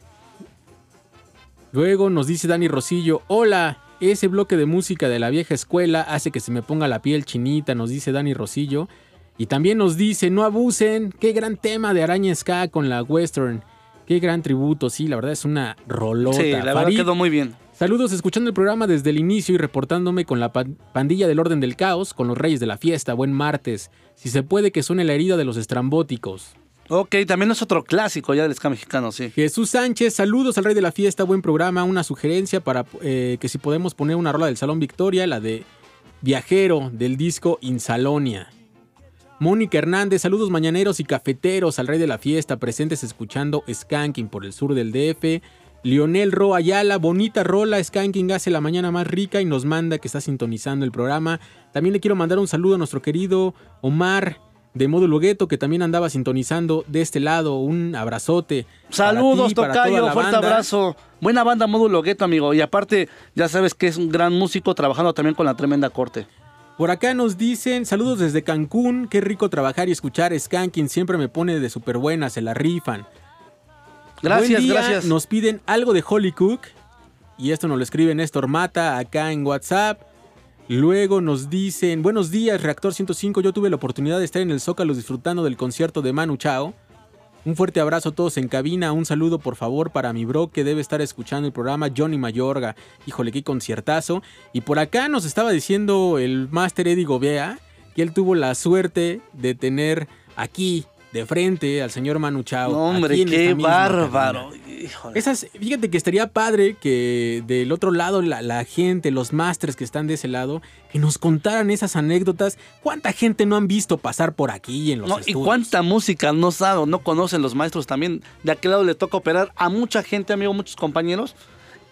[1.72, 6.30] Luego nos dice Dani Rosillo, hola, ese bloque de música de la vieja escuela hace
[6.30, 8.88] que se me ponga la piel chinita, nos dice Dani Rosillo.
[9.38, 13.62] Y también nos dice, no abusen, qué gran tema de Araña Ska con la Western.
[14.06, 16.38] Qué gran tributo, sí, la verdad es una rolota.
[16.38, 17.54] Sí, la verdad Farid, quedó muy bien.
[17.72, 21.60] Saludos escuchando el programa desde el inicio y reportándome con la pan- pandilla del orden
[21.60, 23.14] del caos, con los reyes de la fiesta.
[23.14, 23.90] Buen martes.
[24.16, 26.54] Si se puede que suene la herida de los estrambóticos.
[26.88, 29.30] Ok, también es otro clásico ya del ska mexicano, sí.
[29.30, 31.84] Jesús Sánchez, saludos al rey de la fiesta, buen programa.
[31.84, 35.64] Una sugerencia para eh, que si podemos poner una rola del Salón Victoria, la de
[36.22, 38.48] Viajero del disco Insalonia.
[39.40, 44.44] Mónica Hernández, saludos mañaneros y cafeteros al rey de la fiesta, presentes escuchando Skanking por
[44.44, 45.42] el sur del DF.
[45.84, 50.08] Lionel Ro Ayala, bonita rola, Skanking hace la mañana más rica y nos manda que
[50.08, 51.38] está sintonizando el programa.
[51.72, 54.40] También le quiero mandar un saludo a nuestro querido Omar
[54.74, 57.58] de Módulo Gueto, que también andaba sintonizando de este lado.
[57.58, 58.66] Un abrazote.
[58.90, 60.48] para Saludos, ti, para toda Tocayo, la fuerte banda.
[60.48, 60.96] abrazo.
[61.20, 62.54] Buena banda Módulo Gueto, amigo.
[62.54, 66.26] Y aparte, ya sabes que es un gran músico trabajando también con la tremenda corte.
[66.78, 71.28] Por acá nos dicen, saludos desde Cancún, qué rico trabajar y escuchar Skanking, siempre me
[71.28, 73.04] pone de súper buena, se la rifan.
[74.22, 75.04] Gracias, Buen día, gracias.
[75.04, 76.60] Nos piden algo de Holly Cook,
[77.36, 80.02] y esto nos lo escribe Néstor Mata acá en WhatsApp.
[80.68, 84.60] Luego nos dicen, buenos días, Reactor 105, yo tuve la oportunidad de estar en el
[84.60, 86.74] Zócalo disfrutando del concierto de Manu Chao.
[87.48, 90.64] Un fuerte abrazo a todos en cabina, un saludo por favor para mi bro que
[90.64, 92.76] debe estar escuchando el programa, Johnny Mayorga.
[93.06, 94.22] Híjole, qué conciertazo.
[94.52, 97.58] Y por acá nos estaba diciendo el Master Eddie Gobea
[97.96, 102.70] que él tuvo la suerte de tener aquí de frente al señor Manu Chao.
[102.70, 104.50] No, hombre, qué bárbaro.
[104.50, 104.67] cabina.
[105.14, 109.84] Esas, fíjate que estaría padre que del otro lado la, la gente, los masters que
[109.84, 112.58] están de ese lado, que nos contaran esas anécdotas.
[112.82, 116.50] ¿Cuánta gente no han visto pasar por aquí en los No, y cuánta música no
[116.50, 118.22] saben o no conocen los maestros también.
[118.42, 121.34] De aquel lado le toca operar a mucha gente, amigo, muchos compañeros.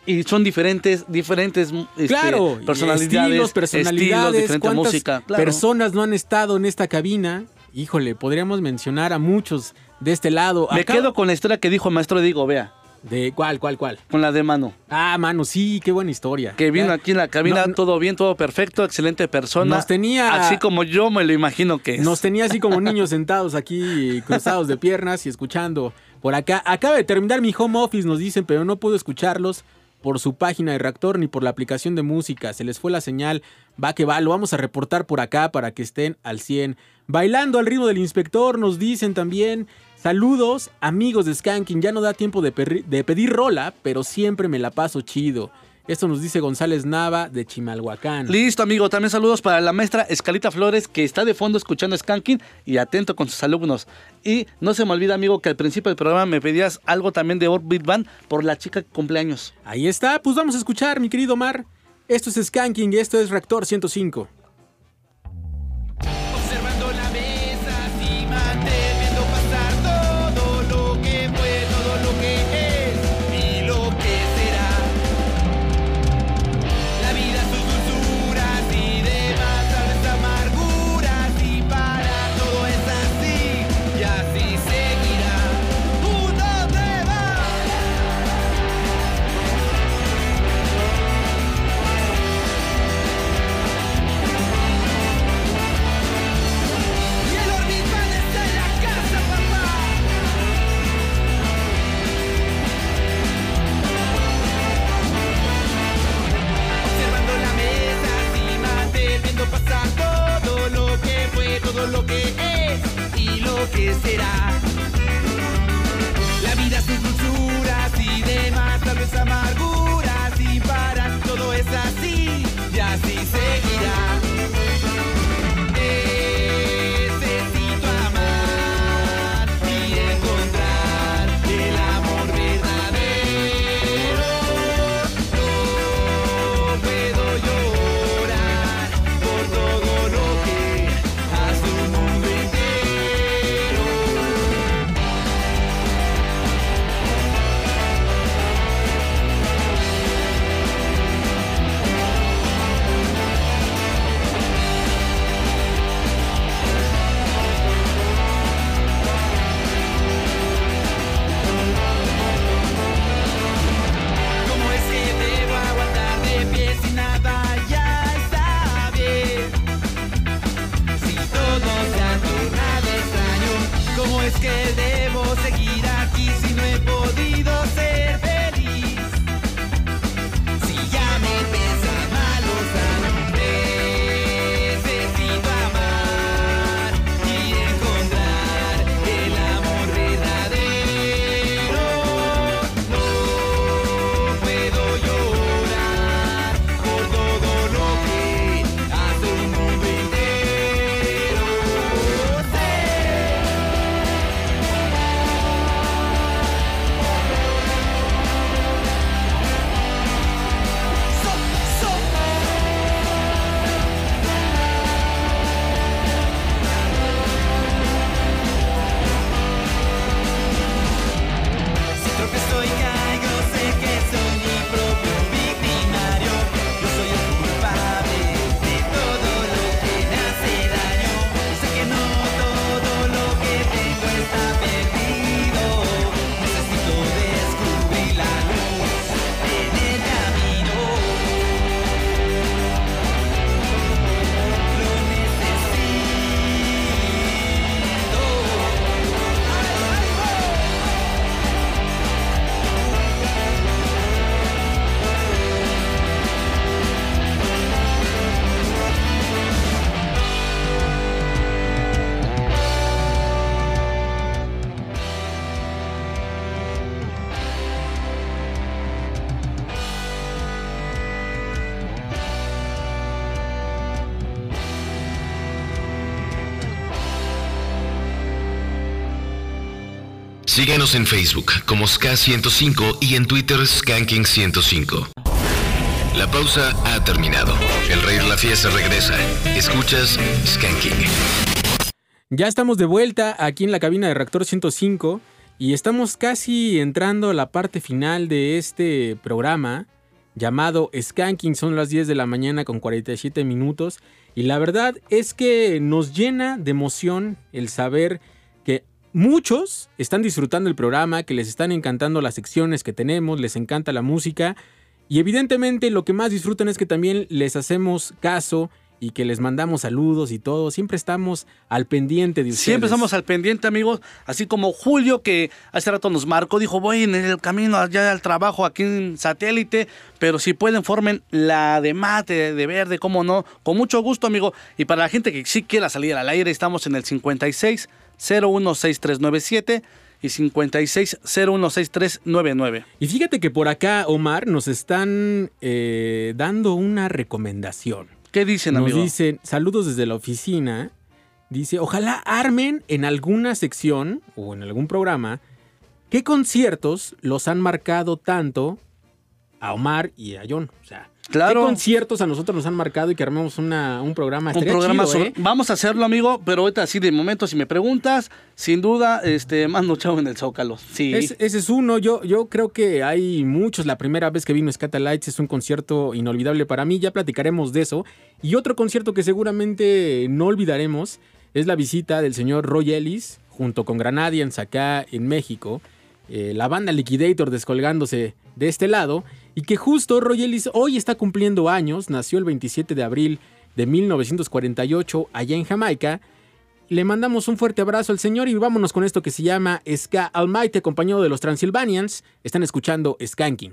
[0.07, 5.23] Y son diferentes, diferentes este, Claro, personalidades, estilos, personalidades, estilos, diferente música.
[5.27, 5.45] Claro.
[5.45, 7.45] personas no han estado en esta cabina.
[7.75, 10.69] Híjole, podríamos mencionar a muchos de este lado.
[10.73, 12.73] Me Acá- quedo con la historia que dijo el maestro Digo, vea.
[13.03, 14.01] ¿De cuál, cuál, cuál?
[14.11, 14.73] Con la de mano.
[14.89, 16.55] Ah, mano, sí, qué buena historia.
[16.57, 19.77] Que vino Ya- aquí en la cabina, No, no, todo bien, todo perfecto, excelente persona.
[19.77, 22.01] Nos tenía- Así como yo me lo imagino que es.
[22.03, 26.63] Nos tenía así como niños sentados aquí, cruzados de piernas y escuchando por acá.
[26.67, 29.63] Acaba de terminar mi home office, nos dicen, pero no puedo escucharlos
[30.03, 32.53] por su página de reactor ni por la aplicación de música.
[32.55, 33.43] Se les fue la señal.
[33.83, 36.77] Va que va, lo vamos a reportar por acá para que estén al 100.
[37.07, 39.69] Bailando al ritmo del inspector, nos dicen también.
[40.07, 41.83] Saludos, amigos de Skanking.
[41.83, 45.51] Ya no da tiempo de, pedir rola, pero siempre me la paso chido.
[45.89, 48.31] Esto nos dice González Nava de Chimalhuacán.
[48.31, 48.89] Listo, amigo.
[48.89, 53.17] También saludos para la maestra Escalita Flores, que está de fondo escuchando Skanking y atento
[53.17, 53.89] con sus alumnos.
[54.23, 57.41] Y no se me olvida, amigo, que al principio del programa me pedías algo también
[57.41, 59.55] de Orbit Band por la chica que cumpleaños.
[59.65, 61.67] Ahí está, pues vamos a escuchar, mi querido Mar.
[62.07, 64.29] Esto es Skanking y esto es Reactor 105.
[280.57, 285.09] Síguenos en Facebook como SK105 y en Twitter Skanking105.
[286.17, 287.55] La pausa ha terminado.
[287.91, 289.13] El Rey de la Fiesta regresa.
[289.55, 290.95] Escuchas Skanking.
[292.31, 295.21] Ya estamos de vuelta aquí en la cabina de Reactor 105
[295.59, 299.87] y estamos casi entrando a la parte final de este programa
[300.37, 301.55] llamado Skanking.
[301.55, 303.99] Son las 10 de la mañana con 47 minutos
[304.35, 308.23] y la verdad es que nos llena de emoción el saber
[308.65, 308.85] que
[309.17, 313.91] muchos están disfrutando el programa, que les están encantando las secciones que tenemos, les encanta
[313.95, 314.57] la música
[315.09, 318.69] y evidentemente lo que más disfrutan es que también les hacemos caso
[319.01, 320.71] y que les mandamos saludos y todo.
[320.71, 322.65] Siempre estamos al pendiente de ustedes.
[322.65, 324.03] Siempre estamos al pendiente, amigos.
[324.27, 328.21] Así como Julio, que hace rato nos marcó, dijo, voy en el camino allá al
[328.21, 329.89] trabajo aquí en satélite,
[330.19, 334.53] pero si pueden, formen la de mate, de verde, cómo no, con mucho gusto, amigo.
[334.77, 337.89] Y para la gente que sí quiera salir al aire, estamos en el 56
[338.19, 339.83] 016397
[340.23, 342.85] y 56 016399.
[342.99, 348.09] Y fíjate que por acá, Omar, nos están eh, dando una recomendación.
[348.33, 349.03] ¿Qué dicen, Nos amigo?
[349.03, 350.91] dicen, saludos desde la oficina.
[351.49, 355.41] Dice, ojalá armen en alguna sección o en algún programa
[356.11, 358.79] qué conciertos los han marcado tanto
[359.61, 360.71] a Omar y a John.
[360.83, 361.61] O sea, Claro.
[361.63, 364.53] qué conciertos a nosotros nos han marcado y que armemos una, un programa.
[364.55, 365.33] Un programa chido, sobre- ¿eh?
[365.37, 369.67] Vamos a hacerlo, amigo, pero ahorita así de momento, si me preguntas, sin duda, este,
[369.69, 370.79] mando chavo en el Zócalo.
[370.93, 371.13] Sí.
[371.15, 371.99] Es- ese es uno.
[371.99, 373.87] Yo, yo creo que hay muchos.
[373.87, 376.99] La primera vez que vino Scatalites es un concierto inolvidable para mí.
[377.01, 378.05] Ya platicaremos de eso.
[378.43, 381.19] Y otro concierto que seguramente no olvidaremos
[381.55, 385.81] es la visita del señor Roy Ellis junto con Granadians acá en México.
[386.29, 389.25] Eh, la banda Liquidator descolgándose de este lado.
[389.57, 392.11] Y que justo Roy Ellis hoy está cumpliendo años.
[392.11, 393.41] Nació el 27 de abril
[393.75, 396.21] de 1948 allá en Jamaica.
[396.91, 400.27] Le mandamos un fuerte abrazo al señor y vámonos con esto que se llama Ska
[400.27, 402.23] Almighty, acompañado de los Transylvanians.
[402.45, 403.73] Están escuchando Skanking.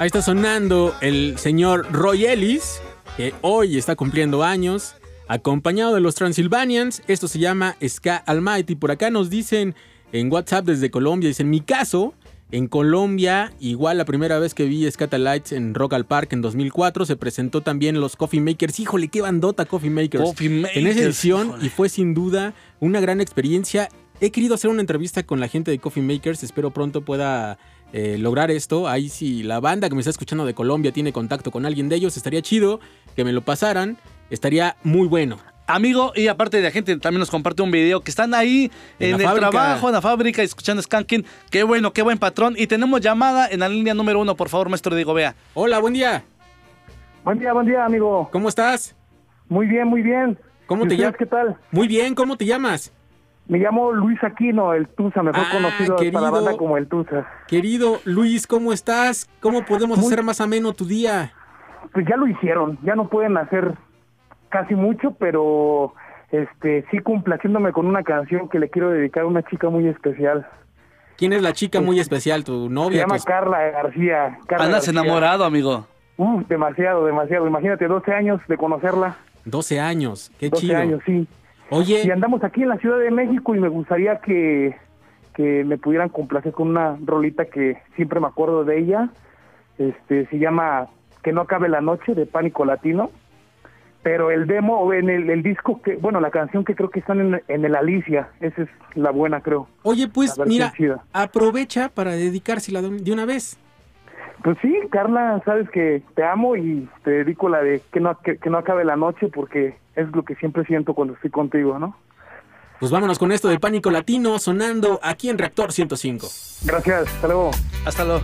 [0.00, 2.80] Ahí está sonando el señor Roy Ellis,
[3.18, 4.94] que hoy está cumpliendo años,
[5.28, 7.02] acompañado de los Transylvanians.
[7.06, 8.76] Esto se llama Ska Almighty.
[8.76, 9.74] Por acá nos dicen
[10.12, 12.14] en WhatsApp desde Colombia, dicen, mi caso,
[12.50, 17.04] en Colombia, igual la primera vez que vi Scatalites en Rock al Park en 2004,
[17.04, 18.80] se presentó también los Coffee Makers.
[18.80, 20.24] Híjole, qué bandota Coffee Makers.
[20.24, 21.66] Coffee En esa edición, híjole.
[21.66, 23.90] y fue sin duda una gran experiencia.
[24.22, 27.58] He querido hacer una entrevista con la gente de Coffee Makers, espero pronto pueda
[27.92, 28.88] eh, lograr esto.
[28.88, 31.96] Ahí si la banda que me está escuchando de Colombia tiene contacto con alguien de
[31.96, 32.80] ellos, estaría chido
[33.16, 33.96] que me lo pasaran,
[34.30, 35.38] estaría muy bueno.
[35.66, 39.14] Amigo, y aparte de la gente también nos comparte un video que están ahí En
[39.14, 39.50] el fábrica.
[39.50, 41.24] trabajo, en la fábrica, escuchando Skanking.
[41.48, 42.54] Qué bueno, qué buen patrón.
[42.58, 45.36] Y tenemos llamada en la línea número uno, por favor, maestro Diego Vea.
[45.54, 46.24] Hola, buen día.
[47.24, 48.28] Buen día, buen día, amigo.
[48.32, 48.96] ¿Cómo estás?
[49.48, 50.36] Muy bien, muy bien.
[50.66, 51.16] ¿Cómo ¿Y te llamas?
[51.16, 51.56] ¿Qué tal?
[51.70, 52.92] Muy bien, ¿cómo te llamas?
[53.50, 56.30] Me llamo Luis Aquino, el Tusa, mejor Ah, conocido para la querido.
[56.30, 57.26] banda como el Tusa.
[57.48, 59.28] Querido Luis, ¿cómo estás?
[59.40, 61.32] ¿Cómo podemos hacer más ameno tu día?
[61.92, 63.74] Pues ya lo hicieron, ya no pueden hacer
[64.50, 65.94] casi mucho, pero
[66.30, 70.46] este sí complaciéndome con una canción que le quiero dedicar a una chica muy especial.
[71.16, 72.44] ¿Quién es la chica muy especial?
[72.44, 73.00] ¿Tu Se novia?
[73.00, 74.38] llama tu- Carla García.
[74.46, 75.02] Carla Andas García.
[75.02, 75.86] enamorado, amigo.
[76.18, 77.48] Uh, demasiado, demasiado.
[77.48, 79.16] Imagínate, 12 años de conocerla.
[79.44, 80.78] 12 años, qué 12 chido.
[80.78, 81.26] años, sí.
[81.70, 82.02] Oye.
[82.04, 84.76] Y andamos aquí en la Ciudad de México y me gustaría que,
[85.34, 89.10] que me pudieran complacer con una rolita que siempre me acuerdo de ella.
[89.78, 90.88] Este, se llama
[91.22, 93.10] Que no acabe la noche de Pánico Latino.
[94.02, 97.00] Pero el demo, o en el, el disco, que bueno, la canción que creo que
[97.00, 99.68] están en, en el Alicia, esa es la buena, creo.
[99.82, 100.72] Oye, pues mira,
[101.12, 103.58] aprovecha para dedicársela de de una vez.
[104.42, 108.38] Pues sí, Carla, sabes que te amo y te dedico la de que no, que,
[108.38, 111.96] que no acabe la noche porque es lo que siempre siento cuando estoy contigo, ¿no?
[112.78, 116.26] Pues vámonos con esto de Pánico Latino sonando aquí en Reactor 105.
[116.64, 117.50] Gracias, hasta luego.
[117.84, 118.22] Hasta luego.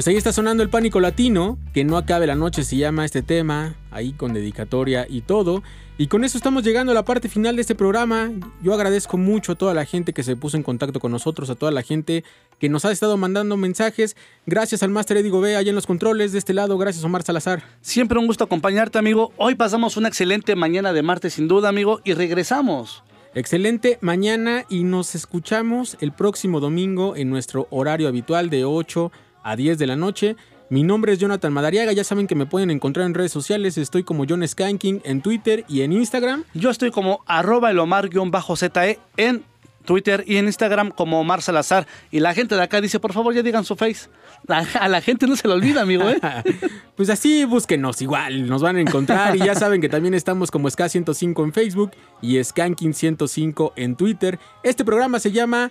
[0.00, 3.20] Pues ahí está sonando el pánico latino, que no acabe la noche se llama este
[3.20, 5.62] tema, ahí con dedicatoria y todo.
[5.98, 8.30] Y con eso estamos llegando a la parte final de este programa.
[8.62, 11.54] Yo agradezco mucho a toda la gente que se puso en contacto con nosotros, a
[11.54, 12.24] toda la gente
[12.58, 14.16] que nos ha estado mandando mensajes.
[14.46, 16.78] Gracias al Master Eddie Gobea allá en los controles de este lado.
[16.78, 17.62] Gracias Omar Salazar.
[17.82, 19.34] Siempre un gusto acompañarte, amigo.
[19.36, 23.04] Hoy pasamos una excelente mañana de martes, sin duda, amigo, y regresamos.
[23.34, 29.12] Excelente mañana y nos escuchamos el próximo domingo en nuestro horario habitual de 8
[29.42, 30.36] a 10 de la noche.
[30.68, 34.04] Mi nombre es Jonathan Madariaga, ya saben que me pueden encontrar en redes sociales, estoy
[34.04, 36.44] como John Skanking en Twitter y en Instagram.
[36.54, 39.42] Yo estoy como arroba el Omar-ZE en
[39.84, 41.88] Twitter y en Instagram como Omar Salazar.
[42.12, 44.08] Y la gente de acá dice, por favor, ya digan su face.
[44.46, 46.20] La- a la gente no se le olvida, amigo, ¿eh?
[46.96, 50.68] Pues así búsquenos igual, nos van a encontrar y ya saben que también estamos como
[50.68, 51.90] SK105 en Facebook
[52.22, 54.38] y Skanking105 en Twitter.
[54.62, 55.70] Este programa se llama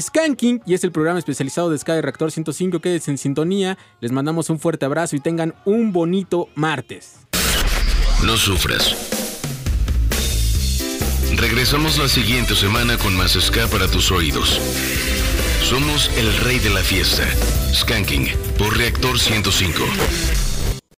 [0.00, 2.80] Skanking y es el programa especializado de Sky Reactor 105.
[2.80, 7.18] Quédense en sintonía, les mandamos un fuerte abrazo y tengan un bonito martes.
[8.24, 8.96] No sufras.
[11.36, 14.60] Regresamos la siguiente semana con más ska para tus oídos.
[15.62, 17.24] Somos el rey de la fiesta.
[17.72, 20.43] Skanking por Reactor 105.